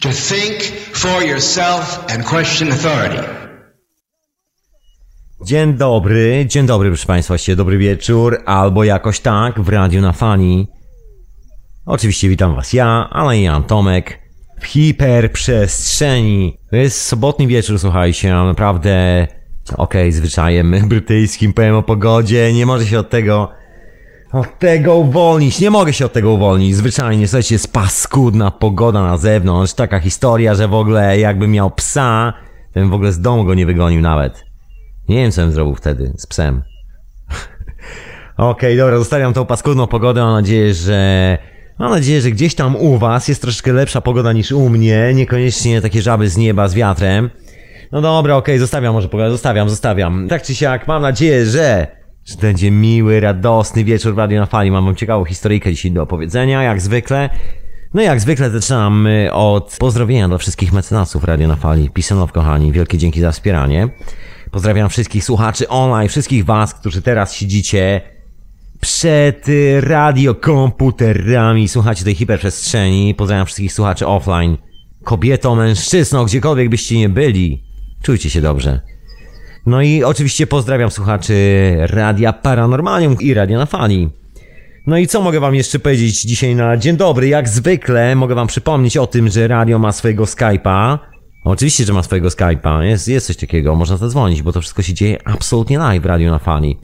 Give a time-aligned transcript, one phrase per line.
[0.00, 0.62] To think
[0.92, 3.22] for yourself and question authority.
[5.46, 10.12] Dzień dobry, dzień dobry proszę Państwa, właściwie dobry wieczór, albo jakoś tak w Radiu na
[10.12, 10.68] Fani.
[11.86, 14.18] Oczywiście witam Was ja, ale Jan Tomek
[14.60, 16.58] w hiperprzestrzeni.
[16.70, 19.26] To jest sobotni wieczór, słuchajcie, naprawdę
[19.76, 23.59] okej, okay, zwyczajem brytyjskim powiem o pogodzie, nie może się od tego
[24.32, 29.16] od tego uwolnić, nie mogę się od tego uwolnić, zwyczajnie, słuchajcie, jest paskudna pogoda na
[29.16, 32.32] zewnątrz, taka historia, że w ogóle jakbym miał psa,
[32.74, 34.44] to bym w ogóle z domu go nie wygonił nawet.
[35.08, 36.62] Nie wiem, co bym zrobił wtedy z psem.
[38.36, 41.38] Okej, okay, dobra, zostawiam tą paskudną pogodę, mam nadzieję, że...
[41.78, 45.80] Mam nadzieję, że gdzieś tam u was jest troszeczkę lepsza pogoda niż u mnie, niekoniecznie
[45.80, 47.30] takie żaby z nieba z wiatrem.
[47.92, 50.28] No dobra, okej, okay, zostawiam może pogodę, zostawiam, zostawiam.
[50.28, 54.70] Tak czy siak, mam nadzieję, że że będzie miły, radosny wieczór w Radio na Fali.
[54.70, 57.30] Mam wam ciekawą historyjkę dzisiaj do opowiedzenia, jak zwykle.
[57.94, 61.90] No jak zwykle zaczynamy od pozdrowienia dla wszystkich mecenasów Radio na Fali.
[61.90, 63.88] Pisanow, kochani, wielkie dzięki za wspieranie.
[64.50, 68.00] Pozdrawiam wszystkich słuchaczy online, wszystkich was, którzy teraz siedzicie
[68.80, 69.46] przed
[69.80, 73.14] radiokomputerami, słuchacie tej hiperprzestrzeni.
[73.14, 74.56] Pozdrawiam wszystkich słuchaczy offline.
[75.04, 77.64] Kobieto, mężczyzno, gdziekolwiek byście nie byli.
[78.02, 78.80] Czujcie się dobrze.
[79.66, 81.34] No i oczywiście pozdrawiam słuchaczy
[81.78, 84.08] Radia Paranormalium i Radia na Fali.
[84.86, 87.28] No i co mogę wam jeszcze powiedzieć dzisiaj na dzień dobry?
[87.28, 90.98] Jak zwykle mogę wam przypomnieć o tym, że radio ma swojego Skype'a.
[91.44, 92.80] Oczywiście, że ma swojego Skype'a.
[92.80, 96.30] Jest, jest coś takiego, można zadzwonić, bo to wszystko się dzieje absolutnie live w Radio
[96.30, 96.78] na Fali.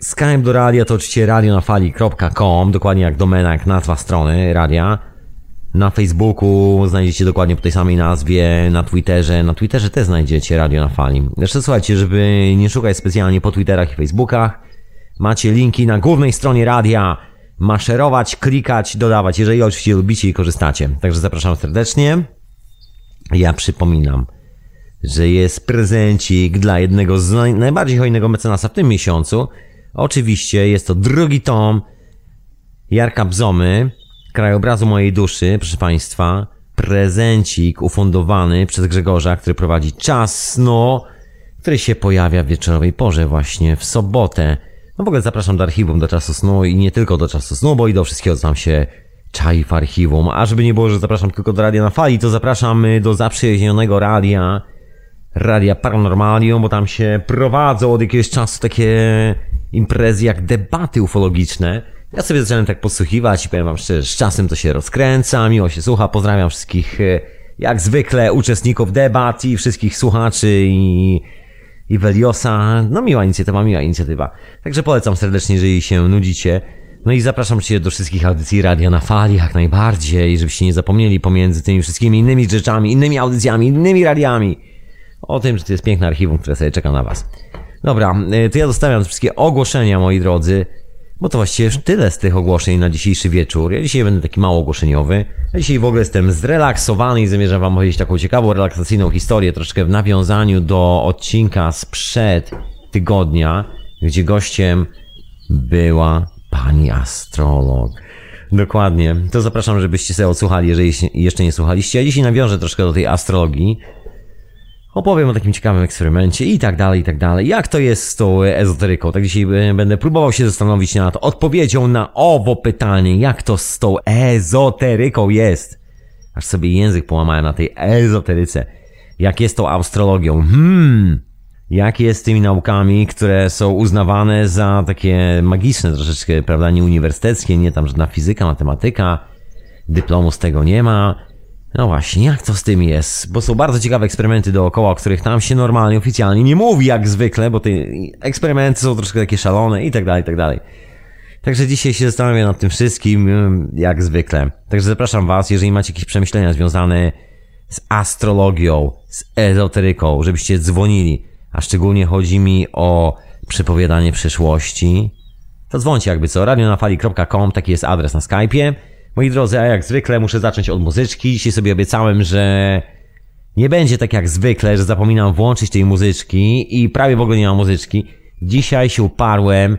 [0.00, 5.11] Skype do radia to oczywiście radionafali.com, dokładnie jak domena, jak nazwa strony radia.
[5.74, 10.80] Na Facebooku znajdziecie dokładnie po tej samej nazwie, na Twitterze, na Twitterze też znajdziecie Radio
[10.80, 11.28] na Fali.
[11.36, 14.60] Zresztą słuchajcie, żeby nie szukać specjalnie po Twitterach i Facebookach,
[15.18, 17.16] macie linki na głównej stronie radia,
[17.58, 20.88] maszerować, klikać, dodawać, jeżeli oczywiście lubicie i korzystacie.
[21.00, 22.22] Także zapraszam serdecznie.
[23.32, 24.26] Ja przypominam,
[25.02, 29.48] że jest prezencik dla jednego z najbardziej hojnego mecenasa w tym miesiącu.
[29.94, 31.82] Oczywiście jest to drugi tom
[32.90, 33.90] Jarka Bzomy,
[34.32, 41.00] krajobrazu mojej duszy, proszę Państwa, prezencik ufundowany przez Grzegorza, który prowadzi czas snu,
[41.60, 44.56] który się pojawia w wieczorowej porze właśnie w sobotę.
[44.98, 47.76] No w ogóle zapraszam do archiwum, do czasu snu i nie tylko do czasu snu,
[47.76, 48.86] bo i do wszystkiego, co tam się
[49.32, 50.28] czai w archiwum.
[50.28, 54.00] A żeby nie było, że zapraszam tylko do Radia na Fali, to zapraszam do zaprzyjaźnionego
[54.00, 54.62] radia,
[55.34, 58.94] Radia Paranormalium, bo tam się prowadzą od jakiegoś czasu takie
[59.72, 61.82] imprezy jak debaty ufologiczne.
[62.12, 65.68] Ja sobie zacząłem tak podsłuchiwać i powiem wam szczerze, z czasem to się rozkręca, miło
[65.68, 67.20] się słucha, pozdrawiam wszystkich, e,
[67.58, 71.20] jak zwykle, uczestników debat i wszystkich słuchaczy i,
[71.88, 72.82] i Veliosa.
[72.90, 74.30] No miła inicjatywa, miła inicjatywa.
[74.64, 76.60] Także polecam serdecznie, jeżeli się nudzicie.
[77.06, 81.20] No i zapraszam Cię do wszystkich audycji Radia na Fali, jak najbardziej, żebyście nie zapomnieli
[81.20, 84.58] pomiędzy tymi wszystkimi innymi rzeczami, innymi audycjami, innymi radiami.
[85.22, 87.28] O tym, że to jest piękne archiwum, które sobie czeka na Was.
[87.84, 90.66] Dobra, e, to ja zostawiam wszystkie ogłoszenia, moi drodzy.
[91.22, 93.72] Bo to właściwie już tyle z tych ogłoszeń na dzisiejszy wieczór.
[93.72, 95.24] Ja dzisiaj będę taki mało ogłoszeniowy.
[95.52, 99.84] Ja dzisiaj w ogóle jestem zrelaksowany i zamierzam wam powiedzieć taką ciekawą, relaksacyjną historię, troszkę
[99.84, 102.50] w nawiązaniu do odcinka sprzed
[102.90, 103.64] tygodnia,
[104.02, 104.86] gdzie gościem
[105.50, 107.92] była pani astrolog.
[108.52, 109.16] Dokładnie.
[109.32, 111.98] To zapraszam, żebyście sobie odsłuchali, jeżeli jeszcze nie słuchaliście.
[111.98, 113.78] Ja dzisiaj nawiążę troszkę do tej astrologii.
[114.94, 117.48] Opowiem o takim ciekawym eksperymencie i tak dalej, i tak dalej.
[117.48, 119.12] Jak to jest z tą ezoteryką?
[119.12, 123.16] Tak dzisiaj e, będę próbował się zastanowić nad odpowiedzią na owo pytanie.
[123.16, 125.80] Jak to z tą ezoteryką jest?
[126.34, 128.66] Aż sobie język połamałem na tej ezoteryce.
[129.18, 130.42] Jak jest tą astrologią?
[130.42, 131.20] Hmm.
[131.70, 137.56] Jak jest z tymi naukami, które są uznawane za takie magiczne troszeczkę, prawda, nie uniwersyteckie,
[137.56, 139.18] nie tam żadna fizyka, matematyka,
[139.88, 141.31] dyplomu z tego nie ma
[141.74, 143.32] no właśnie, jak to z tym jest?
[143.32, 147.08] Bo są bardzo ciekawe eksperymenty dookoła, o których tam się normalnie, oficjalnie nie mówi jak
[147.08, 147.70] zwykle, bo te
[148.20, 150.60] eksperymenty są troszkę takie szalone i tak dalej, i tak dalej.
[151.42, 153.28] Także dzisiaj się zastanawiam nad tym wszystkim,
[153.74, 154.50] jak zwykle.
[154.68, 157.12] Także zapraszam Was, jeżeli macie jakieś przemyślenia związane
[157.68, 163.16] z astrologią, z ezoteryką, żebyście dzwonili, a szczególnie chodzi mi o
[163.48, 165.10] przepowiadanie przyszłości,
[165.68, 168.74] to dzwoncie jakby co, radionafali.com, taki jest adres na Skype'ie.
[169.16, 171.32] Moi drodzy, a jak zwykle muszę zacząć od muzyczki.
[171.32, 172.82] Dzisiaj sobie obiecałem, że
[173.56, 177.46] nie będzie tak jak zwykle, że zapominam włączyć tej muzyczki i prawie w ogóle nie
[177.46, 178.06] ma muzyczki.
[178.42, 179.78] Dzisiaj się uparłem,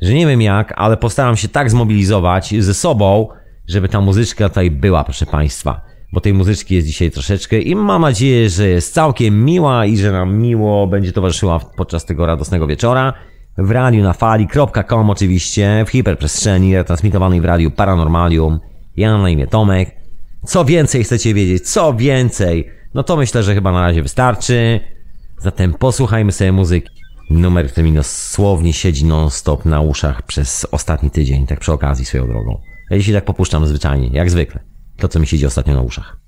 [0.00, 3.28] że nie wiem jak, ale postaram się tak zmobilizować ze sobą,
[3.68, 5.80] żeby ta muzyczka tutaj była, proszę Państwa.
[6.12, 10.12] Bo tej muzyczki jest dzisiaj troszeczkę i mam nadzieję, że jest całkiem miła i że
[10.12, 13.12] nam miło będzie towarzyszyła podczas tego radosnego wieczora.
[13.58, 18.60] W radiu na fali.com oczywiście, w hiperprzestrzeni, transmitowanej w radiu Paranormalium
[18.96, 19.96] ja mam na imię Tomek.
[20.46, 21.70] Co więcej chcecie wiedzieć?
[21.70, 22.70] Co więcej?
[22.94, 24.80] No to myślę, że chyba na razie wystarczy.
[25.38, 26.90] Zatem posłuchajmy sobie muzyki.
[27.30, 32.26] Numer, który mi dosłownie siedzi non-stop na uszach przez ostatni tydzień, tak przy okazji swoją
[32.26, 32.60] drogą.
[32.90, 34.60] Ja dzisiaj tak popuszczam zwyczajnie, jak zwykle.
[34.96, 36.21] To, co mi siedzi ostatnio na uszach.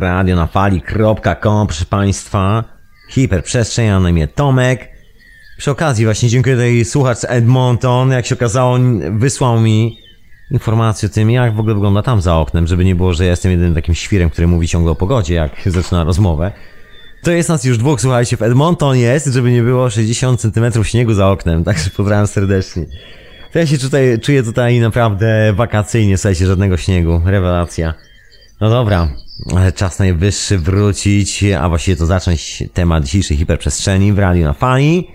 [0.00, 2.64] Radio na fali.com, proszę Państwa.
[3.10, 4.88] Hiperprzestrzeń, a na imię Tomek.
[5.58, 8.10] Przy okazji właśnie dziękuję tej słuchacz z Edmonton.
[8.10, 8.78] Jak się okazało,
[9.10, 9.98] wysłał mi
[10.50, 13.30] informację o tym, jak w ogóle wygląda tam za oknem, żeby nie było, że ja
[13.30, 16.52] jestem jedynym takim świrem, który mówi ciągle o pogodzie, jak zaczyna rozmowę.
[17.22, 21.14] To jest nas już dwóch, słuchajcie, w Edmonton jest, żeby nie było 60 cm śniegu
[21.14, 22.86] za oknem, także pozdrawiam serdecznie.
[23.52, 27.94] To ja się tutaj, czuję tutaj naprawdę wakacyjnie, słuchajcie, żadnego śniegu, rewelacja.
[28.60, 29.08] No dobra,
[29.74, 35.08] czas najwyższy wrócić, a właściwie to zacząć temat dzisiejszej hiperprzestrzeni w radiu na fali.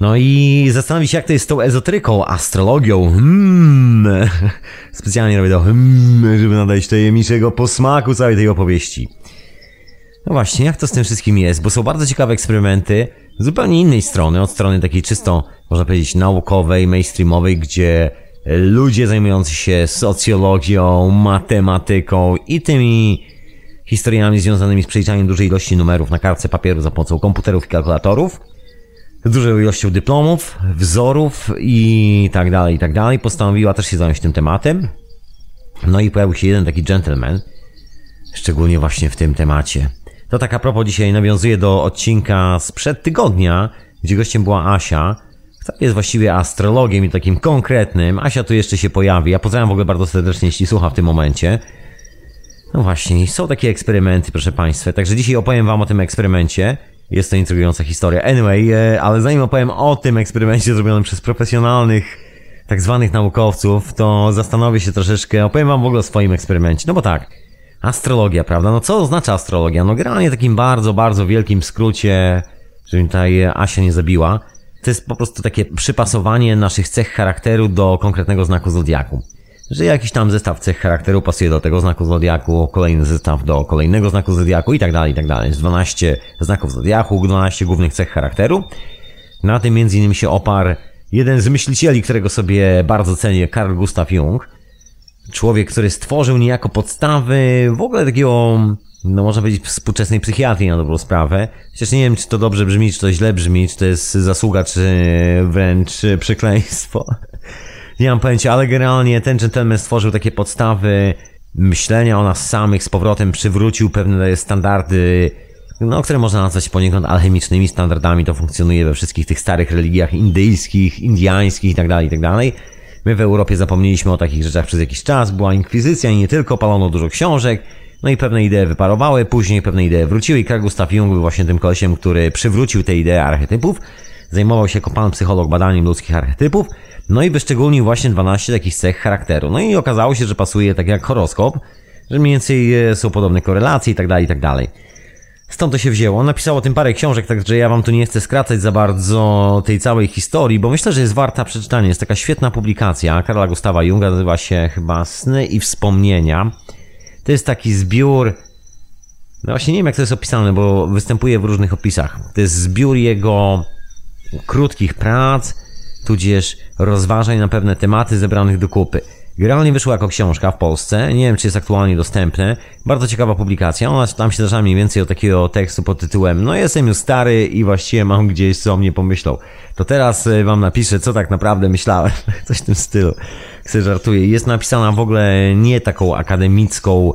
[0.00, 3.10] No i zastanowić się, jak to jest z tą ezotryką, astrologią.
[3.10, 4.28] Hmm.
[4.92, 9.08] Specjalnie robię to hmm, żeby nadać tajemniczego posmaku całej tej opowieści.
[10.26, 11.62] No właśnie, jak to z tym wszystkim jest?
[11.62, 16.14] Bo są bardzo ciekawe eksperymenty z zupełnie innej strony, od strony takiej czysto, można powiedzieć,
[16.14, 18.10] naukowej, mainstreamowej, gdzie
[18.58, 23.26] ludzie zajmujący się socjologią, matematyką i tymi
[23.86, 28.40] historiami związanymi z przeliczaniem dużej ilości numerów na kartce papieru za pomocą komputerów i kalkulatorów,
[29.24, 34.32] dużą ilością dyplomów, wzorów i tak dalej, i tak dalej, postanowiła też się zająć tym
[34.32, 34.88] tematem.
[35.86, 37.40] No i pojawił się jeden taki gentleman,
[38.34, 39.90] szczególnie właśnie w tym temacie.
[40.28, 43.68] To tak a propos dzisiaj nawiązuje do odcinka sprzed tygodnia,
[44.04, 45.16] gdzie gościem była Asia,
[45.80, 48.18] jest właściwie astrologiem i takim konkretnym.
[48.18, 49.30] Asia tu jeszcze się pojawi.
[49.30, 51.58] Ja pozdrawiam w ogóle bardzo serdecznie, jeśli słucha w tym momencie.
[52.74, 54.92] No właśnie, są takie eksperymenty, proszę Państwa.
[54.92, 56.76] Także dzisiaj opowiem Wam o tym eksperymencie.
[57.10, 58.22] Jest to intrygująca historia.
[58.22, 62.18] Anyway, e, ale zanim opowiem o tym eksperymencie zrobionym przez profesjonalnych,
[62.66, 66.84] tak zwanych naukowców, to zastanowię się troszeczkę, opowiem Wam w ogóle o swoim eksperymencie.
[66.86, 67.30] No bo tak,
[67.82, 68.70] astrologia, prawda?
[68.70, 69.84] No co oznacza astrologia?
[69.84, 72.42] No generalnie takim bardzo, bardzo wielkim skrócie,
[72.86, 74.40] żeby tutaj Asia nie zabiła,
[74.82, 79.22] to jest po prostu takie przypasowanie naszych cech charakteru do konkretnego znaku zodiaku.
[79.70, 84.10] Że jakiś tam zestaw cech charakteru pasuje do tego znaku zodiaku, kolejny zestaw do kolejnego
[84.10, 85.48] znaku zodiaku i tak dalej, i tak dalej.
[85.48, 88.64] Jest 12 znaków zodiaku, 12 głównych cech charakteru.
[89.42, 90.74] Na tym między innymi się oparł
[91.12, 94.48] jeden z myślicieli, którego sobie bardzo cenię, Carl Gustav Jung.
[95.32, 98.58] Człowiek, który stworzył niejako podstawy w ogóle takiego
[99.04, 101.48] no można powiedzieć współczesnej psychiatrii na dobrą sprawę.
[101.72, 104.64] Chociaż nie wiem, czy to dobrze brzmi, czy to źle brzmi, czy to jest zasługa,
[104.64, 104.82] czy
[105.48, 107.04] wręcz przekleństwo.
[108.00, 111.14] Nie mam pojęcia, ale generalnie ten gentleman stworzył takie podstawy
[111.54, 115.30] myślenia o nas samych, z powrotem przywrócił pewne standardy,
[115.80, 118.24] no, które można nazwać poniekąd alchemicznymi standardami.
[118.24, 122.52] To funkcjonuje we wszystkich tych starych religiach indyjskich, indiańskich itd., tak itd.
[122.52, 122.62] Tak
[123.04, 126.58] My w Europie zapomnieliśmy o takich rzeczach przez jakiś czas, była inkwizycja i nie tylko,
[126.58, 127.62] palono dużo książek,
[128.02, 131.44] no i pewne idee wyparowały, później pewne idee wróciły i Carl Gustav Jung był właśnie
[131.44, 133.80] tym kolesiem, który przywrócił te idee archetypów,
[134.30, 136.66] zajmował się jako pan psycholog badaniem ludzkich archetypów,
[137.08, 139.50] no i wyszczególnił właśnie 12 takich cech charakteru.
[139.50, 141.58] No i okazało się, że pasuje tak jak horoskop,
[142.10, 144.68] że mniej więcej e, są podobne korelacje i tak dalej, i tak dalej.
[145.48, 146.22] Stąd to się wzięło.
[146.22, 149.80] Napisał o tym parę książek, także ja wam tu nie chcę skracać za bardzo tej
[149.80, 151.88] całej historii, bo myślę, że jest warta przeczytania.
[151.88, 156.50] Jest taka świetna publikacja Karla Gustawa Junga, nazywa się chyba Sny i Wspomnienia.
[157.24, 158.34] To jest taki zbiór.
[159.44, 162.18] No właśnie nie wiem jak to jest opisane, bo występuje w różnych opisach.
[162.34, 163.64] To jest zbiór jego
[164.46, 165.54] krótkich prac,
[166.06, 169.00] tudzież rozważań na pewne tematy zebranych do kupy.
[169.38, 172.56] Generalnie wyszła jako książka w Polsce, nie wiem czy jest aktualnie dostępne.
[172.86, 176.54] Bardzo ciekawa publikacja, ona tam się zdarza mniej więcej od takiego tekstu pod tytułem No
[176.54, 179.38] jestem już stary i właściwie mam gdzieś co o mnie pomyślał.
[179.74, 182.12] To teraz e, wam napiszę co tak naprawdę myślałem,
[182.46, 183.14] coś w tym stylu.
[183.64, 184.26] Chcę żartuję.
[184.26, 187.12] Jest napisana w ogóle nie taką akademicką,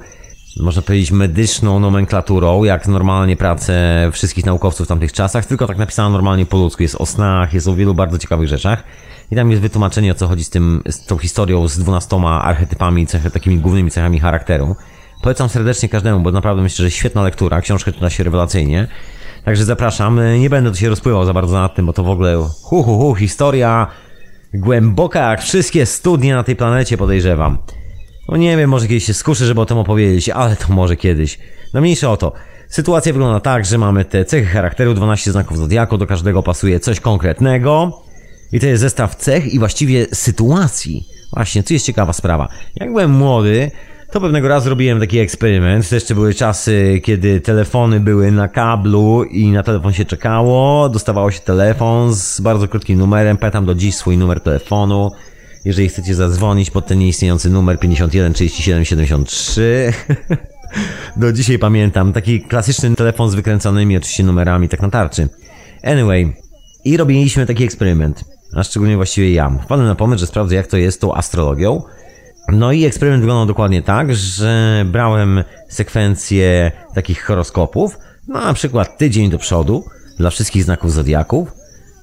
[0.59, 6.09] można powiedzieć medyczną nomenklaturą, jak normalnie prace wszystkich naukowców w tamtych czasach, tylko tak napisana
[6.09, 6.83] normalnie po ludzku.
[6.83, 8.83] Jest o snach, jest o wielu bardzo ciekawych rzeczach.
[9.31, 13.07] I tam jest wytłumaczenie, o co chodzi z tym, z tą historią, z dwunastoma archetypami,
[13.07, 14.75] cechy, takimi głównymi cechami charakteru.
[15.21, 18.87] Polecam serdecznie każdemu, bo naprawdę myślę, że świetna lektura, książka czyta się rewelacyjnie.
[19.45, 22.35] Także zapraszam, nie będę tu się rozpływał za bardzo nad tym, bo to w ogóle
[22.61, 23.87] hu hu hu, historia
[24.57, 27.57] głęboka jak wszystkie studnie na tej planecie podejrzewam.
[28.29, 31.39] No nie wiem, może kiedyś się skuszę, żeby o tym opowiedzieć, ale to może kiedyś.
[31.73, 32.33] No mniejsze o to.
[32.69, 36.99] Sytuacja wygląda tak, że mamy te cechy charakteru, 12 znaków zodiaku, do każdego pasuje coś
[36.99, 38.01] konkretnego.
[38.51, 41.07] I to jest zestaw cech i właściwie sytuacji.
[41.33, 42.47] Właśnie, tu jest ciekawa sprawa.
[42.75, 43.71] Jak byłem młody,
[44.15, 45.89] to pewnego razu robiłem taki eksperyment.
[45.89, 50.89] To jeszcze były czasy, kiedy telefony były na kablu i na telefon się czekało.
[50.89, 53.37] Dostawało się telefon z bardzo krótkim numerem.
[53.37, 55.11] Pamiętam do dziś swój numer telefonu.
[55.65, 59.93] Jeżeli chcecie zadzwonić pod ten nieistniejący numer 51 37 73.
[61.17, 62.13] do dzisiaj pamiętam.
[62.13, 65.29] Taki klasyczny telefon z wykręconymi oczywiście numerami, tak na tarczy.
[65.83, 66.33] Anyway.
[66.85, 68.23] I robiliśmy taki eksperyment
[68.55, 69.49] a szczególnie właściwie ja.
[69.49, 71.81] Wpadłem na pomysł, że sprawdzę jak to jest z tą astrologią.
[72.51, 77.97] No i eksperyment wyglądał dokładnie tak, że brałem sekwencję takich horoskopów,
[78.27, 79.83] no na przykład tydzień do przodu
[80.17, 81.51] dla wszystkich znaków zodiaków.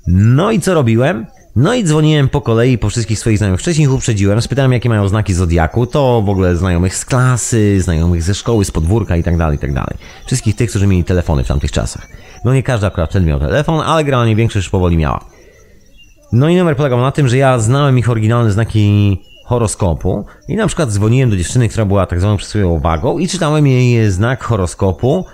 [0.07, 1.27] No i co robiłem?
[1.57, 3.61] No i dzwoniłem po kolei po wszystkich swoich znajomych.
[3.61, 8.23] Wcześniej ich uprzedziłem, spytałem jakie mają znaki zodiaku, to w ogóle znajomych z klasy, znajomych
[8.23, 9.97] ze szkoły, z podwórka i tak dalej, i tak dalej.
[10.27, 12.09] Wszystkich tych, którzy mieli telefony w tamtych czasach.
[12.45, 15.25] No nie każdy akurat wtedy miał telefon, ale generalnie większość już powoli miała.
[16.33, 19.19] No i numer polegał na tym, że ja znałem ich oryginalne znaki
[19.53, 23.67] horoskopu i na przykład dzwoniłem do dziewczyny, która była tak zwaną przysłowiową wagą i czytałem
[23.67, 25.25] jej znak horoskopu,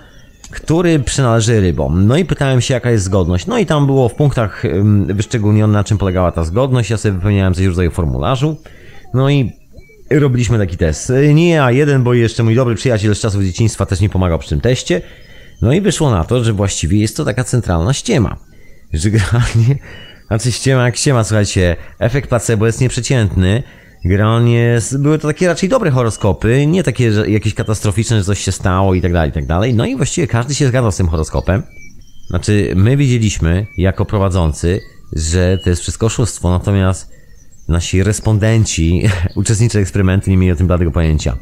[0.51, 2.07] który przynależy rybom.
[2.07, 3.47] No i pytałem się, jaka jest zgodność.
[3.47, 4.63] No i tam było w punktach
[5.05, 6.89] wyszczególnione, na czym polegała ta zgodność.
[6.89, 8.57] Ja sobie wypełniałem coś w rodzaju formularzu.
[9.13, 9.51] No i
[10.11, 11.11] robiliśmy taki test.
[11.33, 14.49] Nie ja jeden, bo jeszcze mój dobry przyjaciel z czasów dzieciństwa też mi pomagał przy
[14.49, 15.01] tym teście.
[15.61, 18.37] No i wyszło na to, że właściwie jest to taka centralna ściema.
[18.93, 19.75] Że generalnie
[20.27, 23.63] znaczy ściema jak ściema, słuchajcie, efekt placebo jest nieprzeciętny.
[24.05, 28.51] Generalnie były to takie raczej dobre horoskopy, nie takie że jakieś katastroficzne, że coś się
[28.51, 29.73] stało i tak dalej, i tak dalej.
[29.73, 31.63] No i właściwie każdy się zgadzał z tym horoskopem.
[32.27, 34.81] Znaczy, my wiedzieliśmy jako prowadzący,
[35.13, 37.11] że to jest wszystko oszustwo, natomiast
[37.67, 39.03] nasi respondenci,
[39.35, 41.37] uczestnicy eksperymentu nie mieli o tym bladego pojęcia.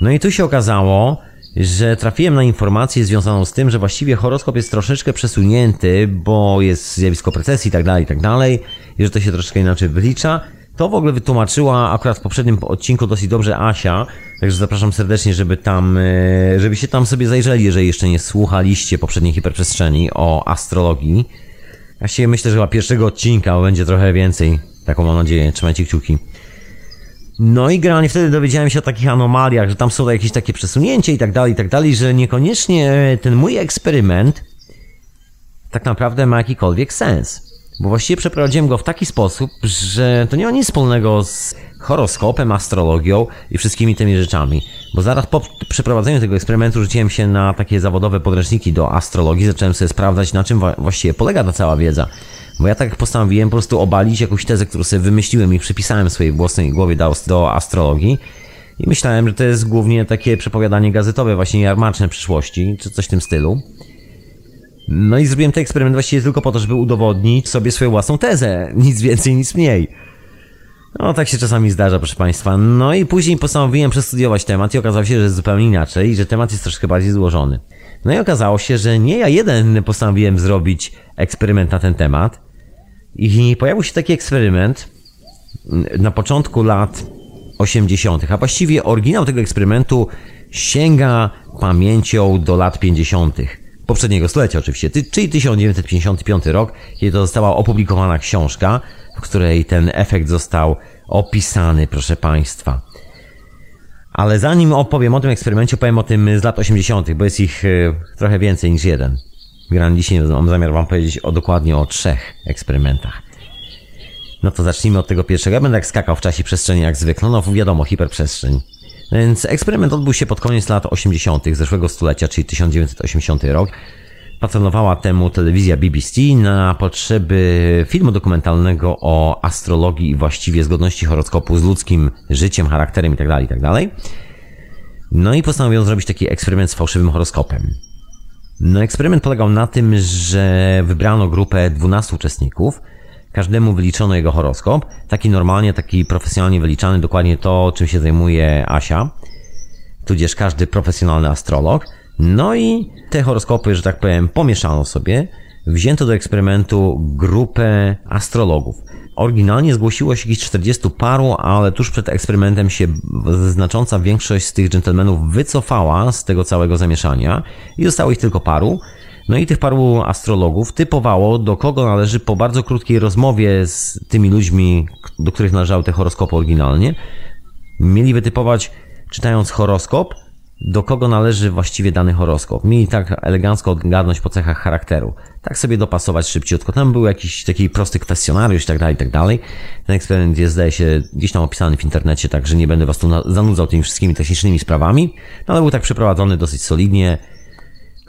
[0.00, 1.18] No i tu się okazało,
[1.56, 6.96] że trafiłem na informację związaną z tym, że właściwie horoskop jest troszeczkę przesunięty, bo jest
[6.96, 8.60] zjawisko precesji i tak dalej, i tak dalej,
[8.98, 10.40] i że to się troszeczkę inaczej wylicza.
[10.78, 14.06] To w ogóle wytłumaczyła akurat w poprzednim odcinku dosyć dobrze Asia,
[14.40, 19.32] także zapraszam serdecznie, żeby tam, e, żebyście tam sobie zajrzeli, jeżeli jeszcze nie słuchaliście poprzedniej
[19.32, 21.28] hiperprzestrzeni o astrologii.
[22.06, 24.58] Się myślę, że chyba pierwszego odcinka będzie trochę więcej.
[24.86, 25.52] Taką mam nadzieję.
[25.52, 26.18] Trzymajcie kciuki.
[27.38, 31.12] No i generalnie wtedy dowiedziałem się o takich anomaliach, że tam są jakieś takie przesunięcia
[31.12, 34.44] i tak dalej, i tak dalej, że niekoniecznie ten mój eksperyment
[35.70, 37.47] tak naprawdę ma jakikolwiek sens.
[37.80, 42.52] Bo właściwie przeprowadziłem go w taki sposób, że to nie ma nic wspólnego z horoskopem,
[42.52, 44.62] astrologią i wszystkimi tymi rzeczami.
[44.94, 49.74] Bo zaraz po przeprowadzeniu tego eksperymentu rzuciłem się na takie zawodowe podręczniki do astrologii, zacząłem
[49.74, 52.06] sobie sprawdzać, na czym właściwie polega ta cała wiedza.
[52.60, 56.32] Bo ja tak postanowiłem po prostu obalić jakąś tezę, którą sobie wymyśliłem i przypisałem swojej
[56.32, 58.18] własnej głowie do, do astrologii.
[58.78, 63.08] I myślałem, że to jest głównie takie przepowiadanie gazetowe, właśnie jarmarczne przyszłości, czy coś w
[63.08, 63.62] tym stylu.
[64.88, 68.70] No i zrobiłem ten eksperyment właściwie tylko po to, żeby udowodnić sobie swoją własną tezę.
[68.76, 69.88] Nic więcej, nic mniej.
[70.98, 72.56] No, tak się czasami zdarza, proszę Państwa.
[72.56, 76.26] No i później postanowiłem przestudiować temat i okazało się, że jest zupełnie inaczej i że
[76.26, 77.60] temat jest troszkę bardziej złożony.
[78.04, 82.48] No i okazało się, że nie ja jeden postanowiłem zrobić eksperyment na ten temat,
[83.18, 84.88] i pojawił się taki eksperyment
[85.98, 87.06] na początku lat
[87.58, 90.08] 80., a właściwie oryginał tego eksperymentu
[90.50, 91.30] sięga
[91.60, 93.36] pamięcią do lat 50.
[93.88, 98.80] poprzedniego stulecia oczywiście, czyli 1955 rok, kiedy to została opublikowana książka,
[99.16, 100.76] w której ten efekt został
[101.08, 102.80] opisany, proszę Państwa.
[104.12, 107.64] Ale zanim opowiem o tym eksperymencie, powiem o tym z lat 80., bo jest ich
[107.64, 107.68] e,
[108.18, 109.16] trochę więcej niż jeden.
[109.70, 113.22] Gran dzisiaj mam zamiar Wam powiedzieć o dokładnie o trzech eksperymentach.
[114.42, 115.54] No to zacznijmy od tego pierwszego.
[115.54, 117.28] Ja będę jak skakał w czasie przestrzeni jak zwykle.
[117.28, 118.60] No wiadomo, hiperprzestrzeń.
[119.12, 121.44] Więc eksperyment odbył się pod koniec lat 80.
[121.52, 123.70] zeszłego stulecia, czyli 1980 rok.
[124.40, 131.64] patronowała temu telewizja BBC na potrzeby filmu dokumentalnego o astrologii i właściwie zgodności horoskopu z
[131.64, 133.88] ludzkim życiem, charakterem itd., itd.
[135.12, 137.74] No i postanowiono zrobić taki eksperyment z fałszywym horoskopem.
[138.60, 142.80] No eksperyment polegał na tym, że wybrano grupę 12 uczestników,
[143.38, 149.10] każdemu wyliczono jego horoskop, taki normalnie, taki profesjonalnie wyliczany, dokładnie to, czym się zajmuje Asia,
[150.04, 151.86] tudzież każdy profesjonalny astrolog.
[152.18, 155.28] No i te horoskopy, że tak powiem, pomieszano sobie,
[155.66, 158.76] wzięto do eksperymentu grupę astrologów.
[159.16, 162.86] Oryginalnie zgłosiło się jakieś 40 paru, ale tuż przed eksperymentem się
[163.48, 167.42] znacząca większość z tych dżentelmenów wycofała z tego całego zamieszania
[167.76, 168.80] i zostało ich tylko paru.
[169.28, 174.30] No i tych paru astrologów typowało, do kogo należy po bardzo krótkiej rozmowie z tymi
[174.30, 176.94] ludźmi, do których należały te horoskopy oryginalnie,
[177.80, 178.70] mieli wytypować,
[179.10, 180.14] czytając horoskop,
[180.60, 182.64] do kogo należy właściwie dany horoskop.
[182.64, 185.14] Mieli tak elegancko odgadnąć po cechach charakteru.
[185.42, 186.72] Tak sobie dopasować szybciutko.
[186.72, 189.40] Tam był jakiś taki prosty kwestionariusz i tak dalej, i tak dalej.
[189.86, 193.32] Ten eksperyment jest, zdaje się, gdzieś tam opisany w internecie, także nie będę was tu
[193.32, 195.14] zanudzał tymi wszystkimi technicznymi sprawami.
[195.48, 197.18] No ale był tak przeprowadzony dosyć solidnie.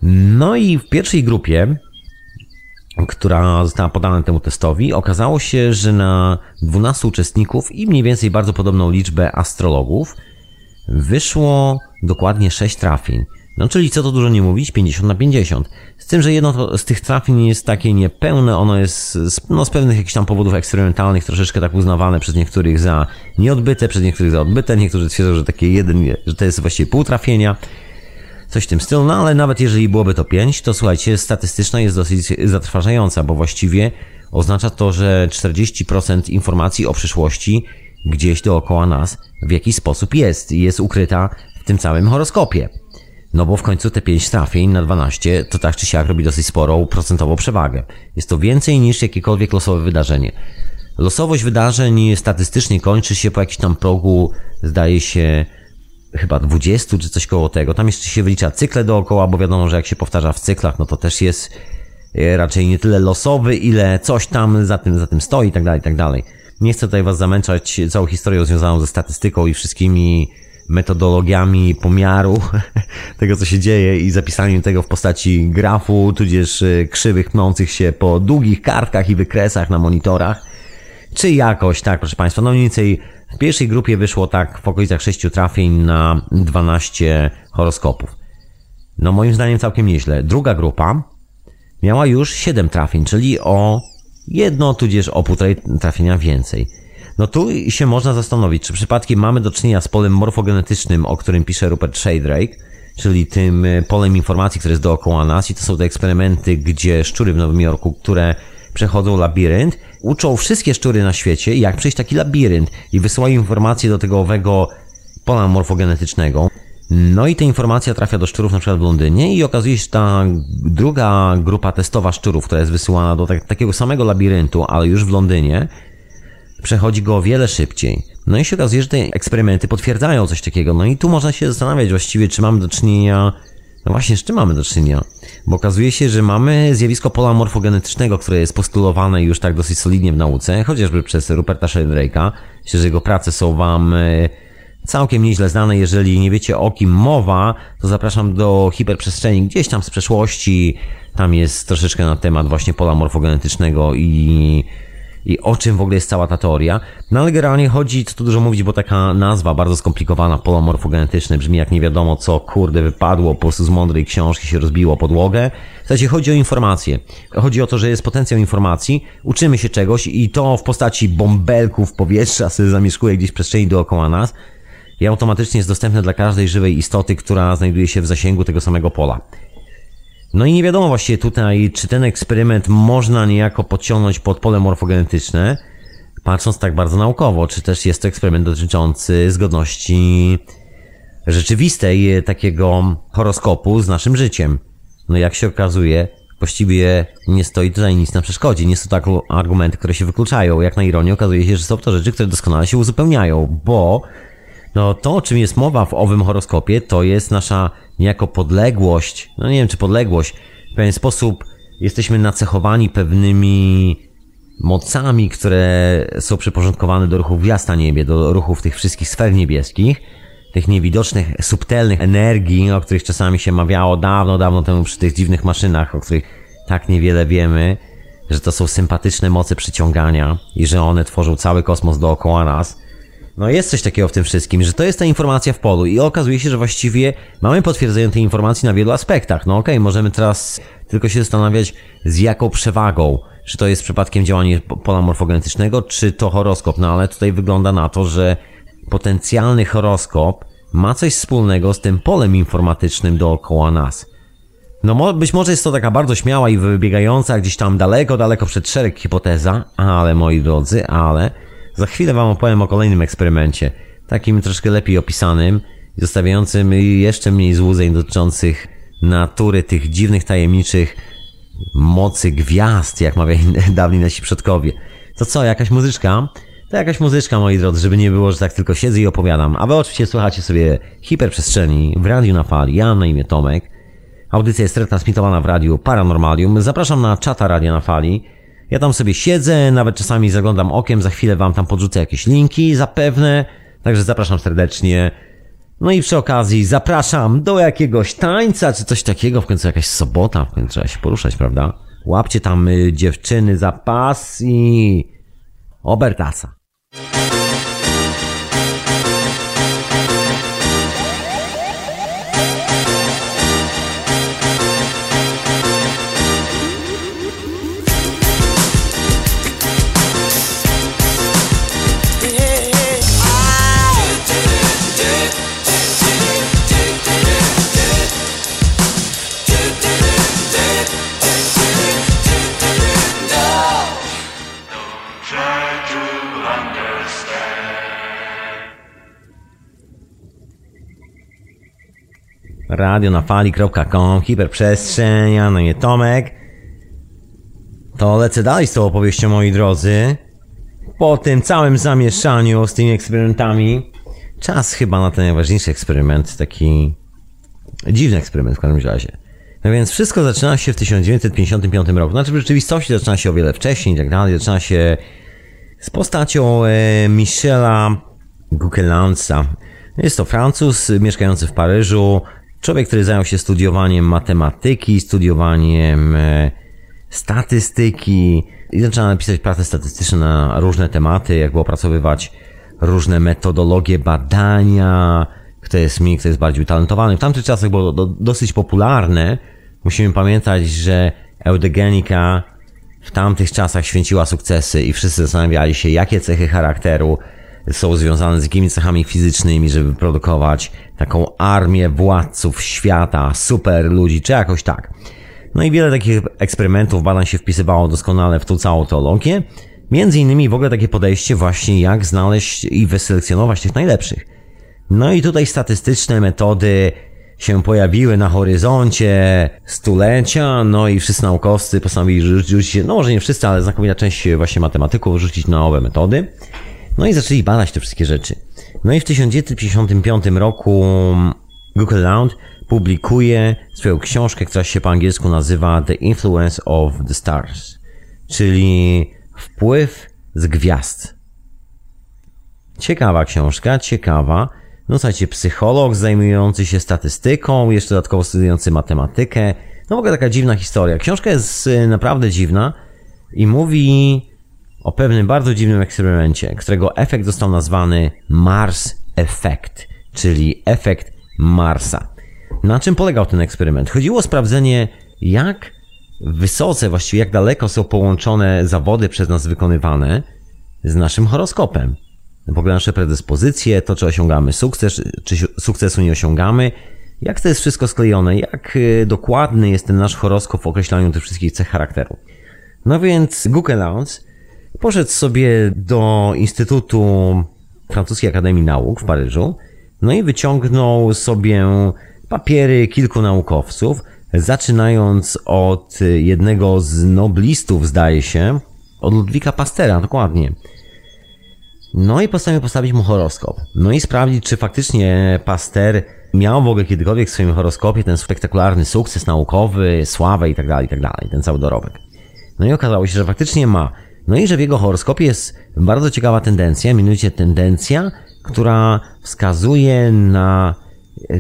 [0.01, 1.77] No i w pierwszej grupie,
[3.08, 8.53] która została podana temu testowi, okazało się, że na 12 uczestników i mniej więcej bardzo
[8.53, 10.15] podobną liczbę astrologów
[10.88, 13.25] wyszło dokładnie 6 trafień.
[13.58, 15.70] No czyli co to dużo nie mówić, 50 na 50.
[15.98, 19.70] Z tym, że jedno z tych trafień jest takie niepełne, ono jest z, no, z
[19.70, 24.41] pewnych jakichś tam powodów eksperymentalnych troszeczkę tak uznawane przez niektórych za nieodbyte, przez niektórych za
[24.41, 27.56] odbyte, niektórzy twierdzą, że takie jeden, że to jest właściwie pół trafienia.
[28.50, 31.96] Coś w tym stylu, no ale nawet jeżeli byłoby to 5, to słuchajcie, statystyczna jest
[31.96, 33.91] dosyć zatrważająca, bo właściwie
[34.32, 37.65] oznacza to, że 40% informacji o przyszłości
[38.06, 41.29] gdzieś dookoła nas w jakiś sposób jest i jest ukryta
[41.62, 42.70] w tym całym horoskopie.
[43.34, 46.46] No bo w końcu te 5 trafień na 12 to tak czy siak robi dosyć
[46.46, 47.84] sporą procentową przewagę.
[48.15, 50.32] Jest to więcej niż jakiekolwiek losowe wydarzenie.
[50.98, 54.32] Losowość wydarzeń statystycznie kończy się po jakimś tam progu,
[54.63, 55.46] zdaje się,
[56.15, 57.74] chyba 20 czy coś koło tego.
[57.74, 60.86] Tam jeszcze się wylicza cykle dookoła, bo wiadomo, że jak się powtarza w cyklach, no
[60.86, 61.52] to też jest
[62.15, 65.63] e, raczej nie tyle losowy, ile coś tam za tym, za tym stoi i tak
[65.63, 66.24] dalej, i tak dalej.
[66.62, 70.32] Nie chcę tutaj Was zamęczać całą historią związaną ze statystyką i wszystkimi
[70.69, 72.41] metodologiami pomiaru
[73.19, 77.93] tego, co się dzieje i zapisaniem tego w postaci grafu, tudzież e, krzywych pnących się
[78.00, 80.50] po długich kartkach i wykresach na monitorach.
[81.13, 83.00] Czy jakoś, tak, proszę Państwa, no mniej więcej
[83.34, 88.15] w pierwszej grupie wyszło tak w okolicach 6 trafień na 12 horoskopów.
[88.98, 90.24] No moim zdaniem całkiem nieźle.
[90.24, 91.04] Druga grupa
[91.84, 93.82] miała już 7 trafień, czyli o
[94.28, 96.68] jedno tudzież o półtorej trafienia więcej.
[97.18, 101.44] No tu się można zastanowić, czy przypadkiem mamy do czynienia z polem morfogenetycznym, o którym
[101.44, 102.56] pisze Rupert Sheldrake,
[102.98, 107.34] czyli tym polem informacji, które jest dookoła nas i to są te eksperymenty, gdzie szczury
[107.34, 108.36] w Nowym Jorku, które
[108.73, 113.97] przechodzą labirynt, uczą wszystkie szczury na świecie, jak przejść taki labirynt i wysyłają informacje do
[113.97, 114.69] tego owego
[115.25, 116.49] pola morfogenetycznego.
[116.89, 119.89] No i ta informacja trafia do szczurów na przykład w Londynie i okazuje się, że
[119.89, 120.25] ta
[120.63, 125.10] druga grupa testowa szczurów, która jest wysyłana do tak, takiego samego labiryntu, ale już w
[125.10, 125.67] Londynie,
[126.63, 128.03] przechodzi go o wiele szybciej.
[128.27, 130.73] No i się okazuje, że te eksperymenty potwierdzają coś takiego.
[130.73, 133.34] No i tu można się zastanawiać właściwie, czy mamy do czynienia
[133.86, 135.04] no właśnie, z czym mamy do czynienia?
[135.48, 140.13] Bo okazuje się, że mamy zjawisko pola morfogenetycznego, które jest postulowane już tak dosyć solidnie
[140.13, 142.32] w nauce, chociażby przez Ruperta Sheldrake'a.
[142.63, 144.30] Myślę, że jego prace są Wam e,
[144.88, 145.78] całkiem nieźle znane.
[145.78, 150.78] Jeżeli nie wiecie o kim mowa, to zapraszam do hiperprzestrzeni gdzieś tam z przeszłości.
[151.15, 154.63] Tam jest troszeczkę na temat właśnie pola morfogenetycznego i
[155.25, 156.79] i o czym w ogóle jest cała ta teoria.
[157.12, 161.58] No ale generalnie chodzi, co tu dużo mówić, bo taka nazwa bardzo skomplikowana, polomorfogenetyczny, brzmi
[161.58, 165.51] jak nie wiadomo co, kurde, wypadło po prostu z mądrej książki, się rozbiło podłogę.
[165.79, 166.99] W zasadzie chodzi o informacje.
[167.32, 171.93] Chodzi o to, że jest potencjał informacji, uczymy się czegoś i to w postaci bąbelków
[171.93, 174.34] powietrza sobie zamieszkuje gdzieś w przestrzeni dookoła nas
[174.99, 178.91] i automatycznie jest dostępne dla każdej żywej istoty, która znajduje się w zasięgu tego samego
[178.91, 179.21] pola.
[180.34, 185.58] No i nie wiadomo właściwie tutaj, czy ten eksperyment można niejako podciągnąć pod pole morfogenetyczne,
[186.24, 190.39] patrząc tak bardzo naukowo, czy też jest to eksperyment dotyczący zgodności
[191.28, 194.60] rzeczywistej takiego horoskopu z naszym życiem.
[195.10, 196.08] No jak się okazuje,
[196.39, 198.65] właściwie nie stoi tutaj nic na przeszkodzie.
[198.65, 200.62] Nie są to tak argumenty, które się wykluczają.
[200.62, 204.02] Jak na ironię okazuje się, że są to rzeczy, które doskonale się uzupełniają, bo
[204.75, 209.49] no to, o czym jest mowa w owym horoskopie, to jest nasza niejako podległość, no
[209.49, 210.36] nie wiem czy podległość,
[210.71, 211.43] w pewien sposób
[211.79, 213.95] jesteśmy nacechowani pewnymi
[214.63, 220.01] mocami, które są przyporządkowane do ruchów gwiazd na niebie, do ruchów tych wszystkich sfer niebieskich.
[220.53, 225.43] tych niewidocznych, subtelnych energii, o których czasami się mawiało dawno, dawno temu przy tych dziwnych
[225.43, 226.23] maszynach, o których
[226.67, 227.77] tak niewiele wiemy,
[228.29, 232.82] że to są sympatyczne moce przyciągania i że one tworzą cały kosmos dookoła nas.
[233.39, 235.99] No jest coś takiego w tym wszystkim, że to jest ta informacja w polu i
[235.99, 239.45] okazuje się, że właściwie mamy potwierdzenie tej informacji na wielu aspektach.
[239.45, 241.73] No okej, okay, możemy teraz tylko się zastanawiać
[242.06, 247.08] z jaką przewagą, czy to jest przypadkiem działanie pola morfogenetycznego, czy to horoskop, no ale
[247.08, 248.38] tutaj wygląda na to, że
[248.89, 254.06] potencjalny horoskop ma coś wspólnego z tym polem informatycznym dookoła nas.
[254.84, 258.69] No być może jest to taka bardzo śmiała i wybiegająca gdzieś tam daleko, daleko przed
[258.69, 261.49] szereg hipoteza, ale moi drodzy, ale
[261.80, 263.72] za chwilę wam opowiem o kolejnym eksperymencie,
[264.08, 265.62] takim troszkę lepiej opisanym,
[265.98, 268.68] zostawiającym jeszcze mniej złudzeń dotyczących
[269.02, 270.98] natury tych dziwnych, tajemniczych
[271.74, 273.44] mocy gwiazd, jak mawiali
[273.82, 274.72] dawni nasi przodkowie.
[275.18, 276.30] To co, jakaś muzyczka?
[276.70, 279.56] To jakaś muzyczka, moi drodzy, żeby nie było, że tak tylko siedzę i opowiadam.
[279.60, 282.76] A wy oczywiście słuchacie sobie hiperprzestrzeni w radiu na fali.
[282.76, 283.70] Ja na imię Tomek.
[284.30, 286.62] Audycja jest retransmitowana w radiu Paranormalium.
[286.62, 288.24] Zapraszam na czata Radia na Fali.
[288.71, 292.75] Ja tam sobie siedzę, nawet czasami zaglądam okiem, za chwilę wam tam podrzucę jakieś linki,
[292.75, 293.45] zapewne.
[293.84, 295.12] Także zapraszam serdecznie.
[295.82, 299.41] No i przy okazji zapraszam do jakiegoś tańca, czy coś takiego.
[299.41, 301.73] W końcu jakaś sobota, w końcu trzeba się poruszać, prawda?
[302.05, 305.05] Łapcie tam y, dziewczyny za pas i...
[305.84, 306.55] Obertasa.
[342.80, 346.34] Radio na fali.com, hiperprzestrzeń, no nie Tomek.
[347.98, 350.15] To lecę dalej z tą opowieścią, moi drodzy.
[351.00, 353.92] Po tym całym zamieszaniu z tymi eksperymentami,
[354.39, 356.96] czas chyba na ten najważniejszy eksperyment, taki
[357.88, 359.18] dziwny eksperyment w każdym razie.
[359.63, 362.12] No więc wszystko zaczyna się w 1955 roku.
[362.12, 364.39] Znaczy w rzeczywistości zaczyna się o wiele wcześniej i tak dalej.
[364.39, 364.98] Zaczyna się
[365.80, 368.02] z postacią e, Michela
[368.52, 369.46] Gukelansa.
[369.98, 372.22] Jest to Francuz mieszkający w Paryżu,
[372.62, 376.52] Człowiek, który zajął się studiowaniem matematyki, studiowaniem e,
[377.10, 382.32] statystyki i zaczął napisać prace statystyczne na różne tematy, jakby opracowywać
[382.82, 385.28] różne metodologie badania,
[385.62, 387.17] kto jest mniej, kto jest bardziej utalentowany.
[387.17, 389.38] W tamtych czasach było do, dosyć popularne.
[389.84, 391.12] Musimy pamiętać, że
[391.45, 392.43] eudegenika
[393.02, 397.17] w tamtych czasach święciła sukcesy i wszyscy zastanawiali się, jakie cechy charakteru
[397.72, 404.32] są związane z jakimi cechami fizycznymi, żeby produkować taką armię władców świata, super ludzi, czy
[404.32, 404.93] jakoś tak.
[405.56, 409.43] No i wiele takich eksperymentów, badań się wpisywało doskonale w tą całą teologię.
[409.91, 414.26] Między innymi w ogóle takie podejście właśnie jak znaleźć i wyselekcjonować tych najlepszych.
[414.89, 416.91] No i tutaj statystyczne metody
[417.38, 423.48] się pojawiły na horyzoncie stulecia, no i wszyscy naukowcy postanowili rzucić, no może nie wszyscy,
[423.48, 426.28] ale znakomita część właśnie matematyków rzucić na nowe metody.
[426.97, 428.36] No i zaczęli badać te wszystkie rzeczy.
[428.84, 430.86] No i w 1955 roku
[431.75, 432.36] Google Lounge
[432.67, 437.80] publikuje swoją książkę, która się po angielsku nazywa The Influence of the Stars,
[438.28, 441.15] czyli wpływ z gwiazd.
[442.80, 444.49] Ciekawa książka, ciekawa.
[444.89, 449.56] No słuchajcie, psycholog zajmujący się statystyką, jeszcze dodatkowo studiujący matematykę.
[449.89, 450.97] No w ogóle taka dziwna historia.
[450.97, 452.73] Książka jest y, naprawdę dziwna
[453.34, 454.29] i mówi
[454.89, 462.08] o pewnym bardzo dziwnym eksperymencie, którego efekt został nazwany Mars Effect, czyli efekt Marsa.
[462.63, 463.89] Na czym polegał ten eksperyment?
[463.89, 464.88] Chodziło o sprawdzenie,
[465.21, 465.71] jak
[466.21, 470.23] wysoce, właściwie jak daleko są połączone zawody przez nas wykonywane
[470.84, 471.95] z naszym horoskopem.
[472.47, 476.71] W ogóle nasze predyspozycje, to czy osiągamy sukces, czy sukcesu nie osiągamy,
[477.21, 481.23] jak to jest wszystko sklejone, jak y, dokładny jest ten nasz horoskop w określaniu tych
[481.23, 482.17] wszystkich cech charakteru.
[482.86, 484.29] No więc Google Lounge
[484.79, 487.43] Poszedł sobie do Instytutu
[487.91, 489.58] Francuskiej Akademii Nauk w Paryżu,
[490.01, 491.65] no i wyciągnął sobie
[492.29, 494.01] papiery kilku naukowców,
[494.34, 498.60] zaczynając od jednego z noblistów, zdaje się,
[499.01, 500.53] od Ludwika Pastera, dokładnie.
[501.93, 503.58] No i postanowił postawić mu horoskop.
[503.75, 506.03] No i sprawdzić, czy faktycznie Paster
[506.34, 511.01] miał w ogóle kiedykolwiek w swoim horoskopie ten spektakularny sukces naukowy, sławę itd., tak itd.,
[511.01, 511.93] tak ten cały dorobek.
[512.60, 513.91] No i okazało się, że faktycznie ma.
[514.30, 518.12] No i że w jego horoskopie jest bardzo ciekawa tendencja, mianowicie tendencja,
[518.44, 520.76] która wskazuje na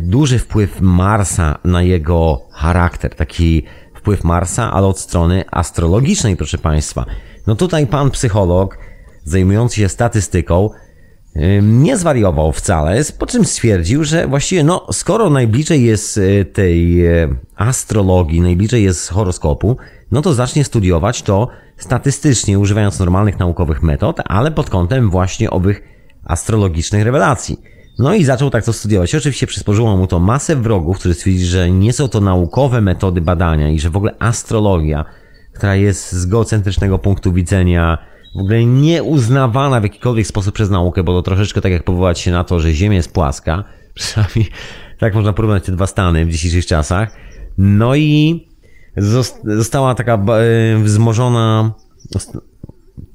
[0.01, 3.15] duży wpływ Marsa na jego charakter.
[3.15, 3.63] Taki
[3.95, 7.05] wpływ Marsa, ale od strony astrologicznej, proszę Państwa.
[7.47, 8.77] No tutaj pan psycholog,
[9.23, 10.69] zajmujący się statystyką,
[11.61, 17.35] nie zwariował wcale, po czym stwierdził, że właściwie, no, skoro najbliżej jest y, tej y,
[17.55, 19.77] astrologii, najbliżej jest horoskopu,
[20.11, 25.81] no to zacznie studiować to statystycznie, używając normalnych naukowych metod, ale pod kątem właśnie owych
[26.23, 27.59] astrologicznych rewelacji.
[27.99, 29.15] No i zaczął tak to studiować.
[29.15, 33.69] Oczywiście przysporzyło mu to masę wrogów, którzy stwierdzili, że nie są to naukowe metody badania
[33.69, 35.05] i że w ogóle astrologia,
[35.53, 37.97] która jest z geocentrycznego punktu widzenia
[38.35, 42.31] w ogóle nieuznawana w jakikolwiek sposób przez naukę, bo to troszeczkę tak jak powołać się
[42.31, 43.63] na to, że Ziemia jest płaska.
[43.93, 44.49] Przynajmniej
[44.99, 47.15] tak można porównać te dwa stany w dzisiejszych czasach.
[47.57, 48.48] No i
[49.43, 50.19] została taka e,
[50.83, 51.73] wzmożona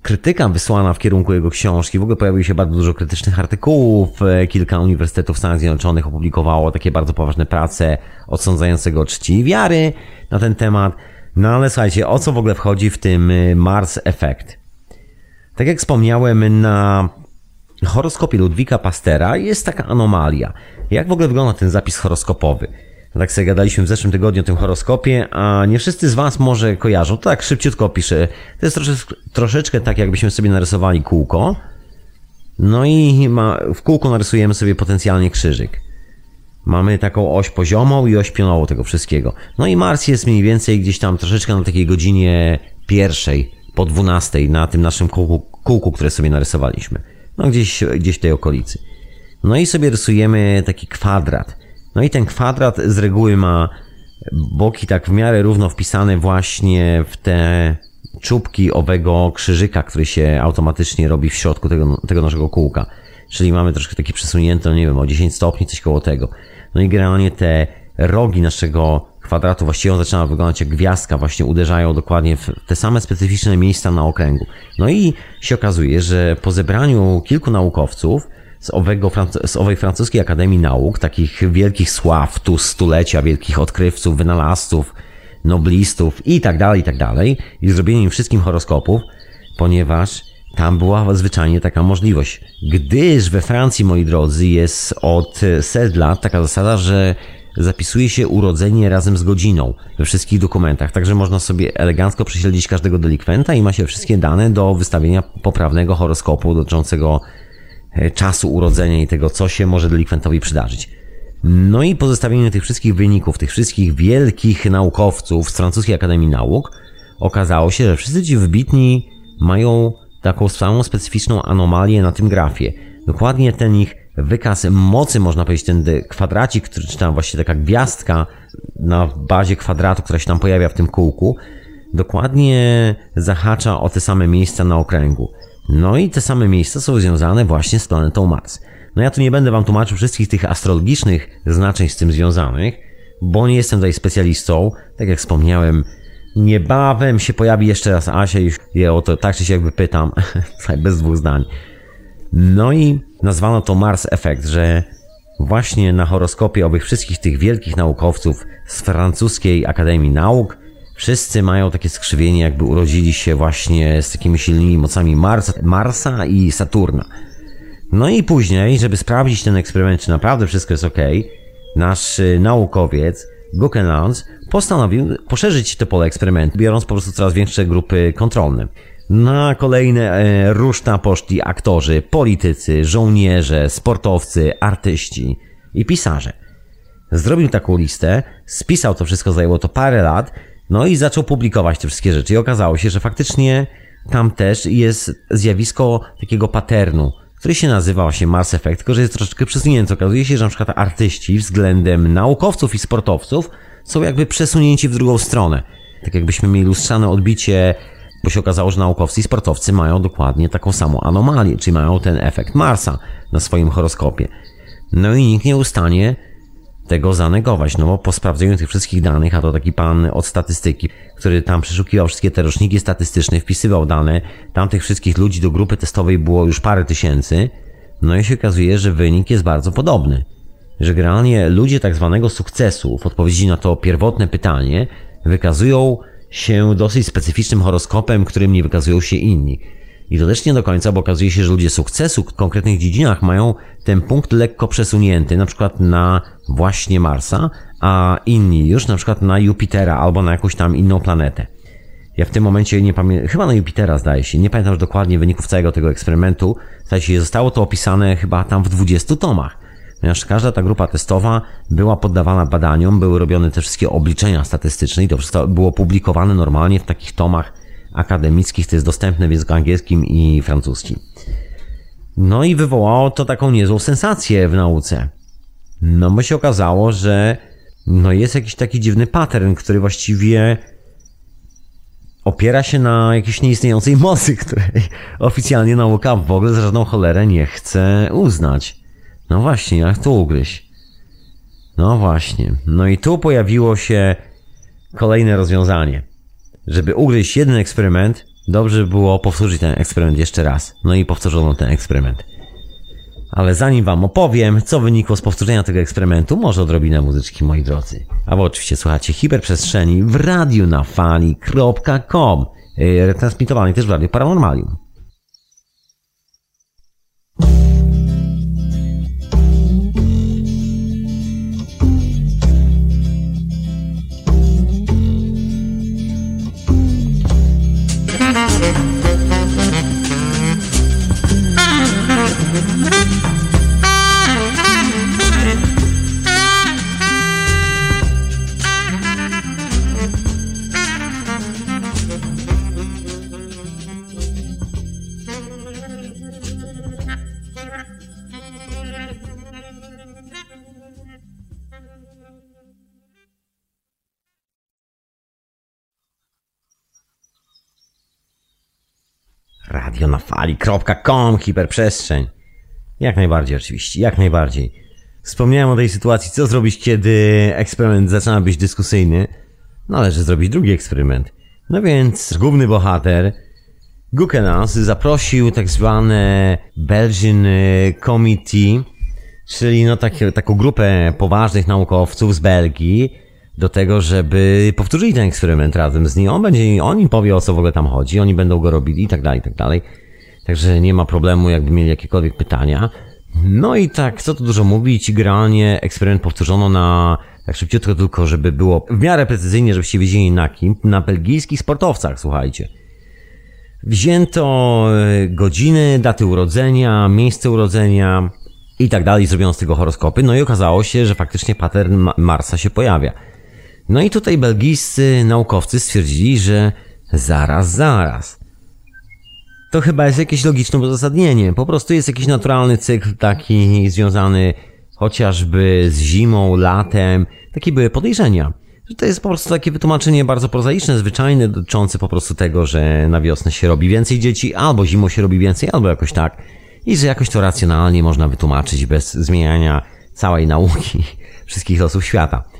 [0.03, 1.99] krytyka wysłana w kierunku jego książki.
[1.99, 4.23] W ogóle pojawiło się bardzo dużo krytycznych artykułów.
[4.23, 9.93] E, kilka uniwersytetów w Stanach Zjednoczonych opublikowało takie bardzo poważne prace odsądzającego czci i wiary
[10.31, 10.97] na ten temat.
[11.37, 14.59] No ale słuchajcie, o co w ogóle wchodzi w tym e, Mars Effect?
[15.57, 17.09] Tak jak wspomniałem, na
[17.87, 20.53] horoskopie Ludwika Pastera jest taka anomalia.
[20.91, 22.69] Jak w ogóle wygląda ten zapis horoskopowy?
[23.19, 26.77] Tak sobie gadaliśmy w zeszłym tygodniu o tym horoskopie, a nie wszyscy z Was może
[26.77, 27.19] kojarzą.
[27.19, 28.29] Tak szybciutko piszę.
[28.61, 31.57] To jest troszeczkę, troszeczkę tak, jakbyśmy sobie narysowali kółko.
[32.59, 35.81] No i ma, w kółku narysujemy sobie potencjalnie krzyżyk.
[36.65, 39.35] Mamy taką oś poziomą i oś pionową tego wszystkiego.
[39.59, 44.51] No i Mars jest mniej więcej gdzieś tam troszeczkę na takiej godzinie pierwszej, po dwunastej,
[44.51, 47.03] na tym naszym kółku, kółku, które sobie narysowaliśmy.
[47.39, 48.79] No gdzieś, gdzieś w tej okolicy.
[49.45, 51.64] No i sobie rysujemy taki kwadrat.
[51.95, 53.69] No i ten kwadrat z reguły ma
[54.33, 57.77] boki tak w miarę równo wpisane właśnie w te
[58.21, 62.87] czubki owego krzyżyka, który się automatycznie robi w środku tego, tego naszego kółka.
[63.31, 66.29] Czyli mamy troszkę taki przesunięty, no nie wiem, o 10 stopni, coś koło tego.
[66.75, 67.67] No i generalnie te
[67.99, 73.01] rogi naszego kwadratu właściwie on zaczyna wyglądać jak gwiazdka, właśnie uderzają dokładnie w te same
[73.01, 74.47] specyficzne miejsca na okręgu.
[74.79, 78.27] No i się okazuje, że po zebraniu kilku naukowców
[78.65, 79.11] z, owego,
[79.47, 84.95] z owej francuskiej Akademii Nauk, takich wielkich sław, tu stulecia, wielkich odkrywców, wynalazców,
[85.45, 89.01] noblistów i tak dalej, i tak dalej, i zrobienie im wszystkim horoskopów,
[89.59, 90.23] ponieważ
[90.57, 92.41] tam była zwyczajnie taka możliwość.
[92.73, 97.15] Gdyż we Francji, moi drodzy, jest od set lat taka zasada, że
[97.57, 102.99] zapisuje się urodzenie razem z godziną we wszystkich dokumentach, także można sobie elegancko prześledzić każdego
[102.99, 107.21] delikwenta i ma się wszystkie dane do wystawienia poprawnego horoskopu dotyczącego
[108.15, 110.91] czasu urodzenia i tego, co się może delikwentowi przydarzyć.
[111.45, 116.71] No i po zestawieniu tych wszystkich wyników, tych wszystkich wielkich naukowców z Francuskiej Akademii Nauk,
[117.21, 119.09] okazało się, że wszyscy ci wybitni
[119.41, 122.73] mają taką samą specyficzną anomalię na tym grafie.
[123.07, 128.27] Dokładnie ten ich wykaz mocy, można powiedzieć, ten kwadracik, czy tam właściwie taka gwiazdka
[128.77, 131.37] na bazie kwadratu, która się tam pojawia w tym kółku,
[131.95, 135.33] dokładnie zahacza o te same miejsca na okręgu.
[135.69, 138.61] No i te same miejsca są związane właśnie z planetą Mars.
[138.97, 142.75] No ja tu nie będę wam tłumaczył wszystkich tych astrologicznych znaczeń z tym związanych,
[143.23, 144.71] bo nie jestem tutaj specjalistą.
[144.97, 145.85] Tak jak wspomniałem,
[146.37, 150.13] niebawem się pojawi jeszcze raz Asia i je o to tak czy siak wypytam,
[150.85, 151.45] bez dwóch zdań.
[152.33, 154.83] No i nazwano to Mars Effect, że
[155.41, 160.59] właśnie na horoskopie owych wszystkich tych wielkich naukowców z francuskiej Akademii Nauk
[160.95, 166.53] Wszyscy mają takie skrzywienie, jakby urodzili się właśnie z takimi silnymi mocami Marsa, Marsa i
[166.53, 167.05] Saturna.
[167.93, 170.99] No i później, żeby sprawdzić ten eksperyment, czy naprawdę wszystko jest ok,
[171.77, 178.13] nasz y, naukowiec Gukenlands postanowił poszerzyć to pole eksperymentu, biorąc po prostu coraz większe grupy
[178.17, 178.69] kontrolne.
[179.11, 185.39] Na kolejne e, ruszta poszli aktorzy, politycy, żołnierze, sportowcy, artyści
[185.75, 186.33] i pisarze.
[187.13, 190.33] Zrobił taką listę, spisał to wszystko, zajęło to parę lat
[190.71, 193.67] no i zaczął publikować te wszystkie rzeczy i okazało się, że faktycznie
[194.11, 199.15] tam też jest zjawisko takiego paternu, który się nazywa właśnie Mars Effect, tylko że jest
[199.15, 199.95] troszeczkę przesunięty.
[199.95, 203.51] Okazuje się, że na przykład artyści względem naukowców i sportowców
[203.85, 205.63] są jakby przesunięci w drugą stronę.
[206.05, 207.75] Tak jakbyśmy mieli lustrzane odbicie,
[208.25, 212.17] bo się okazało, że naukowcy i sportowcy mają dokładnie taką samą anomalię, czyli mają ten
[212.21, 212.99] efekt Marsa
[213.33, 214.29] na swoim horoskopie.
[214.93, 216.17] No i nikt nie ustanie
[216.89, 220.89] tego zanegować, no bo po sprawdzeniu tych wszystkich danych, a to taki pan od statystyki,
[221.17, 224.21] który tam przeszukiwał wszystkie te roczniki statystyczne, wpisywał dane,
[224.53, 227.51] tam tych wszystkich ludzi do grupy testowej było już parę tysięcy,
[228.03, 230.25] no i się okazuje, że wynik jest bardzo podobny.
[230.81, 234.87] Że generalnie ludzie tak zwanego sukcesu w odpowiedzi na to pierwotne pytanie
[235.25, 235.99] wykazują
[236.31, 239.61] się dosyć specyficznym horoskopem, którym nie wykazują się inni.
[240.11, 243.55] I to nie do końca, bo okazuje się, że ludzie sukcesu w konkretnych dziedzinach mają
[243.85, 249.39] ten punkt lekko przesunięty, na przykład na właśnie Marsa, a inni już na przykład na
[249.39, 251.47] Jupitera albo na jakąś tam inną planetę.
[252.17, 255.19] Ja w tym momencie nie pamiętam, chyba na Jupitera zdaje się, nie pamiętam już dokładnie
[255.19, 256.57] wyników całego tego eksperymentu.
[256.87, 259.59] Zdaje się, zostało to opisane chyba tam w 20 tomach.
[260.01, 265.09] Ponieważ każda ta grupa testowa była poddawana badaniom, były robione te wszystkie obliczenia statystyczne i
[265.09, 267.64] to wszystko było publikowane normalnie w takich tomach
[267.95, 270.99] akademickich, to jest dostępne w języku angielskim i francuskim.
[272.17, 275.09] No i wywołało to taką niezłą sensację w nauce.
[275.83, 277.37] No bo się okazało, że
[277.87, 280.59] no jest jakiś taki dziwny pattern, który właściwie
[282.25, 284.83] opiera się na jakiejś nieistniejącej mocy, której
[285.19, 288.81] oficjalnie nauka w ogóle za żadną cholerę nie chce uznać.
[289.31, 290.71] No właśnie, jak to ugryźć?
[291.77, 292.55] No właśnie.
[292.67, 294.17] No i tu pojawiło się
[294.97, 296.14] kolejne rozwiązanie.
[296.67, 300.75] Żeby ugryźć jeden eksperyment, dobrze było powtórzyć ten eksperyment jeszcze raz.
[300.85, 302.25] No i powtórzono ten eksperyment.
[303.31, 308.07] Ale zanim wam opowiem, co wynikło z powtórzenia tego eksperymentu, może odrobinę muzyczki, moi drodzy.
[308.27, 312.47] A wy oczywiście słuchacie hiperprzestrzeni w radiu na fali.com,
[312.77, 314.77] yy, retransmitowanej też w Radiu Paranormalium.
[359.95, 362.27] radionafali.com, hiperprzestrzeń.
[363.01, 364.73] Jak najbardziej oczywiście, jak najbardziej.
[365.23, 369.29] Wspomniałem o tej sytuacji, co zrobić, kiedy eksperyment zaczyna być dyskusyjny.
[369.89, 371.33] Należy zrobić drugi eksperyment.
[371.71, 373.33] No więc główny bohater,
[374.13, 377.47] Gukenas, zaprosił tak zwane Belgian
[378.05, 378.81] Committee,
[379.49, 383.19] czyli no tak, taką grupę poważnych naukowców z Belgii,
[383.59, 386.29] do tego, żeby powtórzyli ten eksperyment razem z nim.
[386.29, 389.05] On będzie, on im powie o co w ogóle tam chodzi, oni będą go robili
[389.05, 389.83] i tak dalej, i tak dalej.
[390.47, 392.91] Także nie ma problemu, jakby mieli jakiekolwiek pytania.
[393.45, 398.53] No i tak, co tu dużo mówić, generalnie eksperyment powtórzono na tak szybciutko tylko, żeby
[398.53, 402.69] było w miarę precyzyjnie, żebyście wiedzieli na kim, na belgijskich sportowcach, słuchajcie.
[403.83, 408.31] Wzięto e, godziny, daty urodzenia, miejsce urodzenia
[408.79, 412.57] i tak dalej, zrobiono z tego horoskopy, no i okazało się, że faktycznie pattern Marsa
[412.57, 413.13] się pojawia.
[413.89, 416.73] No i tutaj belgijscy naukowcy stwierdzili, że
[417.13, 418.39] zaraz, zaraz.
[419.73, 421.53] To chyba jest jakieś logiczne uzasadnienie.
[421.53, 424.55] Po prostu jest jakiś naturalny cykl taki związany
[424.97, 427.27] chociażby z zimą, latem.
[427.53, 428.53] Takie były podejrzenia.
[428.97, 433.21] To jest po prostu takie wytłumaczenie bardzo prozaiczne, zwyczajne, dotyczące po prostu tego, że na
[433.21, 436.43] wiosnę się robi więcej dzieci, albo zimą się robi więcej, albo jakoś tak.
[436.87, 441.05] I że jakoś to racjonalnie można wytłumaczyć bez zmieniania całej nauki
[441.47, 442.54] wszystkich losów świata.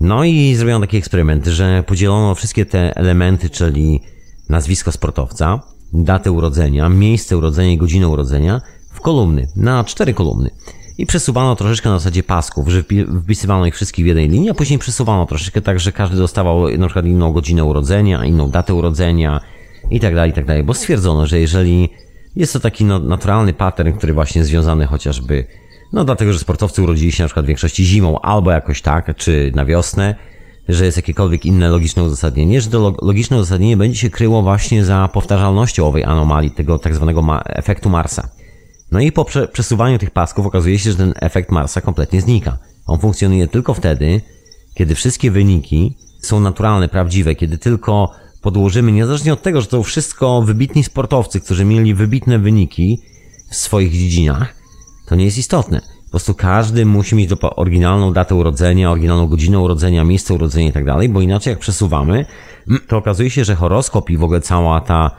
[0.00, 4.00] No i zrobiono taki eksperyment, że podzielono wszystkie te elementy, czyli
[4.48, 5.60] nazwisko sportowca,
[5.92, 8.60] datę urodzenia, miejsce urodzenia i godzinę urodzenia
[8.92, 10.50] w kolumny, na cztery kolumny.
[10.98, 12.84] I przesuwano troszeczkę na zasadzie pasków, że
[13.24, 16.86] wpisywano ich wszystkich w jednej linii, a później przesuwano troszeczkę tak, że każdy dostawał na
[16.86, 19.40] przykład inną godzinę urodzenia, inną datę urodzenia
[19.90, 20.64] i tak dalej, i tak dalej.
[20.64, 21.88] Bo stwierdzono, że jeżeli
[22.36, 25.44] jest to taki naturalny pattern, który właśnie związany chociażby
[25.92, 29.52] no dlatego, że sportowcy urodzili się na przykład w większości zimą albo jakoś tak, czy
[29.54, 30.14] na wiosnę,
[30.68, 35.08] że jest jakiekolwiek inne logiczne uzasadnienie, że to logiczne uzasadnienie będzie się kryło właśnie za
[35.12, 38.28] powtarzalnością owej anomalii, tego tak zwanego ma efektu Marsa.
[38.92, 42.58] No i po prze przesuwaniu tych pasków okazuje się, że ten efekt Marsa kompletnie znika.
[42.86, 44.20] On funkcjonuje tylko wtedy,
[44.74, 48.10] kiedy wszystkie wyniki są naturalne, prawdziwe, kiedy tylko
[48.42, 52.98] podłożymy, niezależnie od tego, że to wszystko wybitni sportowcy, którzy mieli wybitne wyniki
[53.50, 54.57] w swoich dziedzinach,
[55.08, 55.80] to nie jest istotne.
[56.04, 60.84] Po prostu każdy musi mieć oryginalną datę urodzenia, oryginalną godzinę urodzenia, miejsce urodzenia i tak
[60.84, 62.26] dalej, bo inaczej jak przesuwamy,
[62.88, 65.10] to okazuje się, że horoskop i w ogóle cała ta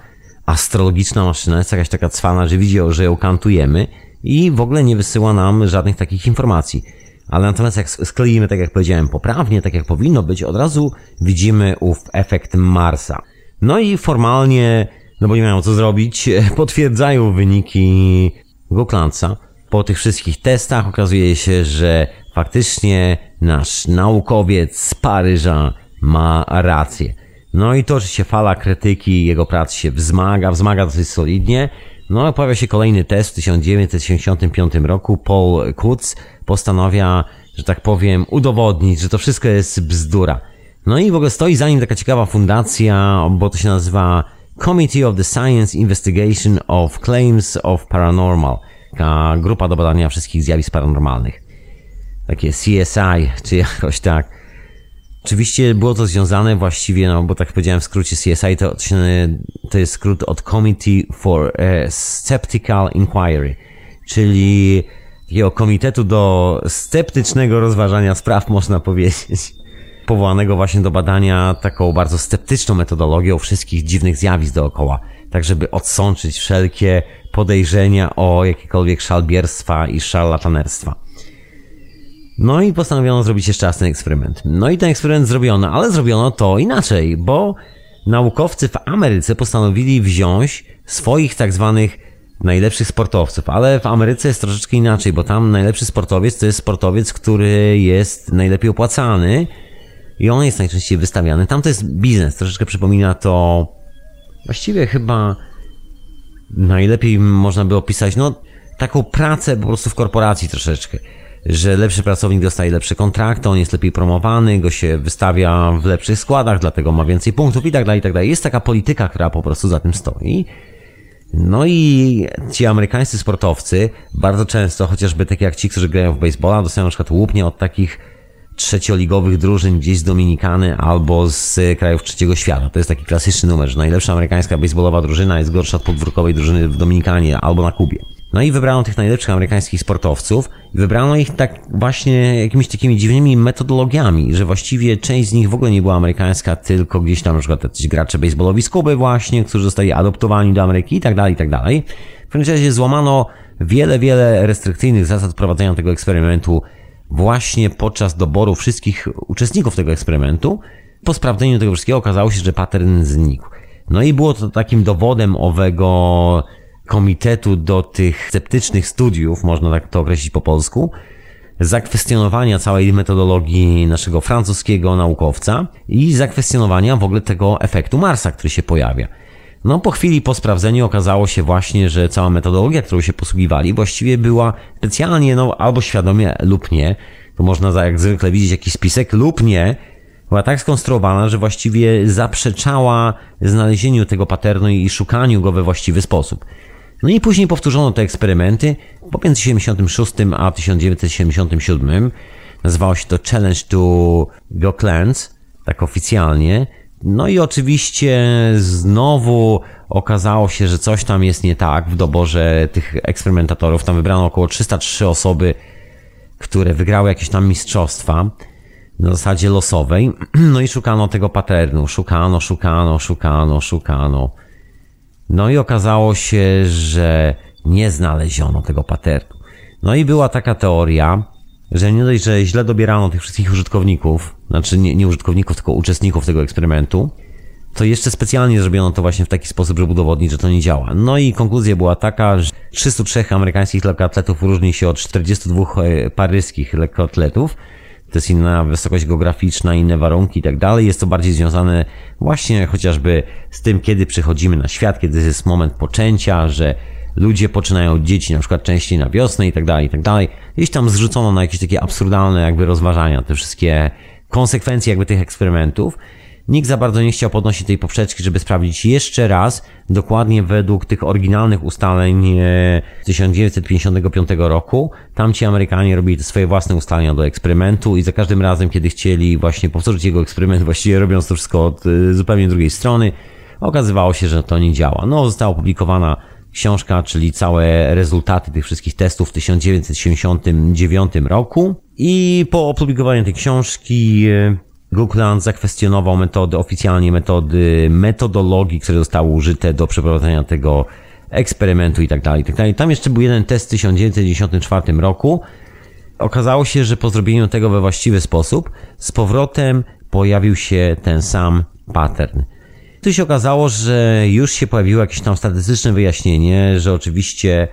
[0.46, 3.88] astrologiczna maszyna jest jakaś taka cwana, że widzi, że ją kantujemy
[4.24, 6.84] i w ogóle nie wysyła nam żadnych takich informacji.
[7.28, 11.76] Ale natomiast jak skleimy, tak jak powiedziałem, poprawnie, tak jak powinno być, od razu widzimy
[11.80, 13.22] ów efekt Marsa.
[13.62, 14.88] No i formalnie,
[15.22, 18.32] no bo nie mają co zrobić, potwierdzają wyniki
[18.72, 19.38] Googlansa,
[19.70, 27.14] po tych wszystkich testach okazuje się, że faktycznie nasz naukowiec z Paryża ma rację.
[27.54, 31.70] No i to oczywiście fala krytyki jego prac się wzmaga, wzmaga dosyć solidnie.
[32.10, 35.18] No pojawia się kolejny test w 1975 roku.
[35.18, 36.16] Paul Kutz
[36.46, 37.24] postanawia,
[37.58, 40.42] że tak powiem, udowodnić, że to wszystko jest bzdura.
[40.86, 44.24] No i w ogóle stoi za nim taka ciekawa fundacja, bo to się nazywa
[44.66, 48.58] Committee of the Science Investigation of Claims of Paranormal.
[48.92, 51.44] Taka grupa do badania wszystkich zjawisk paranormalnych.
[52.28, 54.40] Takie CSI, czy jakoś tak.
[55.26, 58.76] Oczywiście było to związane właściwie, no bo tak powiedziałem w skrócie CSI, to,
[59.70, 61.54] to jest skrót od Committee for
[61.90, 63.56] Skeptical Inquiry,
[64.08, 64.84] czyli
[65.30, 69.54] takiego komitetu do sceptycznego rozważania spraw, można powiedzieć.
[70.06, 75.00] Powołanego właśnie do badania taką bardzo sceptyczną metodologią wszystkich dziwnych zjawisk dookoła,
[75.32, 80.96] tak żeby odsączyć wszelkie podejrzenia o jakiekolwiek szalbierstwa i szarlatanerstwa.
[82.38, 84.42] No i postanowiono zrobić jeszcze raz ten eksperyment.
[84.46, 87.56] No i ten eksperyment zrobiono, ale zrobiono to inaczej, bo
[88.08, 91.98] naukowcy w Ameryce postanowili wziąć swoich tak zwanych
[92.44, 97.14] najlepszych sportowców, ale w Ameryce jest troszeczkę inaczej, bo tam najlepszy sportowiec to jest sportowiec,
[97.14, 99.48] który jest najlepiej opłacany
[100.20, 101.48] i on jest najczęściej wystawiany.
[101.48, 103.68] Tam to jest biznes, troszeczkę przypomina to
[104.46, 105.36] właściwie chyba
[106.50, 108.42] najlepiej można by opisać, no
[108.78, 110.98] taką pracę po prostu w korporacji troszeczkę
[111.46, 116.20] że lepszy pracownik dostaje lepsze kontrakty, on jest lepiej promowany, go się wystawia w lepszych
[116.20, 118.30] składach, dlatego ma więcej punktów i tak dalej, i tak dalej.
[118.30, 120.46] Jest taka polityka, która po prostu za tym stoi.
[121.34, 126.64] No i ci amerykańscy sportowcy bardzo często, chociażby tak jak ci, którzy grają w baseballa,
[126.64, 128.00] dostają na przykład łupnie od takich
[128.60, 132.70] trzecioligowych drużyn gdzieś z Dominikany albo z krajów trzeciego świata.
[132.70, 136.70] To jest taki klasyczny numer, że najlepsza amerykańska baseballowa drużyna jest gorsza od podwórkowej drużyny
[136.70, 138.00] w Dominikanie albo na Kubie.
[138.34, 143.38] No i wybrano tych najlepszych amerykańskich sportowców i wybrano ich tak właśnie jakimiś takimi dziwnymi
[143.38, 147.40] metodologiami, że właściwie część z nich w ogóle nie była amerykańska, tylko gdzieś tam na
[147.40, 151.34] przykład jacyś gracze baseballowi z Kuby właśnie, którzy zostali adoptowani do Ameryki i tak dalej,
[151.34, 151.84] i tak dalej.
[152.30, 153.26] W każdym razie złamano
[153.62, 156.62] wiele, wiele restrykcyjnych zasad prowadzenia tego eksperymentu
[157.10, 160.60] właśnie podczas doboru wszystkich uczestników tego eksperymentu.
[161.04, 163.46] Po sprawdzeniu tego wszystkiego okazało się, że pattern znikł.
[163.90, 166.44] No i było to takim dowodem owego
[166.88, 170.92] komitetu do tych sceptycznych studiów, można tak to określić po polsku,
[171.60, 178.64] zakwestionowania całej metodologii naszego francuskiego naukowca i zakwestionowania w ogóle tego efektu Marsa, który się
[178.64, 179.08] pojawia.
[179.64, 184.18] No, po chwili po sprawdzeniu okazało się właśnie, że cała metodologia, którą się posługiwali, właściwie
[184.18, 186.96] była specjalnie, no, albo świadomie lub nie,
[187.36, 189.76] to można jak zwykle widzieć jakiś spisek, lub nie,
[190.30, 196.46] była tak skonstruowana, że właściwie zaprzeczała znalezieniu tego paternu i szukaniu go we właściwy sposób.
[197.04, 198.76] No i później powtórzono te eksperymenty
[199.12, 202.12] pomiędzy 1976 a 1977.
[202.64, 203.78] Nazywało się to Challenge to
[204.52, 205.36] Go Clans,
[205.66, 206.68] tak oficjalnie.
[207.04, 208.20] No i oczywiście
[208.58, 213.84] znowu okazało się, że coś tam jest nie tak w doborze tych eksperymentatorów.
[213.84, 215.56] Tam wybrano około 303 osoby,
[216.38, 218.30] które wygrały jakieś tam mistrzostwa
[219.00, 220.12] na zasadzie losowej.
[220.54, 221.88] No i szukano tego paternu.
[221.88, 224.30] Szukano, szukano, szukano, szukano.
[225.30, 227.36] No i okazało się, że
[227.66, 229.40] nie znaleziono tego paternu.
[229.84, 231.24] No i była taka teoria,
[231.72, 236.26] że nie dość, że źle dobierano tych wszystkich użytkowników, znaczy nie, nie użytkowników, tylko uczestników
[236.26, 237.10] tego eksperymentu,
[237.74, 240.94] to jeszcze specjalnie zrobiono to właśnie w taki sposób, żeby udowodnić, że to nie działa.
[240.96, 246.74] No i konkluzja była taka, że 303 amerykańskich lekkoatletów różni się od 42 e, paryskich
[246.74, 247.56] lekkoatletów,
[248.12, 250.88] to jest inna wysokość geograficzna, inne warunki i tak dalej.
[250.88, 251.86] Jest to bardziej związane
[252.22, 256.76] właśnie chociażby z tym, kiedy przychodzimy na świat, kiedy jest moment poczęcia, że
[257.20, 260.30] ludzie poczynają dzieci na przykład częściej na wiosnę i tak dalej, i tak dalej.
[260.58, 263.92] Gdzieś tam zrzucono na jakieś takie absurdalne jakby rozważania, te wszystkie
[264.30, 265.98] konsekwencje jakby tych eksperymentów.
[266.48, 271.04] Nikt za bardzo nie chciał podnosić tej poprzeczki, żeby sprawdzić jeszcze raz, dokładnie według tych
[271.04, 272.40] oryginalnych ustaleń
[273.06, 274.92] 1955 e, roku.
[275.16, 279.38] Tam ci Amerykanie robili swoje własne ustalenia do eksperymentu i za każdym razem, kiedy chcieli
[279.38, 283.12] właśnie powtórzyć jego eksperyment, właściwie robiąc to wszystko od e, zupełnie drugiej strony,
[283.60, 285.06] okazywało się, że to nie działa.
[285.08, 286.18] No, została opublikowana
[286.54, 294.26] książka, czyli całe rezultaty tych wszystkich testów w 1979 roku i po opublikowaniu tej książki
[294.28, 294.58] e,
[294.92, 300.86] Googleland zakwestionował metody, oficjalnie metody, metodologii, które zostały użyte do przeprowadzenia tego
[301.30, 302.76] eksperymentu i tak dalej, i tak dalej.
[302.76, 305.42] Tam jeszcze był jeden test w 1994 roku.
[306.20, 311.64] Okazało się, że po zrobieniu tego we właściwy sposób, z powrotem pojawił się ten sam
[311.94, 312.42] pattern.
[313.02, 317.68] Tu się okazało, że już się pojawiło jakieś tam statystyczne wyjaśnienie, że oczywiście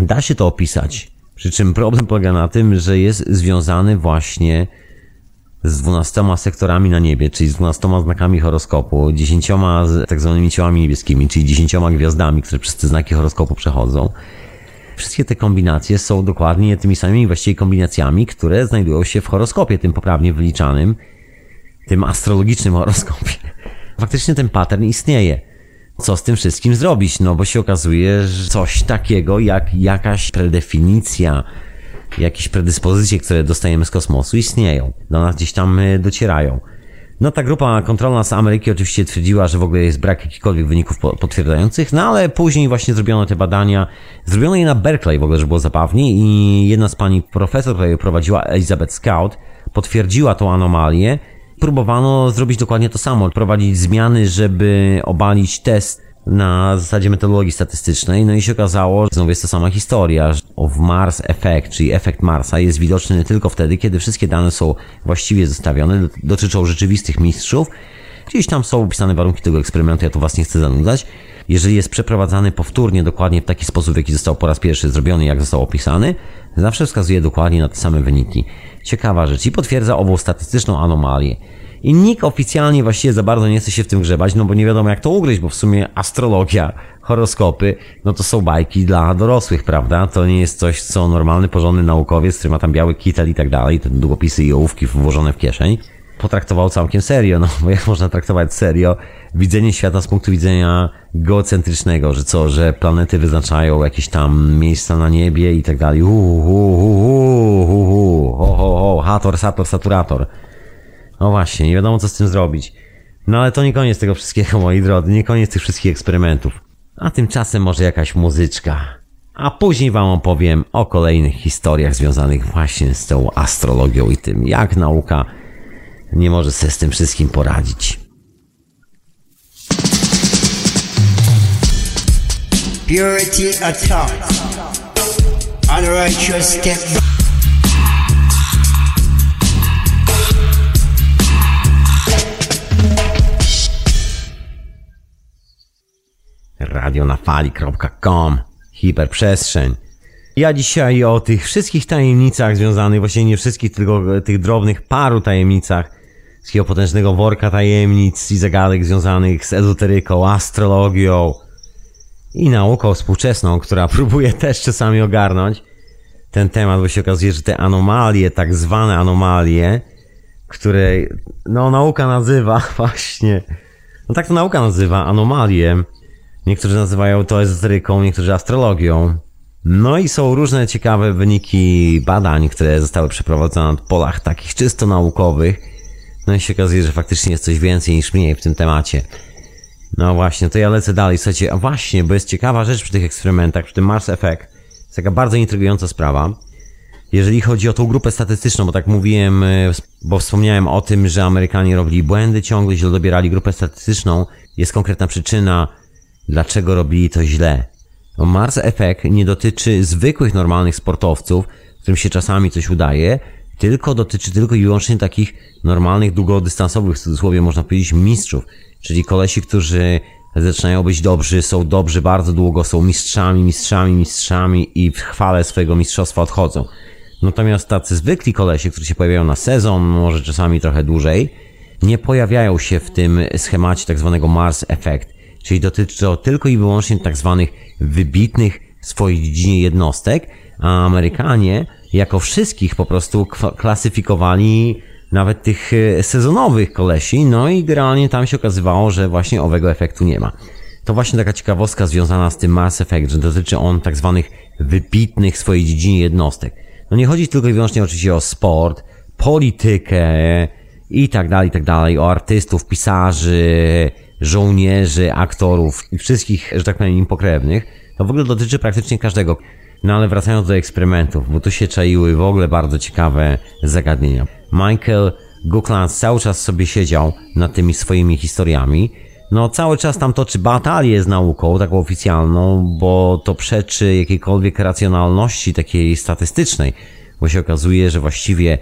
[0.00, 1.10] da się to opisać.
[1.34, 4.66] Przy czym problem polega na tym, że jest związany właśnie
[5.64, 11.28] z dwunastoma sektorami na niebie, czyli z dwunastoma znakami horoskopu, dziesięcioma tak zwanymi ciałami niebieskimi,
[11.28, 14.10] czyli dziesięcioma gwiazdami, które przez te znaki horoskopu przechodzą.
[14.96, 19.92] Wszystkie te kombinacje są dokładnie tymi samymi właściwie kombinacjami, które znajdują się w horoskopie, tym
[19.92, 20.96] poprawnie wyliczanym,
[21.88, 23.55] tym astrologicznym horoskopie.
[24.00, 25.40] Faktycznie ten pattern istnieje.
[25.98, 27.20] Co z tym wszystkim zrobić?
[27.20, 31.44] No bo się okazuje, że coś takiego jak jakaś predefinicja,
[32.18, 34.92] jakieś predyspozycje, które dostajemy z kosmosu istnieją.
[35.10, 36.60] Do nas gdzieś tam y, docierają.
[37.20, 40.98] No ta grupa kontrolna z Ameryki oczywiście twierdziła, że w ogóle jest brak jakichkolwiek wyników
[40.98, 43.86] potwierdzających, no ale później właśnie zrobiono te badania,
[44.24, 47.88] zrobiono je na Berkeley w ogóle, żeby było zabawnie i jedna z pani profesor, która
[47.88, 49.38] je prowadziła, Elizabeth Scout,
[49.72, 51.18] potwierdziła tą anomalię.
[51.60, 58.34] Próbowano zrobić dokładnie to samo, prowadzić zmiany, żeby obalić test na zasadzie metodologii statystycznej, no
[58.34, 62.22] i się okazało, że znowu jest to sama historia, że w Mars Effect, czyli efekt
[62.22, 67.68] Marsa jest widoczny tylko wtedy, kiedy wszystkie dane są właściwie zestawione, dotyczą rzeczywistych mistrzów,
[68.26, 71.06] gdzieś tam są opisane warunki tego eksperymentu, ja tu was nie chcę zanudzać,
[71.48, 75.24] jeżeli jest przeprowadzany powtórnie, dokładnie w taki sposób, w jaki został po raz pierwszy zrobiony,
[75.24, 76.14] jak został opisany,
[76.56, 78.44] zawsze wskazuje dokładnie na te same wyniki.
[78.84, 81.36] Ciekawa rzecz i potwierdza ową statystyczną anomalię.
[81.82, 84.66] I nikt oficjalnie właściwie za bardzo nie chce się w tym grzebać, no bo nie
[84.66, 89.64] wiadomo jak to ugryźć, bo w sumie astrologia, horoskopy, no to są bajki dla dorosłych,
[89.64, 90.06] prawda?
[90.06, 93.50] To nie jest coś, co normalny, porządny naukowiec, który ma tam biały kitel i tak
[93.50, 95.78] dalej, te długopisy i ołówki włożone w kieszeń,
[96.18, 98.96] potraktował całkiem serio, no bo jak można traktować serio
[99.34, 105.08] widzenie świata z punktu widzenia geocentrycznego, że co, że planety wyznaczają jakieś tam miejsca na
[105.08, 106.08] niebie i tak dalej, ho,
[108.36, 110.26] ho, ho, hator, sator, saturator.
[111.20, 112.72] No właśnie, nie wiadomo co z tym zrobić.
[113.26, 116.60] No ale to nie koniec tego wszystkiego, moi drodzy, nie koniec tych wszystkich eksperymentów.
[116.96, 118.80] A tymczasem może jakaś muzyczka.
[119.34, 124.76] A później wam opowiem o kolejnych historiach związanych właśnie z tą astrologią i tym, jak
[124.76, 125.24] nauka
[126.12, 128.00] nie może sobie z tym wszystkim poradzić.
[132.86, 134.12] Purity attack.
[135.78, 137.06] Unrighteous step
[146.58, 148.38] radionafali.com
[148.72, 149.74] Hiperprzestrzeń.
[150.36, 155.95] Ja dzisiaj o tych wszystkich tajemnicach związanych, właśnie nie wszystkich, tylko tych drobnych paru tajemnicach
[156.46, 161.34] z takiego potężnego worka tajemnic i zagadek związanych z ezoteryką, astrologią
[162.34, 165.62] i nauką współczesną, która próbuje też czasami ogarnąć
[166.30, 169.80] ten temat, bo się okazuje, że te anomalie, tak zwane anomalie,
[170.48, 170.90] które
[171.46, 173.42] no nauka nazywa właśnie,
[174.08, 175.84] no tak to nauka nazywa, anomalie,
[176.46, 179.18] Niektórzy nazywają to ezoteryką, niektórzy astrologią.
[179.64, 185.75] No i są różne ciekawe wyniki badań, które zostały przeprowadzone na polach takich czysto naukowych.
[186.26, 189.02] No i się okazuje, że faktycznie jest coś więcej niż mniej w tym temacie.
[189.98, 191.18] No właśnie, to ja lecę dalej.
[191.18, 194.42] Słuchajcie, a właśnie, bo jest ciekawa rzecz przy tych eksperymentach, przy tym Mars Effect.
[194.76, 196.38] Jest taka bardzo intrygująca sprawa.
[197.12, 199.72] Jeżeli chodzi o tą grupę statystyczną, bo tak mówiłem, e,
[200.02, 205.06] bo wspomniałem o tym, że Amerykanie robili błędy ciągle, źle dobierali grupę statystyczną, jest konkretna
[205.06, 205.68] przyczyna,
[206.28, 207.64] Dlaczego robili to źle?
[208.18, 211.44] Mars Effect nie dotyczy zwykłych, normalnych sportowców,
[211.82, 213.18] którym się czasami coś udaje,
[213.58, 215.34] tylko dotyczy tylko i wyłącznie takich
[215.64, 218.44] normalnych, długodystansowych, w cudzysłowie można powiedzieć, mistrzów.
[218.80, 220.00] Czyli kolesi, którzy
[220.36, 225.76] zaczynają być dobrzy, są dobrzy bardzo długo, są mistrzami, mistrzami, mistrzami i w chwale swojego
[225.76, 226.64] mistrzostwa odchodzą.
[227.22, 231.28] Natomiast tacy zwykli kolesi, którzy się pojawiają na sezon, może czasami trochę dłużej,
[231.82, 236.56] nie pojawiają się w tym schemacie tak zwanego Mars Effect czyli dotyczy to tylko i
[236.56, 240.26] wyłącznie tak zwanych wybitnych w swojej dziedzinie jednostek,
[240.58, 243.26] a Amerykanie jako wszystkich po prostu
[243.56, 244.82] klasyfikowali
[245.12, 250.04] nawet tych e, sezonowych kolesi, no i generalnie tam się okazywało, że właśnie owego efektu
[250.04, 250.32] nie ma.
[250.84, 254.30] To właśnie taka ciekawostka związana z tym Mass Effect, że dotyczy on tak zwanych
[254.60, 256.54] wybitnych w swojej dziedzinie jednostek.
[256.90, 258.84] No nie chodzi tylko i wyłącznie oczywiście o sport,
[259.16, 260.08] politykę
[260.90, 263.90] i tak dalej, i tak dalej, o artystów, pisarzy,
[264.20, 267.66] żołnierzy, aktorów i wszystkich, że tak powiem, im pokrewnych,
[267.98, 269.38] to w ogóle dotyczy praktycznie każdego.
[269.82, 274.26] No ale wracając do eksperymentów, bo tu się czaiły w ogóle bardzo ciekawe zagadnienia.
[274.52, 275.12] Michael
[275.44, 278.92] Gukland cały czas sobie siedział nad tymi swoimi historiami.
[279.30, 285.54] No cały czas tam toczy batalię z nauką, taką oficjalną, bo to przeczy jakiejkolwiek racjonalności
[285.54, 286.72] takiej statystycznej,
[287.20, 288.58] bo się okazuje, że właściwie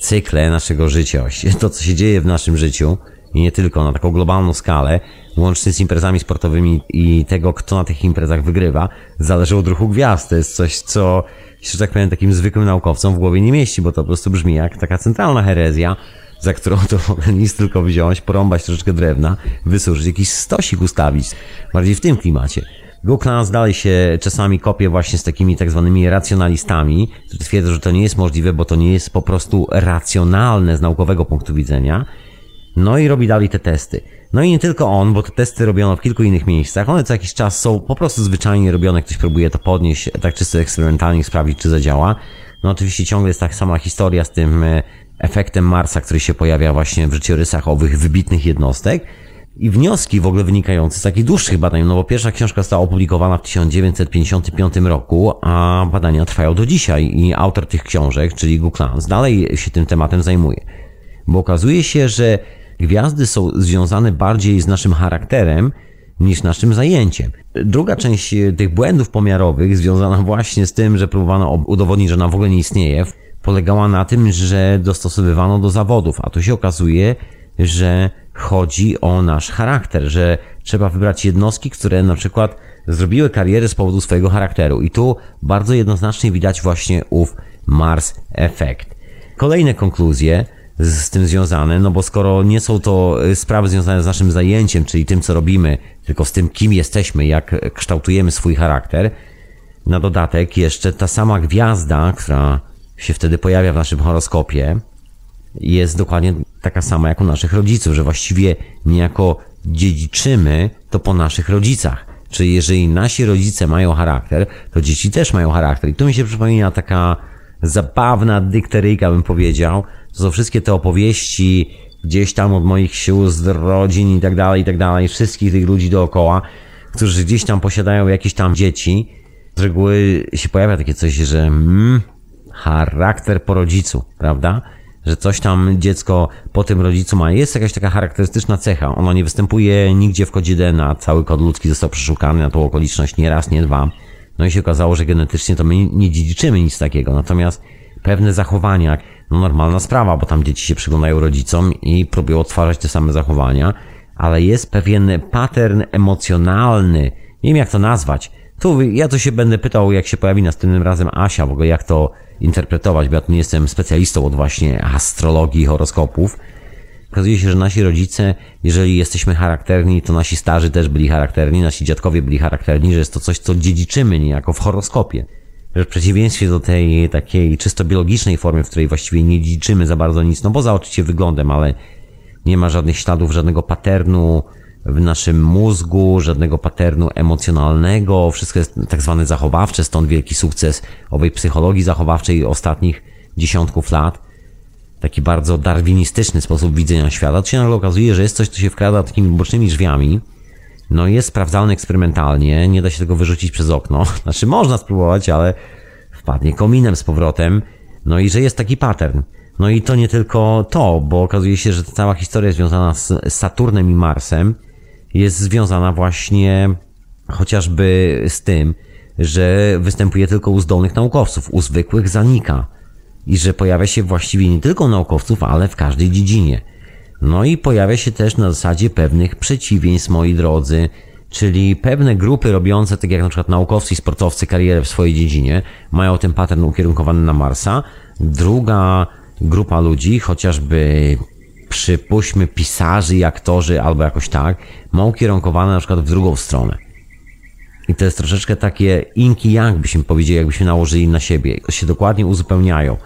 [0.00, 1.24] cykle naszego życia,
[1.60, 2.98] to co się dzieje w naszym życiu,
[3.34, 5.00] i nie tylko, na taką globalną skalę,
[5.36, 10.28] łącznie z imprezami sportowymi i tego, kto na tych imprezach wygrywa, zależy od ruchu gwiazd.
[10.28, 11.24] To jest coś, co
[11.62, 14.54] że tak powiem, takim zwykłym naukowcom w głowie nie mieści, bo to po prostu brzmi
[14.54, 15.96] jak taka centralna herezja,
[16.40, 16.98] za którą to
[17.32, 21.30] nic tylko wziąć, porąbać troszeczkę drewna, wysuszyć, jakiś stosik ustawić,
[21.72, 22.66] bardziej w tym klimacie.
[23.04, 27.90] Google dalej się czasami kopie właśnie z takimi tak zwanymi racjonalistami, którzy twierdzą, że to
[27.90, 32.04] nie jest możliwe, bo to nie jest po prostu racjonalne z naukowego punktu widzenia.
[32.76, 34.00] No i robi dalej te testy.
[34.32, 36.88] No i nie tylko on, bo te testy robiono w kilku innych miejscach.
[36.88, 39.02] One co jakiś czas są po prostu zwyczajnie robione.
[39.02, 42.16] Ktoś próbuje to podnieść, tak czysto eksperymentalnie sprawdzić, czy zadziała.
[42.62, 44.82] No oczywiście ciągle jest tak sama historia z tym e,
[45.18, 49.06] efektem Marsa, który się pojawia właśnie w życiorysach owych wybitnych jednostek.
[49.56, 53.38] I wnioski w ogóle wynikające z takich dłuższych badań, no bo pierwsza książka została opublikowana
[53.38, 59.56] w 1955 roku, a badania trwają do dzisiaj i autor tych książek, czyli Google dalej
[59.56, 60.64] się tym tematem zajmuje.
[61.26, 62.38] Bo okazuje się, że
[62.82, 65.72] Gwiazdy są związane bardziej z naszym charakterem
[66.20, 67.30] niż naszym zajęciem.
[67.54, 72.28] Druga część e, tych błędów pomiarowych, związana właśnie z tym, że próbowano udowodnić, że ona
[72.28, 73.04] w ogóle nie istnieje,
[73.42, 77.16] polegała na tym, że dostosowywano do zawodów, a tu się okazuje,
[77.58, 82.56] że chodzi o nasz charakter, że trzeba wybrać jednostki, które na przykład
[82.88, 84.80] zrobiły karierę z powodu swojego charakteru.
[84.80, 88.94] I tu bardzo jednoznacznie widać właśnie ów Mars efekt.
[89.36, 90.46] Kolejne konkluzje
[90.82, 94.84] z tym związane, no bo skoro nie są to y, sprawy związane z naszym zajęciem,
[94.84, 99.10] czyli tym, co robimy, tylko z tym, kim jesteśmy, jak kształtujemy swój charakter,
[99.86, 102.60] na dodatek jeszcze ta sama gwiazda, która
[102.96, 104.78] się wtedy pojawia w naszym horoskopie,
[105.60, 108.56] jest dokładnie taka sama jak u naszych rodziców, że właściwie
[108.86, 112.06] niejako dziedziczymy to po naszych rodzicach.
[112.30, 115.90] Czyli jeżeli nasi rodzice mają charakter, to dzieci też mają charakter.
[115.90, 117.16] I tu mi się przypomina taka
[117.62, 121.70] zabawna dykteryjka, bym powiedział, to są wszystkie te opowieści
[122.04, 125.90] gdzieś tam od moich sióstr, rodzin i tak dalej, i tak dalej, wszystkich tych ludzi
[125.90, 126.42] dookoła,
[126.92, 129.12] którzy gdzieś tam posiadają jakieś tam dzieci.
[129.56, 132.00] Z reguły się pojawia takie coś, że mm,
[132.52, 134.62] charakter po rodzicu, prawda?
[135.06, 137.32] Że coś tam dziecko po tym rodzicu ma.
[137.32, 138.94] Jest jakaś taka charakterystyczna cecha.
[138.94, 140.94] Ono nie występuje nigdzie w kodzie DNA.
[140.94, 143.90] Cały kod ludzki został przeszukany na tą okoliczność nie raz, nie dwa.
[144.42, 147.12] No i się okazało, że genetycznie to my nie dziedziczymy nic takiego.
[147.12, 147.62] Natomiast
[148.02, 148.98] pewne zachowania,
[149.30, 153.74] no normalna sprawa, bo tam dzieci się przyglądają rodzicom i próbują odtwarzać te same zachowania,
[154.16, 157.02] ale jest pewien pattern emocjonalny,
[157.42, 158.32] nie wiem jak to nazwać.
[158.60, 161.84] Tu ja to się będę pytał, jak się pojawi następnym razem Asia, w ogóle jak
[161.84, 166.38] to interpretować, bo ja tu nie jestem specjalistą od właśnie astrologii, horoskopów.
[167.12, 168.34] Okazuje się, że nasi rodzice,
[168.64, 173.14] jeżeli jesteśmy charakterni, to nasi starzy też byli charakterni, nasi dziadkowie byli charakterni, że jest
[173.14, 175.26] to coś, co dziedziczymy niejako w horoskopie
[175.76, 179.96] że w przeciwieństwie do tej takiej czysto biologicznej formy, w której właściwie nie liczymy za
[179.96, 181.74] bardzo nic, no poza oczywiście wyglądem, ale
[182.46, 184.42] nie ma żadnych śladów, żadnego paternu
[184.86, 191.30] w naszym mózgu, żadnego paternu emocjonalnego, wszystko jest tak zwane zachowawcze, stąd wielki sukces owej
[191.30, 193.02] psychologii zachowawczej ostatnich
[193.36, 194.31] dziesiątków lat.
[195.02, 197.42] Taki bardzo darwinistyczny sposób widzenia świata.
[197.42, 200.20] To się nagle okazuje, że jest coś, co się wkrada takimi bocznymi drzwiami,
[200.90, 204.04] no jest sprawdzalny eksperymentalnie, nie da się tego wyrzucić przez okno.
[204.22, 205.54] Znaczy można spróbować, ale
[206.12, 207.62] wpadnie kominem z powrotem.
[208.06, 209.22] No i że jest taki pattern.
[209.58, 213.12] No i to nie tylko to, bo okazuje się, że ta cała historia związana z
[213.28, 214.54] Saturnem i Marsem
[215.14, 216.74] jest związana właśnie
[217.28, 218.74] chociażby z tym,
[219.18, 222.66] że występuje tylko u zdolnych naukowców, u zwykłych zanika.
[223.26, 226.60] I że pojawia się właściwie nie tylko u naukowców, ale w każdej dziedzinie.
[227.22, 230.88] No i pojawia się też na zasadzie pewnych przeciwieństw, moi drodzy,
[231.30, 235.62] czyli pewne grupy robiące, tak jak na przykład naukowcy i sportowcy, karierę w swojej dziedzinie,
[235.92, 237.82] mają ten pattern ukierunkowany na Marsa.
[238.20, 239.06] Druga
[239.40, 241.18] grupa ludzi, chociażby
[241.68, 244.58] przypuśćmy pisarzy i aktorzy albo jakoś tak,
[244.92, 246.78] ma ukierunkowane na przykład w drugą stronę.
[247.88, 251.60] I to jest troszeczkę takie inki yang, byśmy powiedzieli, jakbyśmy nałożyli na siebie.
[251.70, 252.96] się dokładnie uzupełniają.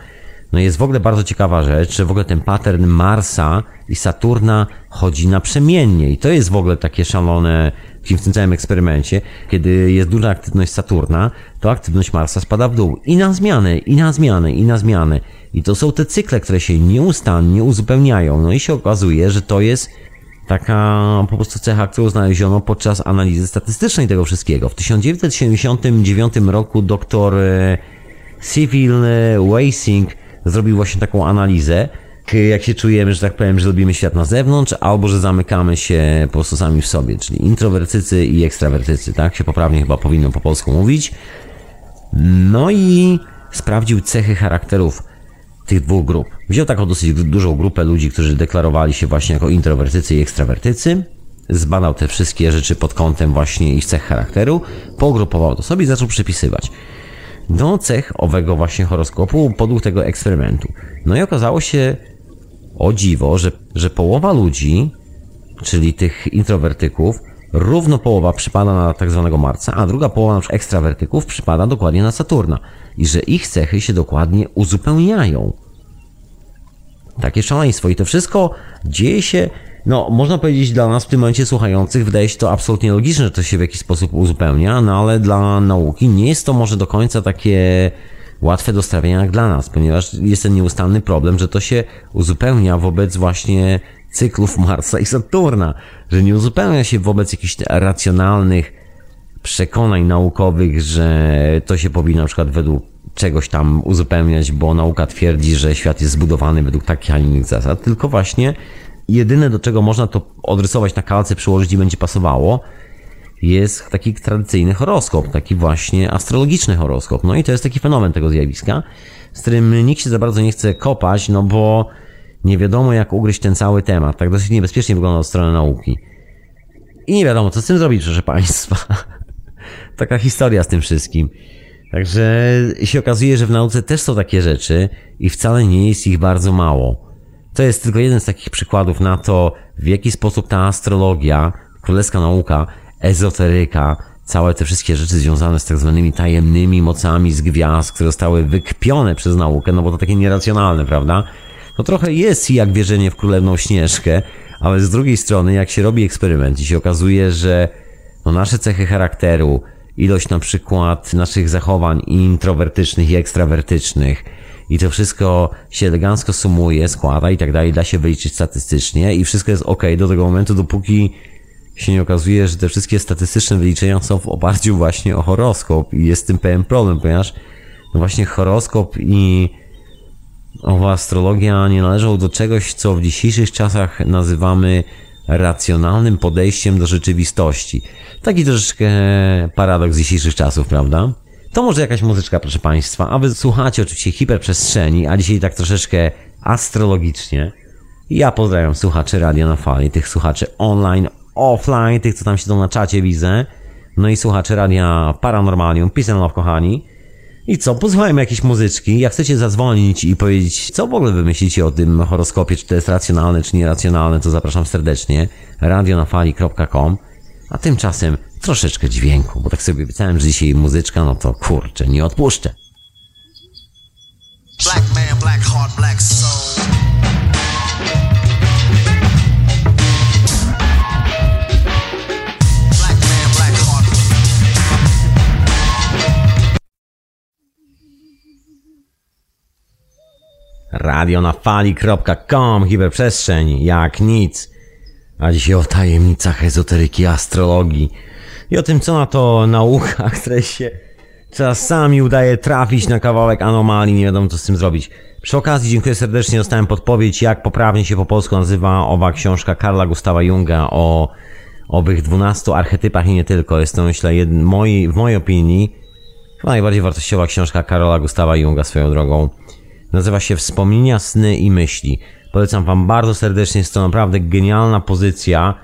[0.53, 4.67] No jest w ogóle bardzo ciekawa rzecz, że w ogóle ten pattern Marsa i Saturna
[4.89, 7.73] chodzi naprzemiennie i to jest w ogóle takie szalone
[8.05, 9.21] w tym całym eksperymencie,
[9.51, 13.01] kiedy jest duża aktywność Saturna, to aktywność Marsa spada w dół.
[13.05, 15.21] I na zmianę, i na zmianę, i na zmianę.
[15.55, 18.43] I to są te cykle, które się nieustannie uzupełniają.
[18.43, 19.91] No i się okazuje, że to jest
[20.47, 24.69] taka po prostu cecha, którą znaleziono podczas analizy statystycznej tego wszystkiego.
[24.69, 27.35] W 1979 roku dr
[28.53, 28.93] Civil
[29.51, 30.11] Wasing
[30.45, 31.89] zrobił właśnie taką analizę,
[32.51, 36.03] jak się czujemy, że tak powiem, że lubimy świat na zewnątrz, albo że zamykamy się
[36.27, 40.41] po prostu sami w sobie, czyli introwertycy i ekstrawertycy, tak się poprawnie chyba powinno po
[40.41, 41.13] polsku mówić.
[42.51, 43.19] No i
[43.53, 45.03] sprawdził cechy charakterów
[45.67, 46.27] tych dwóch grup.
[46.49, 51.05] Wziął taką dosyć dużą grupę ludzi, którzy deklarowali się właśnie jako introwertycy i ekstrawertycy,
[51.49, 54.61] zbadał te wszystkie rzeczy pod kątem właśnie ich cech charakteru,
[54.99, 56.71] pogrupował to sobie i zaczął przypisywać
[57.51, 60.73] do cech owego właśnie horoskopu podług tego eksperymentu.
[61.07, 61.97] No i okazało się,
[62.79, 64.91] o dziwo, że, że połowa ludzi,
[65.63, 67.17] czyli tych introwertyków,
[67.53, 72.03] równo połowa przypada na tak zwanego Marsa, a druga połowa na przykład ekstrawertyków przypada dokładnie
[72.03, 72.59] na Saturna.
[72.99, 75.53] I że ich cechy się dokładnie uzupełniają.
[77.21, 77.89] Takie szaleństwo.
[77.89, 78.51] I to wszystko
[78.85, 79.51] dzieje się,
[79.87, 83.31] no można powiedzieć dla nas w tym momencie słuchających, wydaje się to absolutnie logiczne, że
[83.31, 86.87] to się w jakiś sposób uzupełnia, no ale dla nauki nie jest to może do
[86.87, 87.91] końca takie
[88.43, 92.79] łatwe do strawienia jak dla nas, ponieważ jest ten nieustanny problem, że to się uzupełnia
[92.79, 93.81] wobec właśnie
[94.17, 95.75] cyklów Marsa i Saturna,
[96.13, 98.73] że nie uzupełnia się wobec jakichś racjonalnych
[99.43, 101.31] przekonań naukowych, że
[101.67, 102.83] to się powinno na przykład według
[103.15, 107.83] czegoś tam uzupełniać, bo nauka twierdzi, że świat jest zbudowany według takich, a innych zasad,
[107.83, 108.55] tylko właśnie
[109.09, 112.61] jedyne do czego można to odrysować na kalce, przyłożyć i będzie pasowało,
[113.43, 117.25] jest taki tradycyjny horoskop, taki właśnie astrologiczny horoskop.
[117.25, 118.83] No i to jest taki fenomen tego zjawiska,
[119.33, 121.89] z którym nikt się za bardzo nie chce kopać, no bo
[122.47, 124.17] nie wiadomo jak ugryźć ten cały temat.
[124.17, 125.99] Tak dosyć niebezpiecznie wygląda od strony nauki.
[127.07, 128.77] I nie wiadomo, co z tym zrobić, proszę Państwa.
[129.97, 131.31] Taka historia z tym wszystkim.
[131.93, 132.53] Także
[132.85, 134.89] się okazuje, że w nauce też są takie rzeczy
[135.19, 137.07] i wcale nie jest ich bardzo mało.
[137.55, 142.21] To jest tylko jeden z takich przykładów na to, w jaki sposób ta astrologia, królewska
[142.21, 142.67] nauka,
[143.01, 148.45] ezoteryka, całe te wszystkie rzeczy związane z tak zwanymi tajemnymi mocami z gwiazd, które zostały
[148.45, 151.25] wykpione przez naukę, no bo to takie nieracjonalne, prawda?
[151.77, 154.23] To trochę jest jak wierzenie w królewną Śnieżkę,
[154.61, 157.69] ale z drugiej strony, jak się robi eksperyment i się okazuje, że
[158.25, 159.63] no nasze cechy charakteru,
[159.97, 164.25] ilość na przykład naszych zachowań introwertycznych i ekstrawertycznych
[164.71, 169.25] i to wszystko się elegancko sumuje, składa i tak dalej, da się wyliczyć statystycznie i
[169.25, 171.13] wszystko jest ok do tego momentu, dopóki
[171.75, 176.07] się nie okazuje, że te wszystkie statystyczne wyliczenia są w oparciu właśnie o horoskop i
[176.07, 177.35] jest z tym pewien problem, ponieważ
[177.95, 179.51] no właśnie horoskop i
[180.63, 184.85] owa astrologia nie należą do czegoś, co w dzisiejszych czasach nazywamy
[185.29, 187.83] racjonalnym podejściem do rzeczywistości.
[188.23, 188.89] Taki troszeczkę
[189.55, 191.13] paradoks dzisiejszych czasów, prawda?
[191.53, 196.11] To może jakaś muzyczka, proszę Państwa, a Wy słuchacie oczywiście hiperprzestrzeni, a dzisiaj tak troszeczkę
[196.43, 197.53] astrologicznie.
[198.11, 202.69] Ja pozdrawiam słuchaczy Radia na Fali, tych słuchaczy online, offline, tych co tam siedzą na
[202.69, 203.47] czacie widzę,
[203.97, 206.96] no i słuchaczy Radia Paranormalium, Peace and Love, kochani.
[207.47, 208.99] I co, posłuchajmy jakieś muzyczki.
[208.99, 212.75] Jak chcecie zadzwonić i powiedzieć, co w ogóle wy myślicie o tym horoskopie, czy to
[212.75, 215.29] jest racjonalne, czy nieracjonalne, to zapraszam serdecznie.
[215.61, 216.99] radionafali.com
[217.51, 222.05] A tymczasem troszeczkę dźwięku, bo tak sobie obiecałem, że dzisiaj muzyczka, no to kurczę, nie
[222.05, 222.55] odpuszczę.
[224.65, 226.67] Black man, black heart, black soul.
[240.79, 241.35] Radio na
[242.69, 244.51] hiperprzestrzeń, jak nic.
[245.19, 247.93] A dzisiaj o tajemnicach ezoteryki, astrologii
[248.51, 250.71] i o tym, co na to nauka, które się
[251.33, 254.91] czasami udaje trafić na kawałek anomalii, nie wiadomo co z tym zrobić.
[255.23, 259.87] Przy okazji dziękuję serdecznie, dostałem podpowiedź, jak poprawnie się po polsku nazywa owa książka Karla
[259.87, 261.09] Gustawa Junga o
[261.69, 263.61] owych dwunastu archetypach i nie tylko.
[263.61, 265.77] Jest to, myślę, moi, w mojej opinii
[266.41, 269.29] chyba najbardziej wartościowa książka Karola Gustawa Junga swoją drogą.
[269.93, 272.01] Nazywa się Wspomnienia, sny i myśli.
[272.33, 275.55] Polecam Wam bardzo serdecznie, jest to naprawdę genialna pozycja.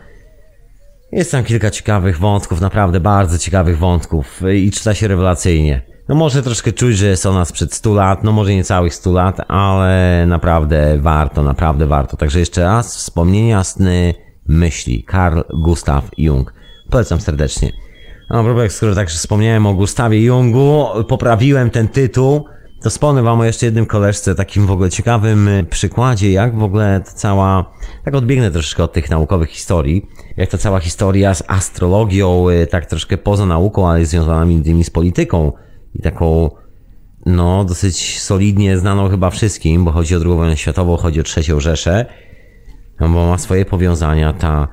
[1.13, 5.83] Jest tam kilka ciekawych wątków, naprawdę bardzo ciekawych wątków i czyta się rewelacyjnie.
[6.09, 9.13] No może troszkę czuć, że jest ona sprzed 100 lat, no może nie całych 100
[9.13, 12.17] lat, ale naprawdę warto, naprawdę warto.
[12.17, 14.15] Także jeszcze raz, wspomnienia, sny,
[14.49, 15.07] myśli.
[15.11, 16.55] Carl Gustav Jung.
[16.91, 17.73] Polecam serdecznie.
[18.31, 22.45] No, Robek, skoro tak wspomniałem o Gustawie Jungu, poprawiłem ten tytuł.
[22.83, 26.63] To wspomnę wam o jeszcze jednym koleżce, takim w ogóle ciekawym y, przykładzie, jak w
[26.63, 27.73] ogóle ta cała,
[28.05, 30.07] tak odbiegnę troszeczkę od tych naukowych historii,
[30.37, 34.85] jak ta cała historia z astrologią, y, tak troszkę poza nauką, ale związana między innymi
[34.85, 35.53] z polityką
[35.95, 36.51] i taką,
[37.27, 41.61] no, dosyć solidnie znaną chyba wszystkim, bo chodzi o II wojnę światową, chodzi o trzecią
[41.61, 42.07] Rzeszę,
[43.01, 44.69] no, bo ma swoje powiązania, ta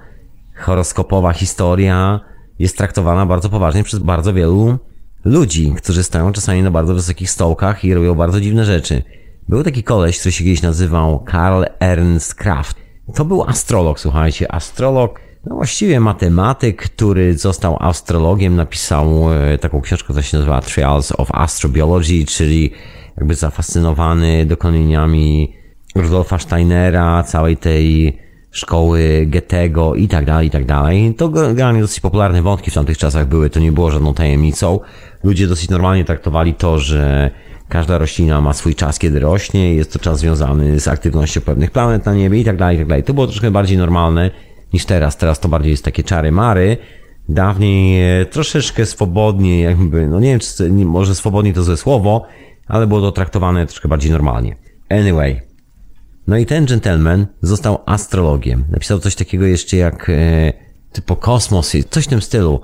[0.58, 2.20] horoskopowa historia
[2.60, 4.80] jest traktowana bardzo poważnie przez bardzo wielu
[5.26, 9.04] ludzi, którzy stoją czasami na bardzo wysokich stołkach i robią bardzo dziwne rzeczy.
[9.50, 12.78] Był taki koleś, który się kiedyś nazywał Karl Ernst Kraft.
[13.16, 20.04] To był astrolog, słuchajcie, astrolog, no właściwie matematyk, który został astrologiem, napisał e, taką książkę,
[20.04, 22.72] która się nazywa Trials of Astrobiology, czyli
[23.18, 25.54] jakby zafascynowany dokonaniami
[25.96, 28.18] Rudolfa Steinera, całej tej
[28.52, 31.14] szkoły Goethego i tak dalej, i tak dalej.
[31.18, 34.80] To generalnie dosyć popularne wątki w tamtych czasach były, to nie było żadną tajemnicą.
[35.24, 37.32] Ludzie dosyć normalnie traktowali to, że
[37.70, 42.06] Każda roślina ma swój czas, kiedy rośnie, jest to czas związany z aktywnością pewnych planet
[42.06, 43.04] na niebie i tak dalej, i tak dalej.
[43.04, 44.32] To było troszkę bardziej normalne
[44.74, 45.18] niż teraz.
[45.18, 46.78] Teraz to bardziej jest takie czary mary.
[47.30, 52.26] Dawniej e, troszeczkę swobodnie, jakby, no nie wiem, czy może swobodnie to złe słowo,
[52.68, 54.56] ale było to traktowane troszkę bardziej normalnie.
[54.90, 55.49] Anyway.
[56.30, 58.64] No i ten gentleman został astrologiem.
[58.72, 60.54] Napisał coś takiego jeszcze jak e,
[60.92, 62.62] typu kosmos, coś w tym stylu.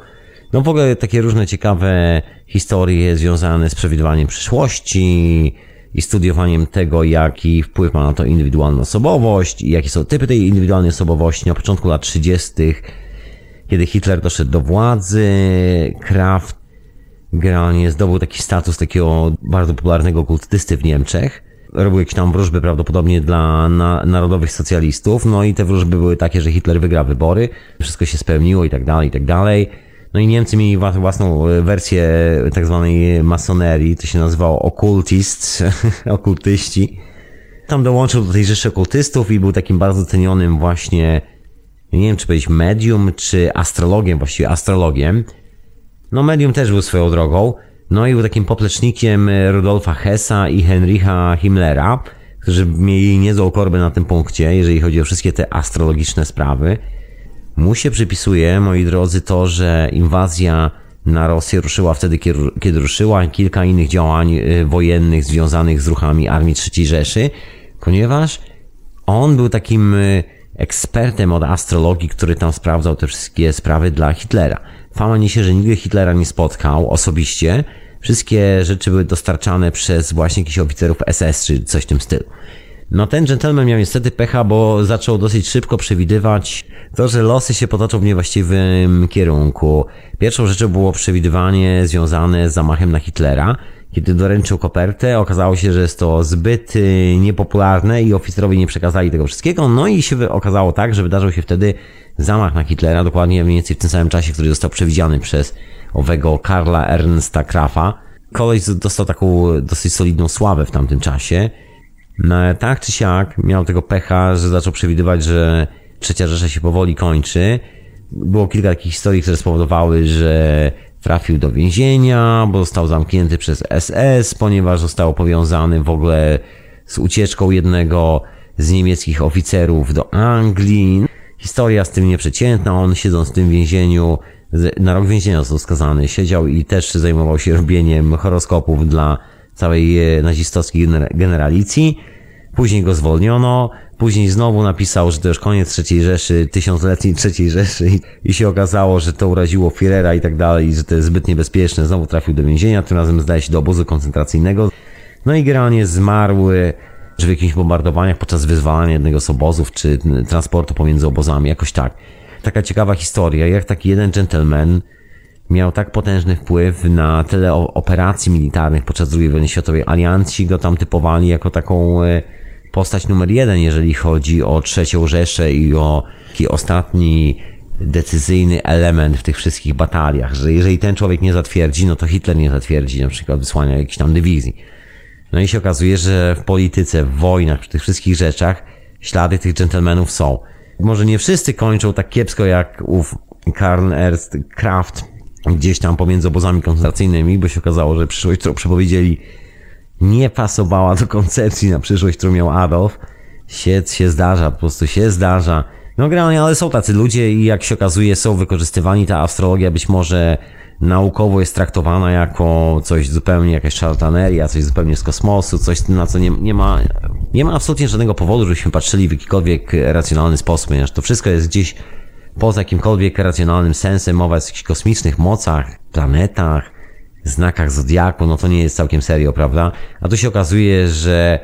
[0.53, 5.55] No w ogóle takie różne ciekawe historie związane z przewidywaniem przyszłości
[5.93, 10.47] i studiowaniem tego, jaki wpływ ma na to indywidualna osobowość i jakie są typy tej
[10.47, 11.47] indywidualnej osobowości.
[11.47, 12.53] Na początku lat 30.,
[13.67, 15.29] kiedy Hitler doszedł do władzy,
[16.01, 16.57] Kraft
[17.33, 21.44] generalnie zdobył taki status takiego bardzo popularnego kultysty w Niemczech.
[21.75, 26.41] Robił jakieś tam wróżby prawdopodobnie dla na, narodowych socjalistów, no i te wróżby były takie,
[26.41, 27.49] że Hitler wygra wybory,
[27.81, 29.69] wszystko się spełniło i tak dalej, i tak dalej.
[30.13, 32.09] No i Niemcy mieli własną e, wersję
[32.53, 35.63] tak zwanej masonerii, to się nazywało okultist,
[36.05, 36.99] okultyści.
[37.67, 41.21] Tam dołączył do tej rzeszy okultystów i był takim bardzo cenionym właśnie,
[41.93, 45.23] nie wiem czy powiedzieć medium, czy astrologiem, właściwie astrologiem.
[46.11, 47.53] No medium też był swoją drogą.
[47.89, 52.03] No i był takim poplecznikiem Rudolfa Hessa i Heinricha Himmlera,
[52.41, 56.77] którzy mieli niezłą korbę na tym punkcie, jeżeli chodzi o wszystkie te astrologiczne sprawy.
[57.55, 60.71] Mu się przypisuje, moi drodzy, to, że inwazja
[61.05, 62.17] na Rosję ruszyła wtedy,
[62.59, 67.29] kiedy ruszyła, kilka innych działań y, wojennych związanych z ruchami Armii III Rzeszy,
[67.79, 68.41] ponieważ
[69.05, 70.23] on był takim y,
[70.55, 74.59] ekspertem od astrologii, który tam sprawdzał te wszystkie sprawy dla Hitlera.
[74.95, 77.63] Fama niesie, że nigdy Hitlera nie spotkał osobiście.
[78.01, 82.23] Wszystkie rzeczy były dostarczane przez właśnie jakichś oficerów SS czy coś w tym stylu.
[82.91, 86.65] No ten gentleman miał niestety pecha, bo zaczął dosyć szybko przewidywać
[86.95, 89.85] to, że losy się potoczą w niewłaściwym kierunku.
[90.19, 93.55] Pierwszą rzeczą było przewidywanie związane z zamachem na Hitlera.
[93.95, 99.11] Kiedy doręczył kopertę, okazało się, że jest to zbyt y, niepopularne i oficerowie nie przekazali
[99.11, 99.69] tego wszystkiego.
[99.69, 101.73] No i się okazało tak, że wydarzył się wtedy
[102.17, 105.55] zamach na Hitlera, dokładnie mniej więcej w tym samym czasie, który został przewidziany przez
[105.93, 107.93] owego Karla Ernsta Krafa.
[108.33, 111.49] Koleś dostał taką dosyć solidną sławę w tamtym czasie.
[112.19, 115.67] No, tak czy siak miał tego pecha, że zaczął przewidywać, że
[115.99, 117.59] trzecia Rzesza się powoli kończy.
[118.11, 120.71] Było kilka takich historii, które spowodowały, że
[121.05, 126.39] trafił do więzienia, bo został zamknięty przez SS, ponieważ został powiązany w ogóle
[126.85, 128.21] z ucieczką jednego
[128.57, 131.05] z niemieckich oficerów do Anglii.
[131.37, 134.17] Historia z tym nieprzeciętna, on siedząc w tym więzieniu,
[134.77, 139.17] na rok więzienia został skazany, siedział i też zajmował się robieniem horoskopów dla
[139.53, 141.99] całej e, nazistowskiej generalicji.
[142.55, 147.89] Później go zwolniono, później znowu napisał, że to już koniec III Rzeszy, tysiącletniej III Rzeszy
[148.23, 151.87] i się okazało, że to uraziło Führera i tak dalej, że to jest zbyt niebezpieczne.
[151.87, 154.71] Znowu trafił do więzienia, tym razem zdaje się do obozu koncentracyjnego.
[155.25, 156.47] No i generalnie zmarł
[157.17, 161.93] czy w jakichś bombardowaniach podczas wyzwalania jednego z obozów, czy transportu pomiędzy obozami, jakoś tak.
[162.41, 164.81] Taka ciekawa historia, jak taki jeden gentleman
[165.49, 169.83] miał tak potężny wpływ na tyle operacji militarnych podczas II wojny światowej.
[169.85, 172.21] Alianci go tam typowali jako taką e,
[172.75, 177.41] postać numer jeden, jeżeli chodzi o trzecią Rzeszę i o taki ostatni
[177.79, 182.37] decyzyjny element w tych wszystkich bataliach, że jeżeli ten człowiek nie zatwierdzi, no to Hitler
[182.37, 184.55] nie zatwierdzi na przykład wysłania jakiejś tam dywizji.
[185.31, 188.63] No i się okazuje, że w polityce, w wojnach, w tych wszystkich rzeczach
[188.99, 190.39] ślady tych dżentelmenów są.
[190.79, 193.15] Może nie wszyscy kończą tak kiepsko jak ów
[193.53, 195.05] Karl Ernst Kraft
[195.45, 199.21] gdzieś tam pomiędzy obozami koncentracyjnymi, bo się okazało, że przyszłość, którą przepowiedzieli
[200.01, 202.99] nie pasowała do koncepcji na przyszłość, którą miał Adolf.
[203.47, 205.63] Się, się zdarza, po prostu się zdarza.
[205.97, 209.89] No generalnie, ale są tacy ludzie i jak się okazuje są wykorzystywani, ta astrologia być
[209.89, 210.37] może
[210.81, 216.19] naukowo jest traktowana jako coś zupełnie, jakaś szarlataneria, coś zupełnie z kosmosu, coś na co
[216.19, 216.79] nie, nie ma,
[217.33, 221.47] nie ma absolutnie żadnego powodu, żebyśmy patrzyli w jakikolwiek racjonalny sposób, ponieważ to wszystko jest
[221.47, 221.75] gdzieś
[222.39, 226.74] poza jakimkolwiek racjonalnym sensem, mowa jest o jakichś kosmicznych mocach, planetach,
[227.25, 229.71] znakach zodiaku, no to nie jest całkiem serio, prawda?
[230.01, 231.39] A tu się okazuje, że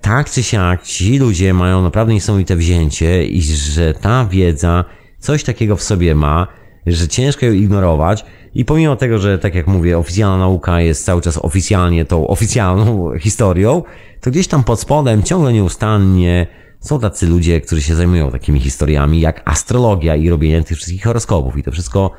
[0.00, 4.84] tak czy siak ci ludzie mają naprawdę niesamowite wzięcie i że ta wiedza
[5.18, 6.46] coś takiego w sobie ma,
[6.86, 11.22] że ciężko ją ignorować i pomimo tego, że tak jak mówię, oficjalna nauka jest cały
[11.22, 13.82] czas oficjalnie tą oficjalną historią,
[14.20, 16.46] to gdzieś tam pod spodem ciągle nieustannie
[16.80, 21.56] są tacy ludzie, którzy się zajmują takimi historiami jak astrologia i robienie tych wszystkich horoskopów
[21.56, 22.10] i to wszystko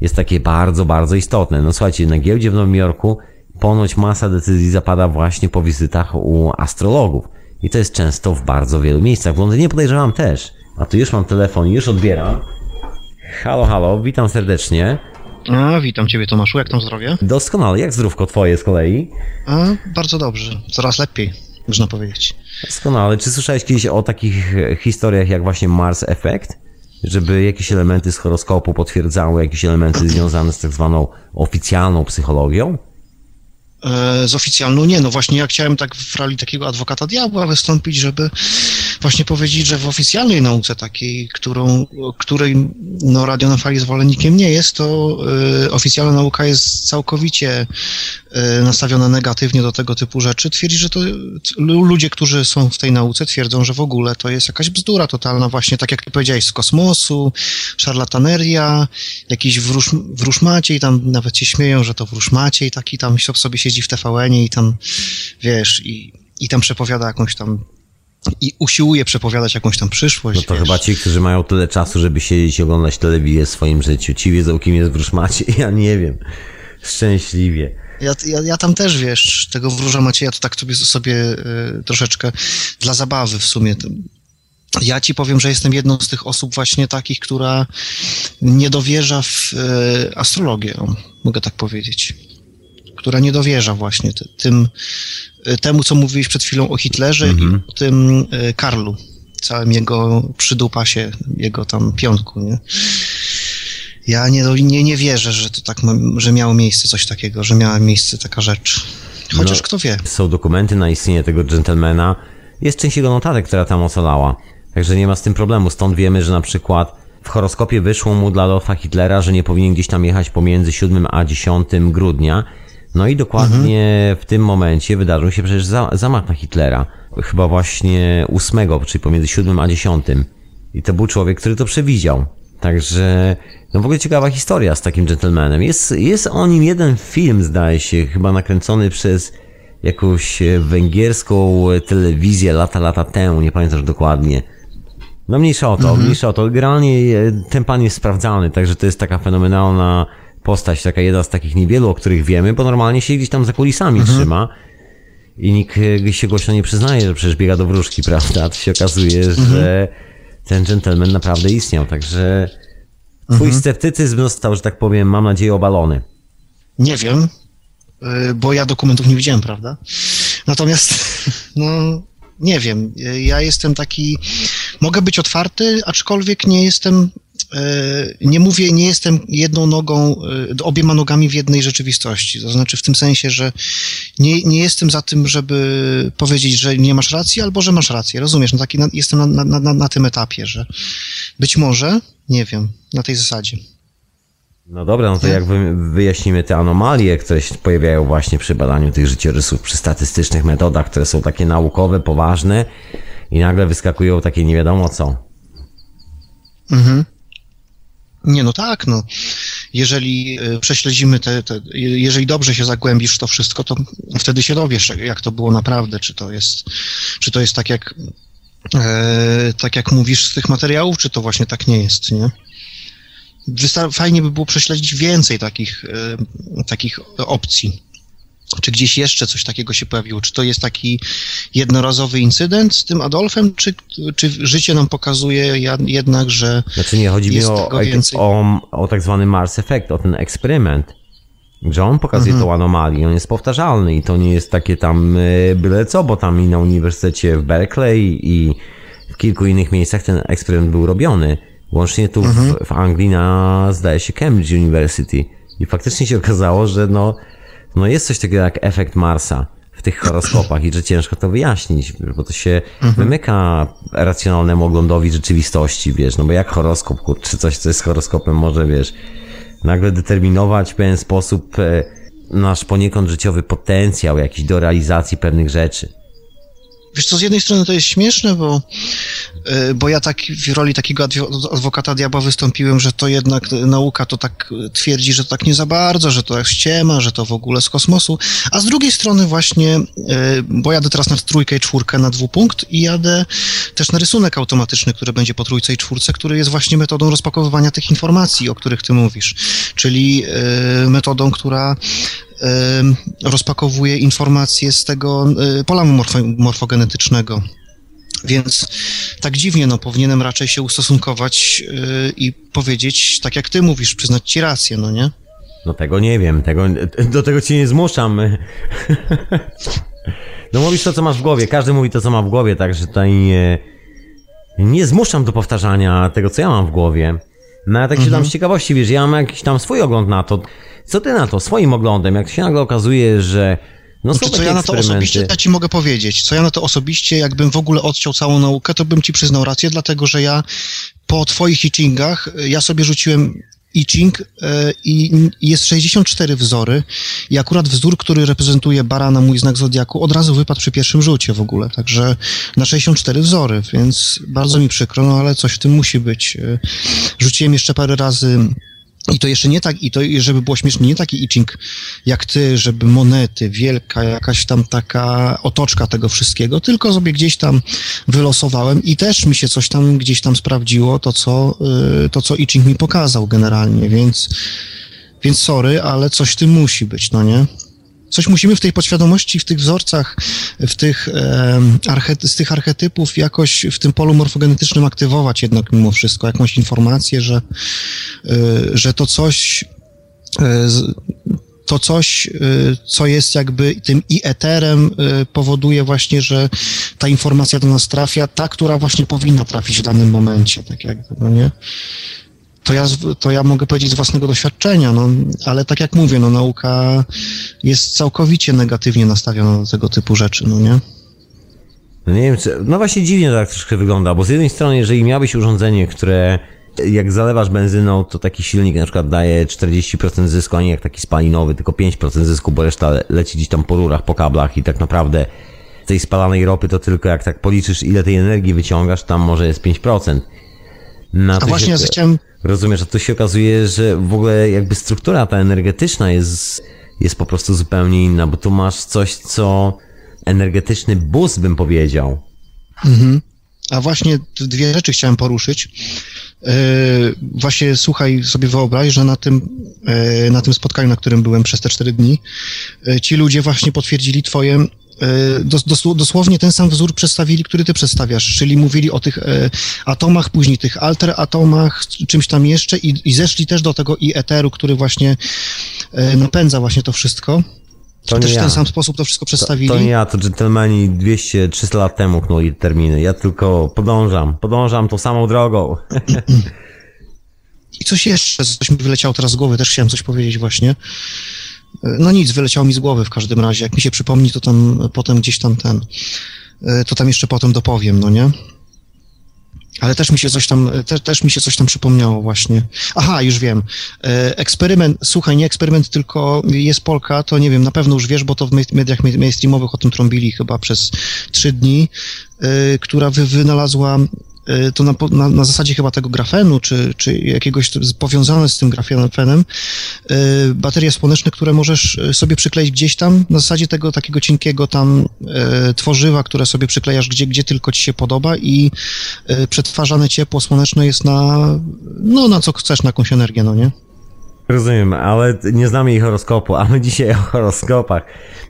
[0.00, 1.62] jest takie bardzo, bardzo istotne.
[1.62, 3.18] No słuchajcie, na giełdzie w Nowym Jorku
[3.60, 7.28] ponoć masa decyzji zapada właśnie po wizytach u astrologów.
[7.62, 9.34] I to jest często w bardzo wielu miejscach.
[9.34, 10.52] W Londynie podejrzewam też.
[10.78, 12.40] A tu już mam telefon, już odbieram.
[13.42, 14.98] Halo, halo, witam serdecznie.
[15.48, 17.16] A, witam Ciebie Tomaszu, jak tam zdrowie?
[17.22, 19.10] Doskonale, jak zdrówko twoje z kolei?
[19.46, 21.32] A, bardzo dobrze, coraz lepiej,
[21.68, 22.36] można powiedzieć.
[22.64, 23.16] Doskonale.
[23.16, 26.65] Czy słyszałeś kiedyś o takich historiach jak właśnie Mars Effect?
[27.06, 32.78] Żeby jakieś elementy z horoskopu potwierdzały jakieś elementy związane z tak zwaną oficjalną psychologią?
[33.84, 37.96] E, z oficjalną nie, no właśnie ja chciałem tak w roli takiego adwokata diabła wystąpić,
[37.96, 38.30] żeby
[39.00, 41.86] właśnie powiedzieć, że w oficjalnej nauce takiej, którą,
[42.18, 42.56] której
[43.02, 45.18] no, Radio na Fali zwolennikiem nie jest, to
[45.64, 47.66] y, oficjalna nauka jest całkowicie
[48.60, 50.50] y, nastawiona negatywnie do tego typu rzeczy.
[50.50, 51.00] Twierdzi, że to
[51.58, 55.48] ludzie, którzy są w tej nauce twierdzą, że w ogóle to jest jakaś bzdura totalna
[55.48, 57.32] właśnie, tak jak ty powiedziałeś, z kosmosu,
[57.76, 58.88] szarlataneria,
[59.30, 63.58] jakiś wróż, wróżmacie i tam nawet się śmieją, że to wróżmacie i taki tam sobie
[63.58, 64.76] siedzi w TVN-ie i tam,
[65.42, 67.64] wiesz, i, i tam przepowiada jakąś tam
[68.40, 70.40] i usiłuje przepowiadać jakąś tam przyszłość.
[70.40, 70.62] No to wiesz.
[70.62, 74.14] chyba ci, którzy mają tyle czasu, żeby siedzieć i oglądać telewizję w swoim życiu.
[74.14, 75.44] Ci wiedzą, kim jest Wróżmacie.
[75.58, 76.18] Ja nie wiem.
[76.82, 77.74] Szczęśliwie.
[78.00, 82.32] Ja, ja, ja tam też, wiesz, tego wróża Macieja to tak sobie, sobie y, troszeczkę
[82.80, 83.74] dla zabawy w sumie.
[84.82, 87.66] Ja ci powiem, że jestem jedną z tych osób właśnie takich, która
[88.42, 90.74] nie dowierza w y, astrologię,
[91.24, 92.14] mogę tak powiedzieć.
[92.96, 94.68] Która nie dowierza właśnie ty, tym,
[95.46, 97.62] y, temu, co mówiłeś przed chwilą o Hitlerze Mhm.
[97.66, 98.96] i o tym y, Karlu,
[99.42, 102.58] całym jego przydupasie, jego tam piątku, nie?
[104.06, 105.76] Ja nie, nie, nie wierzę, że to tak,
[106.16, 108.86] że miało miejsce coś takiego, że miała miejsce taka rzecz.
[109.36, 109.62] Chociaż No.
[109.64, 109.96] kto wie.
[110.04, 112.16] Są dokumenty na istnienie tego dżentelmena.
[112.60, 114.36] Jest część jego notatek, która tam ocalała.
[114.74, 115.70] Także nie ma z tym problemu.
[115.70, 119.74] Stąd wiemy, że na przykład w horoskopie wyszło mu dla Adolfa Hitlera, że nie powinien
[119.74, 122.44] gdzieś tam jechać pomiędzy 7 a 10 grudnia.
[122.96, 126.86] No i dokładnie w tym momencie wydarzył się przecież za, zamach na Hitlera.
[127.22, 130.06] Chyba właśnie 8, czyli pomiędzy 7 a 10.
[130.74, 132.24] I to był człowiek, który to przewidział.
[132.60, 133.36] Także,
[133.74, 135.62] no w ogóle ciekawa historia z takim gentlemanem.
[135.62, 139.32] Jest, jest o nim jeden film, zdaje się, chyba nakręcony przez
[139.82, 144.42] jakąś e, węgierską telewizję lata, lata temu, nie pamiętam już dokładnie.
[145.28, 146.44] No mniejsza o to, mniejsza o to.
[146.50, 150.06] Generalnie e, ten pan jest sprawdzalny, także to jest taka fenomenalna
[150.46, 153.52] postać, taka jedna z takich niewielu, o których wiemy, bo normalnie się gdzieś tam za
[153.52, 154.48] kulisami trzyma
[155.38, 158.44] i nikt e, się głośno nie przyznaje, że przecież biega do wróżki, prawda?
[158.44, 159.88] A to się okazuje, że
[160.44, 162.50] ten gentleman naprawdę istniał, także
[163.34, 166.02] twój sceptycyzm został, że tak powiem, mam nadzieję, obalony.
[166.78, 167.28] Nie wiem,
[168.30, 169.76] y, bo ja dokumentów nie widziałem, prawda?
[170.46, 170.94] Natomiast,
[171.56, 171.66] no,
[172.40, 172.92] nie wiem.
[173.00, 174.18] y, Ja jestem taki.
[174.80, 177.10] Mogę być otwarty, aczkolwiek nie jestem.
[177.54, 180.16] Y, Nie mówię, nie jestem jedną nogą,
[180.60, 182.40] y, obiema nogami w jednej rzeczywistości.
[182.42, 183.52] To znaczy w tym sensie, że
[184.18, 188.20] nie, nie jestem za tym, żeby powiedzieć, że nie masz racji, albo że masz rację.
[188.20, 188.52] Rozumiesz?
[188.52, 190.66] No taki na, jestem na, na, na, tym etapie, że
[191.40, 193.56] być może, nie wiem, na tej zasadzie.
[194.66, 198.92] No dobra, no to jak wy- wyjaśnimy te anomalie, które się pojawiają właśnie przy badaniu
[198.92, 202.64] tych życiorysów, przy statystycznych metodach, które są takie naukowe, poważne
[203.30, 205.16] i nagle wyskakują takie nie wiadomo co.
[208.26, 209.02] Nie, no tak, no.
[209.72, 213.76] Jeżeli y, prześledzimy te, te, jeżeli dobrze się zagłębisz w to wszystko, to
[214.18, 216.64] wtedy się dowiesz, jak to było naprawdę, czy to jest,
[217.20, 217.94] czy to jest tak jak,
[218.74, 222.30] e, tak jak mówisz z tych materiałów, czy to właśnie tak nie jest, nie?
[223.92, 227.82] Fajnie by było prześledzić więcej takich, e, takich opcji.
[228.60, 230.20] Czy gdzieś jeszcze coś takiego się pojawiło?
[230.20, 231.00] Czy to jest taki
[231.54, 233.74] jednorazowy incydent z tym Adolfem, czy,
[234.16, 237.70] czy życie nam pokazuje jednak, że Znaczy nie, chodzi mi o,
[238.14, 240.94] o, o tak zwany Mars Effect, o ten eksperyment,
[241.62, 242.48] że on pokazuje Mhm.
[242.48, 246.16] tą anomalię, on jest powtarzalny i to nie jest takie tam e, byle co, bo
[246.16, 248.54] tam i na uniwersytecie w Berkeley i
[249.12, 251.38] w kilku innych miejscach ten eksperyment był robiony.
[251.72, 252.54] Łącznie tu Mhm.
[252.54, 255.24] w, w Anglii na, zdaje się, Cambridge University.
[255.60, 257.16] I faktycznie się okazało, że no,
[257.76, 261.92] no jest coś takiego jak efekt Marsa w tych horoskopach i że ciężko to wyjaśnić,
[262.16, 262.94] bo to się Mhm.
[262.94, 268.66] wymyka racjonalnemu oglądowi rzeczywistości, wiesz, no bo jak horoskop, czy coś, co jest horoskopem może,
[268.66, 268.92] wiesz,
[269.64, 271.84] nagle determinować w pewien sposób e,
[272.30, 275.92] nasz poniekąd życiowy potencjał jakiś do realizacji pewnych rzeczy.
[276.96, 278.60] Wiesz co, z jednej strony to jest śmieszne, bo,
[279.74, 284.18] bo ja tak w roli takiego adwo- adwokata diabła wystąpiłem, że to jednak nauka to
[284.18, 287.24] tak y, twierdzi, że to tak nie za bardzo, że to jest ściema, że to
[287.24, 288.18] w ogóle z kosmosu,
[288.50, 289.82] a z drugiej strony właśnie, y,
[290.42, 293.26] bo jadę teraz na trójkę i czwórkę na dwupunkt i jadę
[293.74, 297.70] też na rysunek automatyczny, który będzie po trójce i czwórce, który jest właśnie metodą rozpakowywania
[297.70, 299.34] tych informacji, o których ty mówisz,
[299.74, 300.24] czyli
[300.84, 301.76] y, metodą, która
[303.22, 305.26] rozpakowuje informacje z tego
[305.60, 307.42] y, pola morfo, morfogenetycznego.
[308.24, 308.68] Więc
[309.20, 314.30] tak dziwnie, no, powinienem raczej się ustosunkować y, i powiedzieć, tak jak ty mówisz, przyznać
[314.30, 315.10] ci rację, no nie?
[315.66, 316.66] No tego nie wiem, tego,
[317.10, 318.20] do tego cię nie zmuszam.
[320.52, 321.46] No mówisz to, co masz w głowie.
[321.46, 323.58] Każdy mówi to, co ma w głowie, także tutaj nie,
[324.58, 327.18] nie zmuszam do powtarzania tego, co ja mam w głowie.
[327.66, 328.22] No ja tak się mhm.
[328.22, 330.42] dam z ciekawości, wiesz, ja mam jakiś tam swój ogląd na to.
[330.84, 333.58] Co ty na to, swoim oglądem, jak się nagle okazuje, że
[334.06, 336.22] no znaczy, co ja na to osobiście ja ci mogę powiedzieć?
[336.22, 339.44] Co ja na to osobiście, jakbym w ogóle odciął całą naukę, to bym ci przyznał
[339.44, 340.42] rację, dlatego że ja
[341.06, 343.42] po twoich teachingach, ja sobie rzuciłem
[343.76, 346.82] i Ching e, i jest 64 wzory
[347.30, 351.32] i akurat wzór, który reprezentuje barana, mój znak zodiaku, od razu wypadł przy pierwszym rzucie
[351.32, 352.16] w ogóle, także
[352.56, 356.36] na 64 wzory, więc bardzo mi przykro, no ale coś w tym musi być.
[356.36, 356.58] E,
[357.18, 358.48] rzuciłem jeszcze parę razy
[359.12, 361.58] i to jeszcze nie tak, i to, żeby było śmiesznie, nie taki itching
[362.06, 367.62] jak ty, żeby monety, wielka jakaś tam taka otoczka tego wszystkiego, tylko sobie gdzieś tam
[368.08, 371.58] wylosowałem i też mi się coś tam gdzieś tam sprawdziło, to co,
[372.04, 374.28] y, to co itching mi pokazał generalnie, więc,
[375.22, 377.46] więc sorry, ale coś w tym musi być, no nie?
[378.10, 380.16] Coś musimy w tej podświadomości, w tych wzorcach,
[380.60, 386.26] w tych, e, z tych archetypów jakoś w tym polu morfogenetycznym aktywować jednak mimo wszystko,
[386.26, 388.32] jakąś informację, że, e,
[388.72, 389.64] że to coś,
[390.40, 390.68] e,
[391.66, 392.30] to coś, e,
[392.86, 396.48] co jest jakby tym i eterem e, powoduje właśnie, że
[396.98, 401.14] ta informacja do nas trafia, ta, która właśnie powinna trafić w danym momencie, tak jakby,
[401.20, 401.50] no nie?
[402.66, 402.86] To ja,
[403.20, 405.08] to ja mogę powiedzieć z własnego doświadczenia, no,
[405.44, 407.04] ale tak jak mówię, no, nauka
[407.62, 410.78] jest całkowicie negatywnie nastawiona do tego typu rzeczy, no nie?
[412.06, 414.76] No nie wiem, czy, no właśnie dziwnie to tak troszkę wygląda, bo z jednej strony,
[414.76, 416.38] jeżeli miałbyś urządzenie, które
[416.88, 421.00] jak zalewasz benzyną, to taki silnik na przykład daje 40% zysku, a nie jak taki
[421.00, 424.80] spalinowy, tylko 5% zysku, bo reszta leci gdzieś tam po rurach, po kablach i tak
[424.80, 425.26] naprawdę
[425.86, 429.62] tej spalanej ropy to tylko jak tak policzysz, ile tej energii wyciągasz, tam może jest
[429.62, 430.20] 5%.
[431.12, 432.18] Na A właśnie ja chciałem...
[432.46, 436.62] Rozumiesz, a tu się okazuje, że w ogóle jakby struktura ta energetyczna jest,
[437.00, 439.78] jest po prostu zupełnie inna, bo tu masz coś, co
[440.24, 442.22] energetyczny bus bym powiedział.
[442.84, 443.20] Mhm.
[443.70, 445.68] A właśnie dwie rzeczy chciałem poruszyć.
[446.42, 446.52] Yy,
[447.32, 449.48] właśnie słuchaj, sobie wyobraź, że na tym,
[450.24, 452.18] yy, na tym spotkaniu, na którym byłem przez te cztery dni,
[452.86, 454.66] yy, ci ludzie właśnie potwierdzili twoje
[455.96, 459.50] dosłownie ten sam wzór przedstawili, który ty przedstawiasz, czyli mówili o tych e,
[459.84, 464.18] atomach, później tych alter atomach, czymś tam jeszcze i, i zeszli też do tego i
[464.18, 465.16] eteru, który właśnie
[465.92, 467.42] e, napędza właśnie to wszystko.
[468.06, 469.68] To też w ten sam sposób to wszystko przedstawili.
[469.68, 473.00] To, to nie ja, to dżentelmeni 200-300 lat temu knuli terminy.
[473.00, 475.76] Ja tylko podążam, podążam tą samą drogą.
[477.80, 480.76] I coś jeszcze, coś mi wyleciało teraz z głowy, też chciałem coś powiedzieć właśnie.
[481.82, 483.64] No nic, wyleciało mi z głowy w każdym razie.
[483.64, 485.80] Jak mi się przypomni, to tam potem gdzieś tam ten,
[486.62, 488.30] e, to tam jeszcze potem dopowiem, no nie?
[489.80, 492.62] Ale też mi się coś tam, te, też mi się coś tam przypomniało właśnie.
[492.94, 493.62] Aha, już wiem.
[494.04, 498.24] E, eksperyment, słuchaj, nie eksperyment, tylko jest Polka, to nie wiem, na pewno już wiesz,
[498.24, 500.90] bo to w mediach mainstreamowych o tym trąbili chyba przez
[501.32, 501.88] trzy dni,
[502.40, 503.98] e, która wy, wynalazła
[504.74, 509.44] to na, na, na, zasadzie chyba tego grafenu, czy, czy jakiegoś powiązane z tym grafenem,
[510.10, 514.66] y, baterie słoneczne, które możesz y, sobie przykleić gdzieś tam, na zasadzie tego takiego cienkiego
[514.66, 515.08] tam
[515.76, 518.70] tworzywa, które sobie przyklejasz gdzie, gdzie tylko ci się podoba i
[519.50, 521.48] przetwarzane ciepło słoneczne jest na,
[522.00, 523.70] no na co chcesz, na jakąś energię, no nie?
[524.48, 528.02] Rozumiem, ale nie znamy ich horoskopu, a my dzisiaj o horoskopach.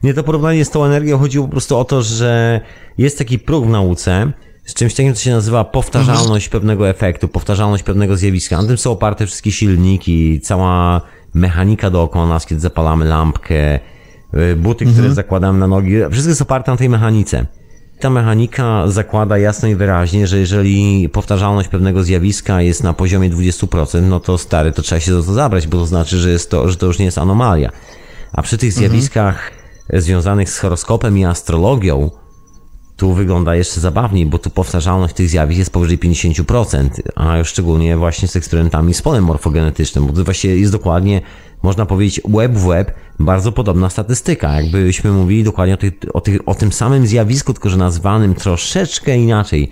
[0.02, 2.60] Nie, to porównanie z tą energią chodziło po prostu o to, że
[2.98, 4.32] jest taki próg w nauce,
[4.66, 8.62] z czymś takim, co się nazywa powtarzalność pewnego efektu, powtarzalność pewnego zjawiska.
[8.62, 11.00] Na tym są oparte wszystkie silniki, cała
[11.34, 13.78] mechanika dookoła nas, kiedy zapalamy lampkę,
[14.34, 14.92] y, buty, mhm.
[14.92, 15.94] które zakładamy na nogi.
[16.10, 17.46] Wszystko jest oparte na tej mechanice.
[18.00, 24.02] Ta mechanika zakłada jasno i wyraźnie, że jeżeli powtarzalność pewnego zjawiska jest na poziomie 20%,
[24.02, 26.68] no to stary, to trzeba się za to zabrać, bo to znaczy, że, jest to,
[26.68, 27.70] że to już nie jest anomalia.
[28.32, 28.90] A przy tych mhm.
[28.90, 30.02] zjawiskach mhm.
[30.02, 32.10] związanych z horoskopem i astrologią,
[32.96, 37.96] tu wygląda jeszcze zabawniej, bo tu powtarzalność tych zjawisk jest powyżej 50%, a już szczególnie
[37.96, 41.20] właśnie z eksperymentami z polem morfogenetycznym, bo to właśnie jest dokładnie,
[41.62, 44.60] można powiedzieć, web w web, bardzo podobna statystyka.
[44.60, 49.18] Jakbyśmy mówili dokładnie o, tych, o, tych, o tym samym zjawisku, tylko że nazwanym troszeczkę
[49.18, 49.70] inaczej.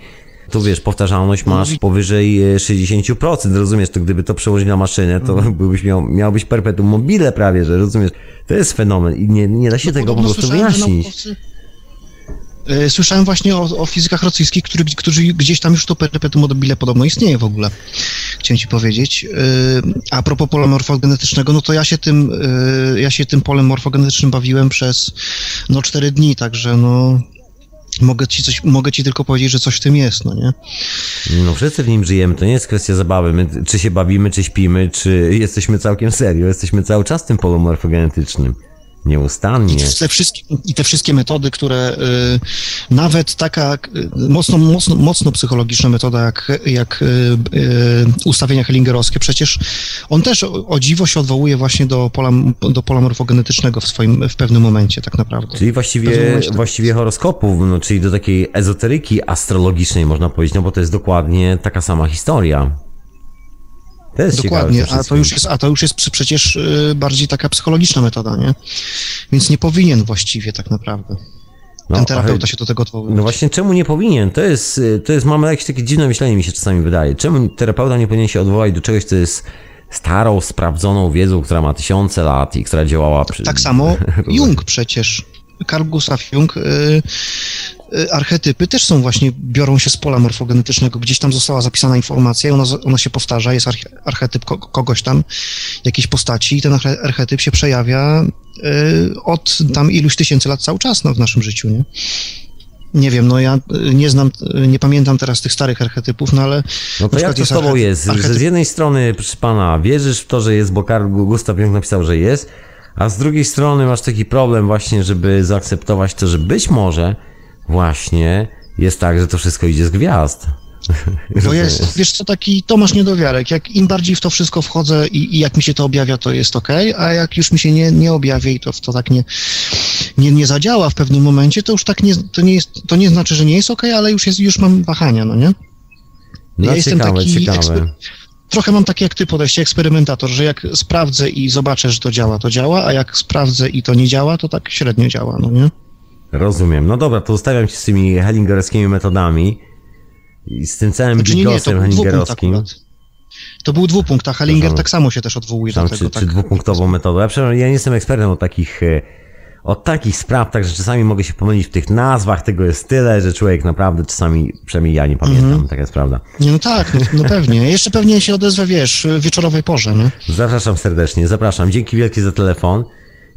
[0.51, 5.53] Tu wiesz, powtarzalność masz powyżej 60%, rozumiesz, to gdyby to przełożyć na maszynę, to mhm.
[5.53, 8.11] byłbyś miał, miałbyś perpetuum mobile prawie, że rozumiesz.
[8.47, 11.27] To jest fenomen i nie, nie da się no, tego po prostu wyjaśnić.
[12.67, 14.63] E, słyszałem właśnie o, o fizykach rosyjskich,
[14.97, 17.69] którzy gdzieś tam już to perpetuum mobile podobno istnieje w ogóle.
[18.39, 19.25] Chciałem ci powiedzieć.
[19.25, 19.37] E,
[20.11, 22.31] a propos pola morfogenetycznego, no to ja się tym,
[22.95, 25.11] e, ja się tym polem morfogenetycznym bawiłem przez
[25.69, 27.21] no cztery dni, także no
[28.01, 30.53] mogę ci, coś, mogę ci tylko powiedzieć, że coś w tym jest, no nie?
[31.43, 34.43] No wszyscy w nim żyjemy, to nie jest kwestia zabawy, my, czy się bawimy, czy
[34.43, 38.55] śpimy, czy jesteśmy całkiem serio, jesteśmy cały czas tym polem morfogenetycznym.
[39.05, 39.75] Nieustannie.
[39.75, 41.97] I te wszystkie, i te wszystkie metody, które
[42.89, 49.19] y, nawet taka y, mocno, mocno, mocno psychologiczna metoda jak, jak y, y ustawienia hellingerowskie,
[49.19, 49.59] przecież
[50.09, 52.31] on też o, o, dziwo się odwołuje właśnie do pola,
[52.71, 55.57] do pola morfogenetycznego w swoim, w pewnym momencie tak naprawdę.
[55.57, 60.71] Czyli właściwie, tak właściwie horoskopów, no, czyli do takiej ezoteryki astrologicznej można powiedzieć, no bo
[60.71, 62.84] to jest dokładnie taka sama historia.
[64.15, 67.49] To jest Dokładnie, a to, już jest, a to już jest przecież y, bardziej taka
[67.49, 68.55] psychologiczna metoda, nie?
[69.31, 71.15] Więc nie powinien właściwie tak naprawdę.
[71.89, 73.15] No, Ten terapeuta się do tego odwołuje.
[73.15, 74.31] No właśnie, czemu nie powinien?
[74.31, 77.15] To jest, y, to jest, mamy jakieś takie dziwne myślenie, mi się czasami wydaje.
[77.15, 79.43] Czemu terapeuta nie powinien się odwołać do czegoś, co jest
[79.89, 83.43] starą, sprawdzoną wiedzą, która ma tysiące lat i która działała przy...
[83.43, 83.97] Tak samo
[84.27, 85.25] Jung przecież.
[85.67, 87.01] Karl Gustav Jung, y,
[88.11, 92.53] archetypy też są właśnie, biorą się z pola morfogenetycznego, gdzieś tam została zapisana informacja i
[92.53, 93.67] ona, ona się powtarza, jest
[94.05, 95.23] archetyp kogoś tam,
[95.85, 96.73] jakiejś postaci i ten
[97.03, 98.25] archetyp się przejawia
[98.57, 101.83] y, od tam iluś tysięcy lat cały czas no, w naszym życiu, nie?
[102.93, 103.59] Nie wiem, no ja
[103.93, 104.31] nie znam,
[104.67, 106.63] nie pamiętam teraz tych starych archetypów, no ale...
[107.01, 108.09] No to jak to z tobą jest?
[108.09, 108.31] Archetyp...
[108.31, 111.73] Że z jednej strony, proszę pana, wierzysz w to, że jest, bo Karl Gustav Jung
[111.73, 112.49] napisał, że jest,
[112.95, 117.15] a z drugiej strony masz taki problem właśnie, żeby zaakceptować to, że być może
[117.69, 118.47] właśnie
[118.77, 120.47] jest tak, że to wszystko idzie z gwiazd.
[121.43, 125.35] To jest, wiesz co, taki Tomasz Niedowiarek, jak im bardziej w to wszystko wchodzę i,
[125.35, 126.67] i jak mi się to objawia, to jest ok,
[126.97, 129.23] a jak już mi się nie, nie objawia i to, to tak nie,
[130.17, 133.09] nie, nie zadziała w pewnym momencie, to już tak nie, to nie jest, to nie
[133.09, 135.51] znaczy, że nie jest ok, ale już jest, już mam wahania, no nie?
[136.57, 137.91] No ja ciekawe, jestem taki ciekawe
[138.49, 142.39] trochę mam takie jak ty podejście, eksperymentator, że jak sprawdzę i zobaczę, że to działa,
[142.39, 145.69] to działa, a jak sprawdzę i to nie działa, to tak średnio działa, no nie?
[146.37, 146.87] Rozumiem.
[146.87, 149.59] No dobra, to zostawiam się z tymi hellingerowskimi metodami
[150.47, 152.63] i z tym całym znaczy, bigosem hellingerowskim.
[153.63, 155.95] To był dwupunkt, a Hellinger tak samo się też odwołuje do tego.
[155.97, 156.23] Czy, tak.
[156.23, 157.19] czy dwupunktową metodą.
[157.19, 159.01] Ja, ja nie jestem ekspertem od takich e,
[159.65, 163.33] od takich spraw, także czasami mogę się pomylić w tych nazwach, tego jest tyle, że
[163.33, 165.69] człowiek naprawdę czasami, przynajmniej ja nie pamiętam, mm -hmm.
[165.69, 166.19] tak jest prawda.
[166.39, 167.71] No tak, no, no pewnie.
[167.71, 170.11] Jeszcze pewnie się odezwę, wiesz, w wieczorowej porze, nie?
[170.35, 171.71] Zapraszam serdecznie, zapraszam.
[171.71, 172.83] Dzięki wielkie za telefon.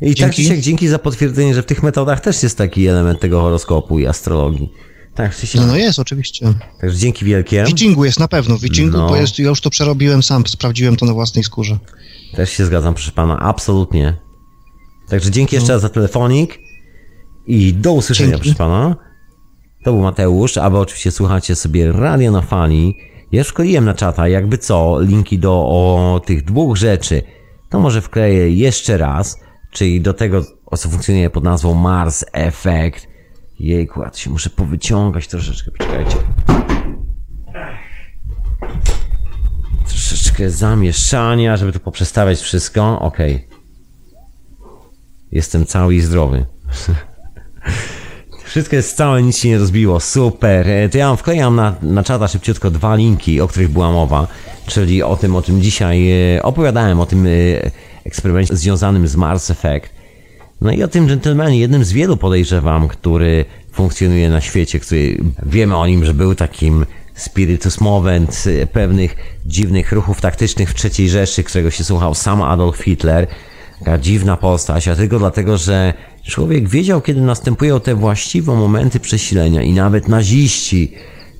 [0.01, 0.49] I dzięki.
[0.49, 4.07] tak dzięki za potwierdzenie, że w tych metodach też jest taki element tego horoskopu i
[4.07, 4.73] astrologii.
[5.15, 6.55] Tak, No, no jest, oczywiście.
[6.81, 7.65] Także dzięki wielkie.
[7.65, 9.09] W witchingu jest na pewno, w witchingu, no.
[9.09, 11.79] bo jest, ja już to przerobiłem sam, sprawdziłem to na własnej skórze.
[12.37, 14.17] Też się zgadzam, proszę pana, absolutnie.
[15.09, 16.59] Także dzięki jeszcze raz za telefonik
[17.47, 18.43] i do usłyszenia, dzięki.
[18.43, 18.97] proszę pana.
[19.85, 22.95] To był Mateusz, a wy oczywiście słuchacie sobie radio na fali.
[23.33, 27.23] Ja szkoliłem na czata, jakby co, linki do o, tych dwóch rzeczy,
[27.71, 29.37] to może wkleję jeszcze raz,
[29.71, 33.07] czyli do tego, o co funkcjonuje pod nazwą Mars Effect.
[33.61, 36.17] Jejku, ja się muszę powyciągać troszeczkę, poczekajcie.
[39.87, 43.01] Troszeczkę zamieszania, żeby tu poprzestawiać wszystko.
[43.01, 43.41] Okay.
[45.33, 46.47] Jestem cały i zdrowy.
[48.45, 50.01] Wszystko jest całe, nic się nie rozbiło.
[50.01, 50.69] Super.
[50.69, 54.27] E, to ja wklejam na, na czata szybciutko dwa linki, o których była mowa,
[54.67, 57.31] czyli o tym, o czym dzisiaj e, opowiadałem, o tym e,
[58.09, 59.89] eksperymencie związanym z Mars Effect.
[60.61, 65.77] No i o tym gentlemanie, jednym z wielu podejrzewam, który funkcjonuje na świecie, który wiemy
[65.77, 69.17] o nim, że był takim spiritus movent pewnych
[69.47, 73.27] dziwnych ruchów taktycznych w III Rzeszy, którego się słuchał sam Adolf Hitler
[73.79, 75.95] taka dziwna postać, a tylko dlatego, że
[76.27, 80.93] człowiek wiedział, kiedy następują te właściwe momenty przesilenia i nawet naziści,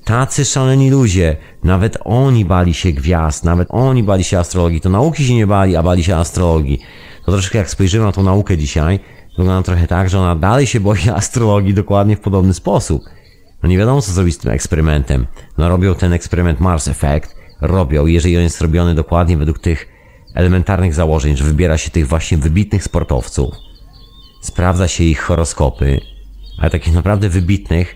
[0.03, 5.25] tacy szaleni ludzie, nawet oni bali się gwiazd, nawet oni bali się astrologii, to nauki
[5.25, 6.79] się nie bali, a bali się astrologii.
[7.25, 8.99] To troszkę jak spojrzymy na tą naukę dzisiaj,
[9.37, 13.03] wygląda trochę tak, że ona dalej się boi astrologii dokładnie w podobny sposób.
[13.63, 15.27] No nie wiadomo, co zrobić z tym eksperymentem.
[15.57, 19.87] No robią ten eksperyment Mars Effect, robią, jeżeli on jest robiony dokładnie według tych
[20.35, 23.55] elementarnych założeń, że wybiera się tych właśnie wybitnych sportowców,
[24.41, 26.01] sprawdza się ich horoskopy,
[26.57, 27.95] ale takich naprawdę wybitnych,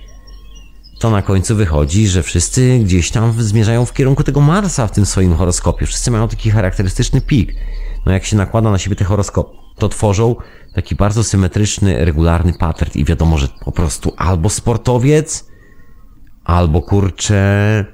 [1.04, 5.06] to na końcu wychodzi, że wszyscy gdzieś tam zmierzają w kierunku tego Marsa w tym
[5.06, 5.86] swoim horoskopie.
[5.86, 7.56] Wszyscy mają taki charakterystyczny pik.
[8.06, 10.36] No jak się nakłada na siebie te horoskopy, to tworzą
[10.76, 15.46] taki bardzo symetryczny, regularny pattern i wiadomo, że po prostu albo sportowiec,
[16.44, 17.86] albo kurcze,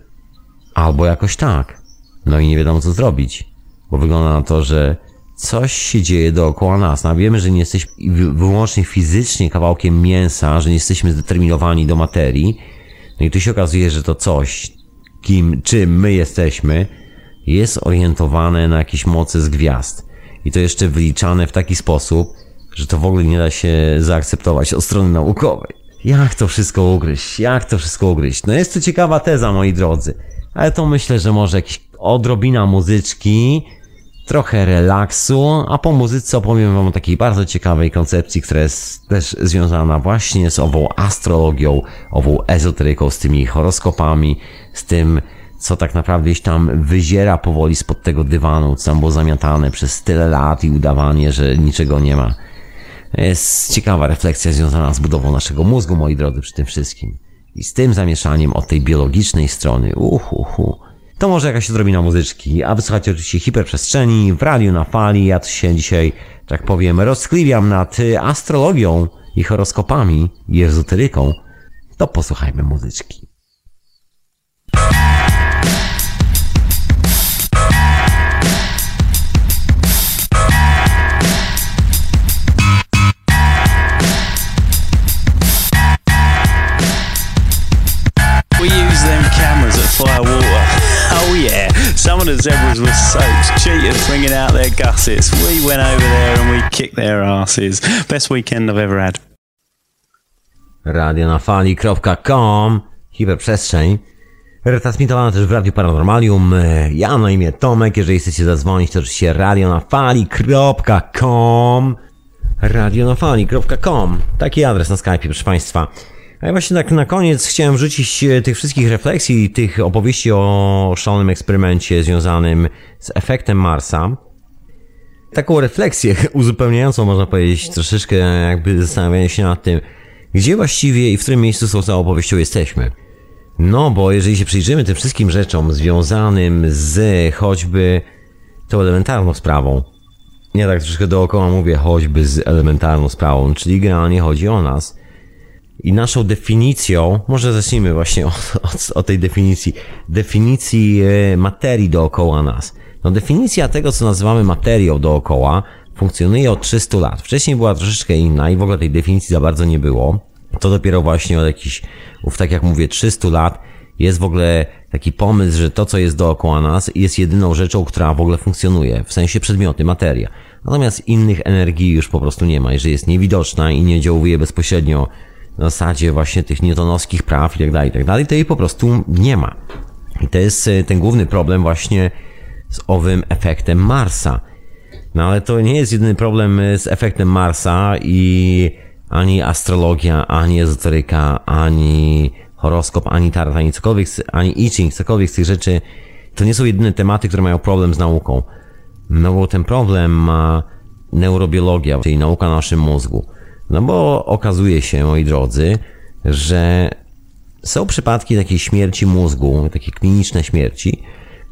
[0.76, 1.82] albo jakoś tak.
[2.26, 3.50] No i nie wiadomo co zrobić
[3.92, 4.96] bo wygląda na to, że
[5.36, 7.04] coś się dzieje dookoła nas.
[7.04, 7.92] No, wiemy, że nie jesteśmy
[8.34, 12.58] wyłącznie fizycznie kawałkiem mięsa, że nie jesteśmy zdeterminowani do materii.
[13.20, 14.72] No i tu się okazuje, że to coś,
[15.22, 16.88] kim, czym my jesteśmy,
[17.48, 20.06] jest orientowane na jakieś moce z gwiazd.
[20.46, 22.28] I to jeszcze wyliczane w taki sposób,
[22.76, 25.76] że to w ogóle nie da się zaakceptować od strony naukowej.
[26.06, 27.40] Jak to wszystko ugryźć?
[27.40, 28.46] Jak to wszystko ugryźć?
[28.46, 30.14] No jest to ciekawa teza, moi drodzy.
[30.54, 33.64] Ale to myślę, że może jakiś odrobina muzyczki,
[34.30, 39.36] trochę relaksu, a po muzyce opowiem wam o takiej bardzo ciekawej koncepcji, która jest też
[39.42, 41.82] związana właśnie z ową astrologią,
[42.12, 44.40] ową ezoteryką, z tymi horoskopami,
[44.74, 45.22] z tym,
[45.60, 50.04] co tak naprawdę gdzieś tam wyziera powoli spod tego dywanu, co tam było zamiatane przez
[50.04, 52.36] tyle lat i udawanie, że niczego nie ma.
[53.18, 57.18] Jest ciekawa refleksja związana z budową naszego mózgu, moi drodzy, przy tym wszystkim.
[57.56, 59.96] I z tym zamieszaniem od tej biologicznej strony.
[59.96, 60.80] Uhu,
[61.20, 65.26] To może jakaś odrobina muzyczki, a wysłuchacie oczywiście hiperprzestrzeni w radiu na fali.
[65.26, 66.14] Ja tu się dzisiaj,
[66.48, 71.34] tak powiem, rozkliwiam nad astrologią i horoskopami i ezoteryką.
[71.98, 73.29] To posłuchajmy muzyczki.
[92.30, 95.32] The zebras were soaked, cheaters bringing out their gussets.
[95.34, 97.82] We went over there and we kicked their asses.
[98.08, 99.20] Best weekend I've ever had.
[100.86, 102.82] Radio na fali.com
[103.12, 103.98] Hiperprzestrzeń.
[104.66, 106.54] Retransmitowana też w Radiu Paranormalium.
[106.92, 107.98] Ja na imię Tomek.
[107.98, 110.36] Jeżeli chcecie zadzwonić to oczywiście radio na fali.com
[112.62, 115.88] Radio na fali.com Taki adres na Skype proszę Państwa
[116.42, 120.94] a ja właśnie tak na koniec chciałem wrzucić e, tych wszystkich refleksji, tych opowieści o
[120.98, 124.18] szalonym eksperymencie związanym z efektem Marsa.
[125.34, 128.16] Taką refleksję uzupełniającą, można powiedzieć, troszeczkę
[128.50, 129.82] jakby zastanawianie się nad tym,
[130.34, 132.92] gdzie właściwie i w którym miejscu z tą całą opowieścią jesteśmy.
[133.60, 138.02] No, bo jeżeli się przyjrzymy tym wszystkim rzeczom związanym z choćby
[138.70, 139.84] tą elementarną sprawą,
[140.54, 144.99] ja tak troszkę dookoła mówię choćby z elementarną sprawą, czyli generalnie chodzi o nas,
[145.84, 149.74] i naszą definicją, może zacznijmy właśnie od, od, od, tej definicji,
[150.10, 151.02] definicji
[151.34, 152.76] e, materii dookoła nas.
[153.04, 155.64] No definicja tego, co nazywamy materią dookoła,
[155.96, 157.22] funkcjonuje od 300 lat.
[157.22, 160.20] Wcześniej była troszeczkę inna i w ogóle tej definicji za bardzo nie było.
[160.60, 161.82] To dopiero właśnie od jakichś,
[162.38, 163.62] tak jak mówię, 300 lat
[164.00, 168.14] jest w ogóle taki pomysł, że to, co jest dookoła nas, jest jedyną rzeczą, która
[168.14, 170.30] w ogóle funkcjonuje, w sensie przedmioty, materia.
[170.66, 172.74] Natomiast innych energii już po prostu nie ma.
[172.74, 175.08] Jeżeli jest niewidoczna i nie działuje bezpośrednio
[175.62, 179.38] zasadzie właśnie tych newtonowskich praw i tak dalej, i tak to jej po prostu nie
[179.38, 179.56] ma.
[180.22, 182.12] I to jest e, ten główny problem właśnie
[182.70, 184.40] z owym efektem Marsa.
[185.16, 188.72] No ale to nie jest jedyny problem e, z efektem Marsa i
[189.10, 195.46] ani astrologia, ani ezoteryka, ani horoskop, ani tarot, ani cokolwiek, ani I cokolwiek z tych
[195.46, 195.82] rzeczy,
[196.36, 198.44] to nie są jedyne tematy, które mają problem z nauką.
[199.10, 200.64] No bo ten problem ma
[201.14, 203.26] neurobiologia, czyli nauka na naszym mózgu.
[203.70, 205.78] No bo okazuje się, moi drodzy,
[206.26, 206.90] że
[207.64, 211.04] są przypadki takiej śmierci mózgu, takie kliniczne śmierci.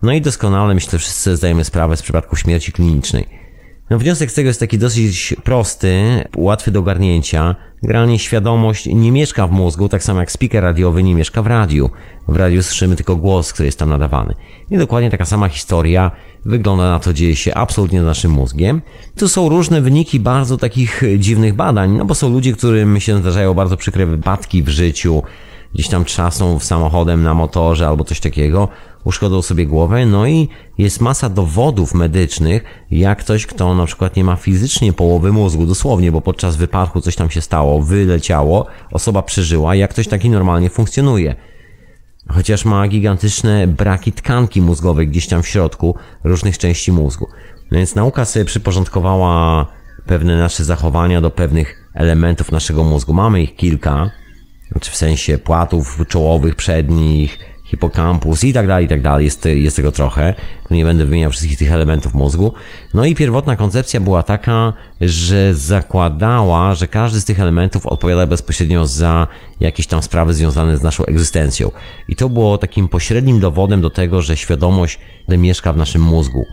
[0.03, 3.46] No i doskonale myślę, że wszyscy zdajemy sprawę z przypadków śmierci klinicznej.
[3.89, 7.55] No wniosek z tego jest taki dosyć prosty, łatwy do ogarnięcia.
[7.83, 11.89] Generalnie świadomość nie mieszka w mózgu, tak samo jak speaker radiowy nie mieszka w radiu.
[12.27, 14.33] W radiu słyszymy tylko głos, który jest tam nadawany.
[14.71, 16.11] I dokładnie taka sama historia
[16.45, 18.81] wygląda na to, dzieje się absolutnie z naszym mózgiem.
[19.15, 23.53] Tu są różne wyniki bardzo takich dziwnych badań, no bo są ludzie, którym się zdarzają
[23.53, 25.23] bardzo przykre wypadki w życiu,
[25.73, 28.67] gdzieś tam trzasną samochodem na motorze albo coś takiego,
[29.03, 34.23] uszkodzą sobie głowę, no i jest masa dowodów medycznych, jak ktoś, kto na przykład nie
[34.23, 39.75] ma fizycznie połowy mózgu, dosłownie, bo podczas wypadku coś tam się stało, wyleciało, osoba przeżyła,
[39.75, 41.35] jak ktoś taki normalnie funkcjonuje.
[42.29, 47.27] Chociaż ma gigantyczne braki tkanki mózgowej gdzieś tam w środku różnych części mózgu.
[47.71, 49.65] No więc nauka sobie przyporządkowała
[50.05, 53.13] pewne nasze zachowania do pewnych elementów naszego mózgu.
[53.13, 54.11] Mamy ich kilka,
[54.71, 59.25] znaczy w sensie płatów czołowych, przednich, hipokampus i tak dalej, i tak dalej.
[59.25, 60.33] Jest, jest tego trochę.
[60.71, 62.53] Nie będę wymieniał wszystkich tych elementów mózgu.
[62.93, 68.87] No i pierwotna koncepcja była taka, że zakładała, że każdy z tych elementów odpowiada bezpośrednio
[68.87, 69.27] za
[69.59, 71.71] jakieś tam sprawy związane z naszą egzystencją.
[72.07, 76.45] I to było takim pośrednim dowodem do tego, że świadomość mieszka w naszym mózgu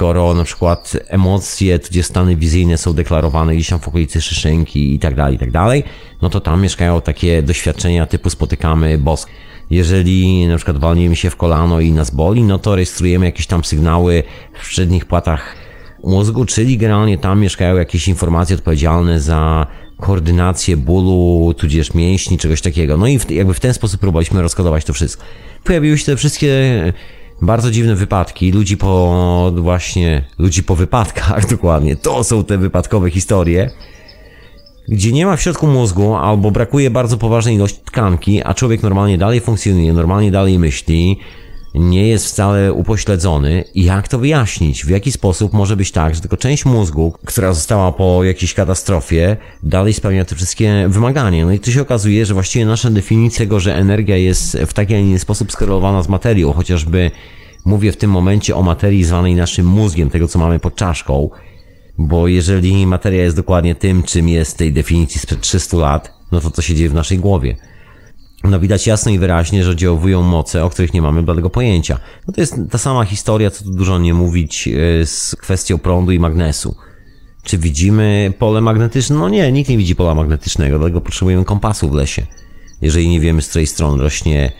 [0.00, 4.98] skoro na przykład emocje, tudzież stany wizyjne są deklarowane gdzieś tam w okolicy szyszynki i
[4.98, 5.84] tak dalej, i tak dalej,
[6.22, 9.26] no to tam mieszkają takie doświadczenia typu spotykamy boss.
[9.70, 13.64] Jeżeli na przykład walniemy się w kolano i nas boli, no to rejestrujemy jakieś tam
[13.64, 14.22] sygnały
[14.62, 15.54] w przednich płatach
[16.04, 19.66] mózgu, czyli generalnie tam mieszkają jakieś informacje odpowiedzialne za
[20.00, 22.96] koordynację bólu, tudzież mięśni, czegoś takiego.
[22.96, 25.24] No i w, jakby w ten sposób próbowaliśmy rozkodować to wszystko.
[25.64, 26.48] Pojawiły się te wszystkie
[27.42, 31.96] bardzo dziwne wypadki, ludzi po właśnie, ludzi po wypadkach dokładnie.
[31.96, 33.70] To są te wypadkowe historie
[34.90, 39.18] gdzie nie ma w środku mózgu albo brakuje bardzo poważnej ilości tkanki, a człowiek normalnie
[39.18, 41.18] dalej funkcjonuje, normalnie dalej myśli,
[41.74, 43.64] nie jest wcale upośledzony.
[43.74, 44.84] Jak to wyjaśnić?
[44.84, 49.36] W jaki sposób może być tak, że tylko część mózgu, która została po jakiejś katastrofie,
[49.62, 51.46] dalej spełnia te wszystkie wymagania?
[51.46, 54.94] No i tu się okazuje, że właściwie nasza definicja tego, że energia jest w taki,
[54.94, 57.10] a nie inny sposób skorelowana z materią, chociażby
[57.64, 61.30] mówię w tym momencie o materii zwanej naszym mózgiem, tego co mamy pod czaszką,
[61.98, 66.50] bo jeżeli materia jest dokładnie tym, czym jest tej definicji sprzed 300 lat, no to
[66.50, 67.56] co się dzieje w naszej głowie?
[68.44, 71.98] No widać jasno i wyraźnie, że oddziałują moce, o których nie mamy bladego pojęcia.
[72.28, 76.12] No to jest ta sama historia, co tu dużo nie mówić, e, z kwestią prądu
[76.12, 76.76] i magnesu.
[77.42, 79.16] Czy widzimy pole magnetyczne?
[79.16, 82.26] No nie, nikt nie widzi pola magnetycznego, dlatego potrzebujemy kompasu w lesie.
[82.82, 84.52] Jeżeli nie wiemy, z której strony rośnie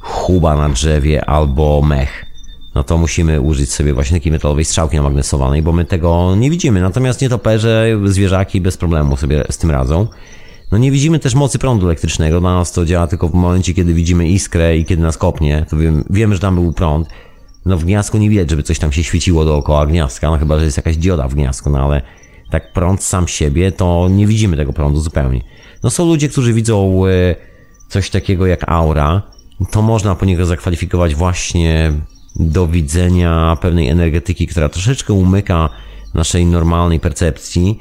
[0.00, 2.26] chuba na drzewie albo mech,
[2.74, 6.80] no to musimy użyć sobie właśnie takiej metalowej strzałki namagnesowanej, bo my tego nie widzimy.
[6.80, 10.06] Natomiast nietoperze, zwierzaki bez problemu sobie z tym radzą.
[10.72, 13.94] No nie widzimy też mocy prądu elektrycznego, dla nas to działa tylko w momencie, kiedy
[13.94, 17.08] widzimy iskrę i kiedy nas kopnie, to wiemy, wiemy że tam był prąd.
[17.66, 20.64] No w gniazdku nie widać, żeby coś tam się świeciło dookoła gniazdka, no chyba, że
[20.64, 22.02] jest jakaś dioda w gniazdku, no ale
[22.50, 25.40] tak prąd sam siebie, to nie widzimy tego prądu zupełnie.
[25.82, 27.36] No są ludzie, którzy widzą e,
[27.88, 29.22] coś takiego jak aura,
[29.70, 31.92] to można po niego zakwalifikować właśnie
[32.36, 35.68] do widzenia pewnej energetyki, która troszeczkę umyka
[36.14, 37.78] naszej normalnej percepcji,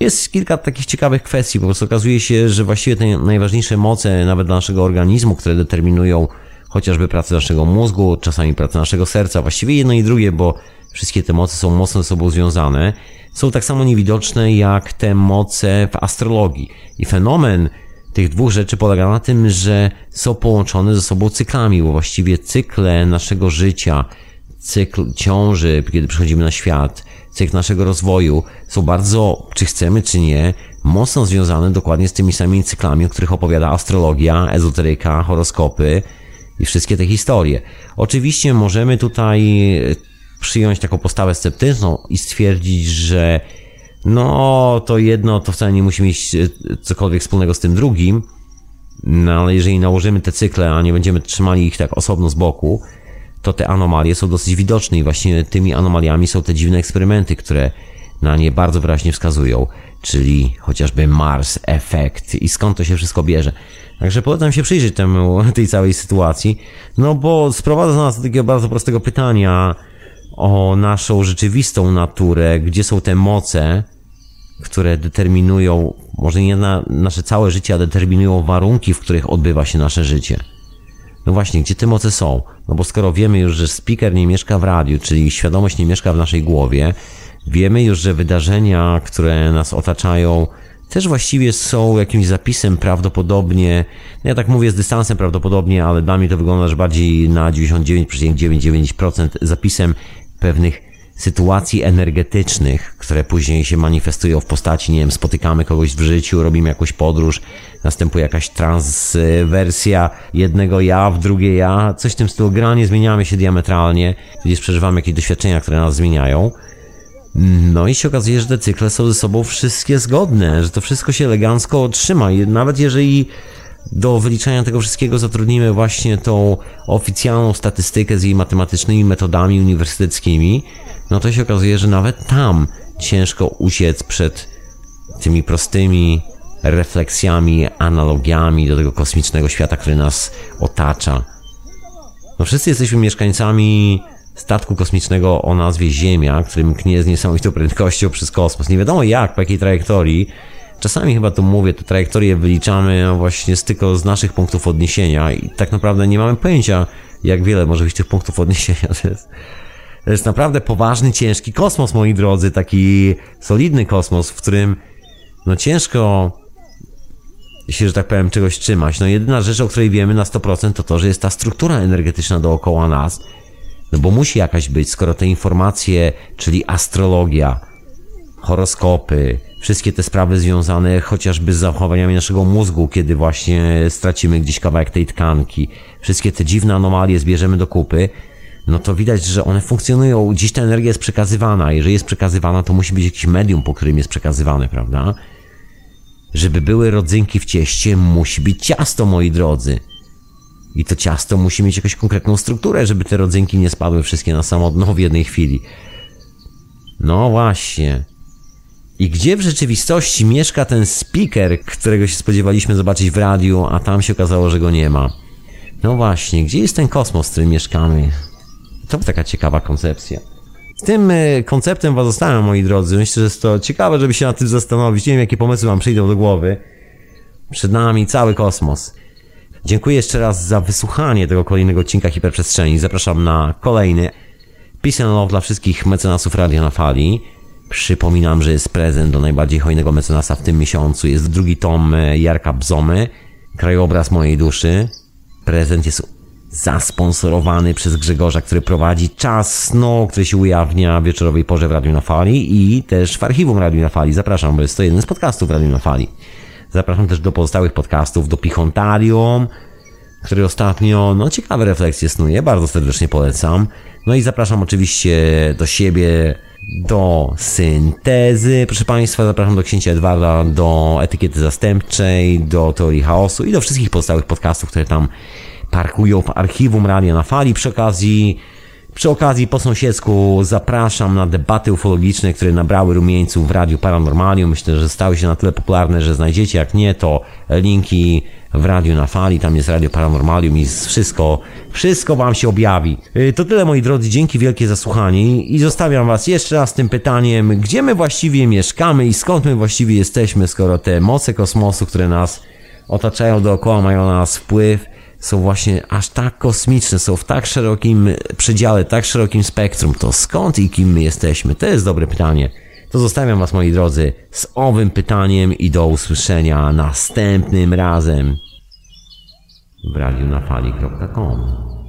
[0.00, 1.60] jest kilka takich ciekawych kwestii.
[1.60, 6.28] Po prostu okazuje się, że właściwie te najważniejsze moce, nawet dla naszego organizmu, które determinują
[6.68, 10.54] chociażby pracę naszego mózgu, czasami pracę naszego serca, właściwie jedno i drugie, bo
[10.92, 12.92] wszystkie te moce są mocno ze sobą związane,
[13.32, 16.68] są tak samo niewidoczne jak te moce w astrologii.
[16.98, 17.70] I fenomen
[18.12, 23.06] tych dwóch rzeczy polega na tym, że są połączone ze sobą cyklami, bo właściwie cykle
[23.06, 24.04] naszego życia,
[24.58, 27.04] cykl ciąży, kiedy przychodzimy na świat,
[27.34, 30.54] cykl naszego rozwoju są bardzo, czy chcemy, czy nie,
[30.84, 36.02] mocno związane dokładnie z tymi samymi cyklami, o których opowiada astrologia, ezoteryka, horoskopy
[36.60, 37.60] i wszystkie te historie.
[37.96, 39.40] Oczywiście możemy tutaj
[40.40, 43.40] przyjąć taką postawę sceptyczną i stwierdzić, że
[44.04, 46.48] no to jedno to wcale nie musi mieć e,
[46.82, 48.22] cokolwiek wspólnego z tym drugim,
[49.02, 52.82] no ale jeżeli nałożymy te cykle, a nie będziemy trzymali ich tak osobno z boku,
[53.44, 57.70] to te anomalie są dosyć widoczne i właśnie tymi anomaliami są te dziwne eksperymenty, które
[58.22, 59.66] na nie bardzo wyraźnie wskazują,
[60.02, 63.52] czyli chociażby Mars efekt i skąd to się wszystko bierze.
[63.98, 66.58] Także polecam się przyjrzeć temu, tej całej sytuacji,
[66.98, 69.74] no bo sprowadza nas do takiego bardzo prostego pytania
[70.36, 73.82] o naszą rzeczywistą naturę, gdzie są te moce,
[74.62, 79.78] które determinują, może nie na nasze całe życie, a determinują warunki, w których odbywa się
[79.78, 80.53] nasze życie.
[81.26, 82.42] No właśnie, gdzie te moce są?
[82.68, 86.12] No bo skoro wiemy już, że speaker nie mieszka w radiu, czyli świadomość nie mieszka
[86.12, 86.94] w naszej głowie,
[87.46, 90.46] wiemy już, że wydarzenia, które nas otaczają,
[90.88, 93.84] też właściwie są jakimś zapisem prawdopodobnie,
[94.24, 97.52] no ja tak mówię z dystansem prawdopodobnie, ale dla mnie to wygląda, że bardziej na
[97.52, 99.94] 99,99% zapisem
[100.40, 106.42] pewnych sytuacji energetycznych, które później się manifestują w postaci, nie wiem, spotykamy kogoś w życiu,
[106.42, 107.40] robimy jakąś podróż,
[107.84, 113.36] następuje jakaś transwersja jednego ja w drugie ja, coś w tym stylu, granie zmieniamy się
[113.36, 114.14] diametralnie,
[114.44, 116.50] gdzieś przeżywamy jakieś doświadczenia, które nas zmieniają.
[117.72, 121.12] No i się okazuje, że te cykle są ze sobą wszystkie zgodne, że to wszystko
[121.12, 123.28] się elegancko trzyma i nawet jeżeli
[123.92, 126.56] do wyliczania tego wszystkiego zatrudnimy właśnie tą
[126.86, 130.62] oficjalną statystykę z jej matematycznymi metodami uniwersyteckimi,
[131.10, 132.66] no to się okazuje, że nawet tam
[132.98, 134.48] ciężko uciec przed
[135.20, 136.22] tymi prostymi
[136.62, 141.24] refleksjami, analogiami do tego kosmicznego świata, który nas otacza.
[142.38, 144.02] No wszyscy jesteśmy mieszkańcami
[144.34, 148.68] statku kosmicznego o nazwie Ziemia, który mknie z niesamowitą prędkością przez kosmos.
[148.68, 150.28] Nie wiadomo jak, po jakiej trajektorii.
[150.84, 155.50] Czasami chyba tu mówię, te trajektorie wyliczamy właśnie z tylko z naszych punktów odniesienia i
[155.56, 156.86] tak naprawdę nie mamy pojęcia,
[157.24, 158.88] jak wiele może być tych punktów odniesienia.
[159.02, 159.28] To jest,
[160.04, 164.76] to jest naprawdę poważny, ciężki kosmos, moi drodzy, taki solidny kosmos, w którym
[165.46, 166.32] no ciężko
[167.68, 169.00] się, że tak powiem, czegoś trzymać.
[169.00, 172.40] No jedyna rzecz, o której wiemy na 100% to to, że jest ta struktura energetyczna
[172.40, 173.20] dookoła nas,
[173.92, 177.73] no bo musi jakaś być, skoro te informacje, czyli astrologia,
[178.44, 184.90] horoskopy, wszystkie te sprawy związane chociażby z zachowaniami naszego mózgu, kiedy właśnie stracimy gdzieś kawałek
[184.90, 185.68] tej tkanki,
[186.00, 188.08] wszystkie te dziwne anomalie zbierzemy do kupy,
[188.66, 191.72] no to widać, że one funkcjonują, dziś ta energia jest przekazywana.
[191.72, 195.14] Jeżeli jest przekazywana, to musi być jakiś medium, po którym jest przekazywane, prawda?
[196.34, 199.80] Żeby były rodzynki w cieście, musi być ciasto, moi drodzy.
[200.74, 204.42] I to ciasto musi mieć jakąś konkretną strukturę, żeby te rodzynki nie spadły wszystkie na
[204.42, 205.60] samo dno w jednej chwili.
[207.00, 208.04] No właśnie.
[208.98, 214.02] I gdzie w rzeczywistości mieszka ten speaker, którego się spodziewaliśmy zobaczyć w radiu, a tam
[214.02, 215.10] się okazało, że go nie ma?
[215.82, 218.10] No właśnie, gdzie jest ten kosmos, w którym mieszkamy?
[218.88, 220.20] To taka ciekawa koncepcja.
[220.76, 222.96] Z tym e, konceptem was zostałem, moi drodzy.
[222.96, 225.06] Myślę, że jest to ciekawe, żeby się nad tym zastanowić.
[225.06, 226.56] Nie wiem, jakie pomysły wam przyjdą do głowy.
[227.50, 228.94] Przed nami cały kosmos.
[229.64, 232.78] Dziękuję jeszcze raz za wysłuchanie tego kolejnego odcinka Hiperprzestrzeni.
[232.78, 234.10] Zapraszam na kolejny
[234.82, 237.20] Peace and Love dla wszystkich mecenasów Radia na Fali.
[237.68, 241.08] Przypominam, że jest prezent do najbardziej hojnego mecenasa w tym miesiącu.
[241.08, 243.08] Jest drugi tom e, Jarka Bzomy,
[243.56, 244.88] Krajobraz mojej duszy.
[245.44, 246.14] Prezent jest
[246.50, 251.92] zasponsorowany przez Grzegorza, który prowadzi czas snu, który się ujawnia w wieczorowej porze w Radiu
[251.92, 254.12] na Fali i też w archiwum Radiu na Fali.
[254.12, 256.08] Zapraszam, bo jest to jeden z podcastów Radiu na Fali.
[256.70, 259.46] Zapraszam też do pozostałych podcastów, do Pichontarium,
[260.24, 263.66] który ostatnio, no ciekawe refleksje snuje, bardzo serdecznie polecam.
[264.06, 265.18] No i zapraszam oczywiście
[265.58, 266.34] do siebie,
[266.68, 273.52] do syntezy, proszę Państwa, zapraszam do księcia Edwarda, do etykiety zastępczej, do teorii chaosu i
[273.52, 275.08] do wszystkich pozostałych podcastów, które tam
[275.70, 277.54] parkują w archiwum Radia na Fali.
[277.54, 278.38] Przy okazji,
[278.94, 284.50] przy okazji po sąsiedzku zapraszam na debaty ufologiczne, które nabrały rumieńców w Radiu Paranormalium.
[284.50, 287.20] Myślę, że stały się na tyle popularne, że znajdziecie, jak nie, to
[287.50, 288.22] linki
[288.54, 291.40] w Radiu na Fali, tam jest Radio Paranormalium i wszystko,
[291.70, 292.98] wszystko Wam się objawi.
[293.16, 296.88] Y, to tyle moi drodzy, dzięki wielkie za słuchanie i zostawiam Was jeszcze raz tym
[296.88, 302.08] pytaniem, gdzie my właściwie mieszkamy i skąd my właściwie jesteśmy, skoro te moce kosmosu, które
[302.08, 302.42] nas
[302.88, 304.84] otaczają dookoła, mają na nas wpływ,
[305.18, 310.58] są właśnie aż tak kosmiczne, są w tak szerokim przedziale, tak szerokim spektrum, to skąd
[310.58, 311.54] i kim my jesteśmy?
[311.54, 312.50] To jest dobre pytanie.
[312.94, 318.36] To zostawiam Was, moi drodzy, z owym pytaniem i do usłyszenia następnym razem
[319.94, 321.83] w radiu na fali.com.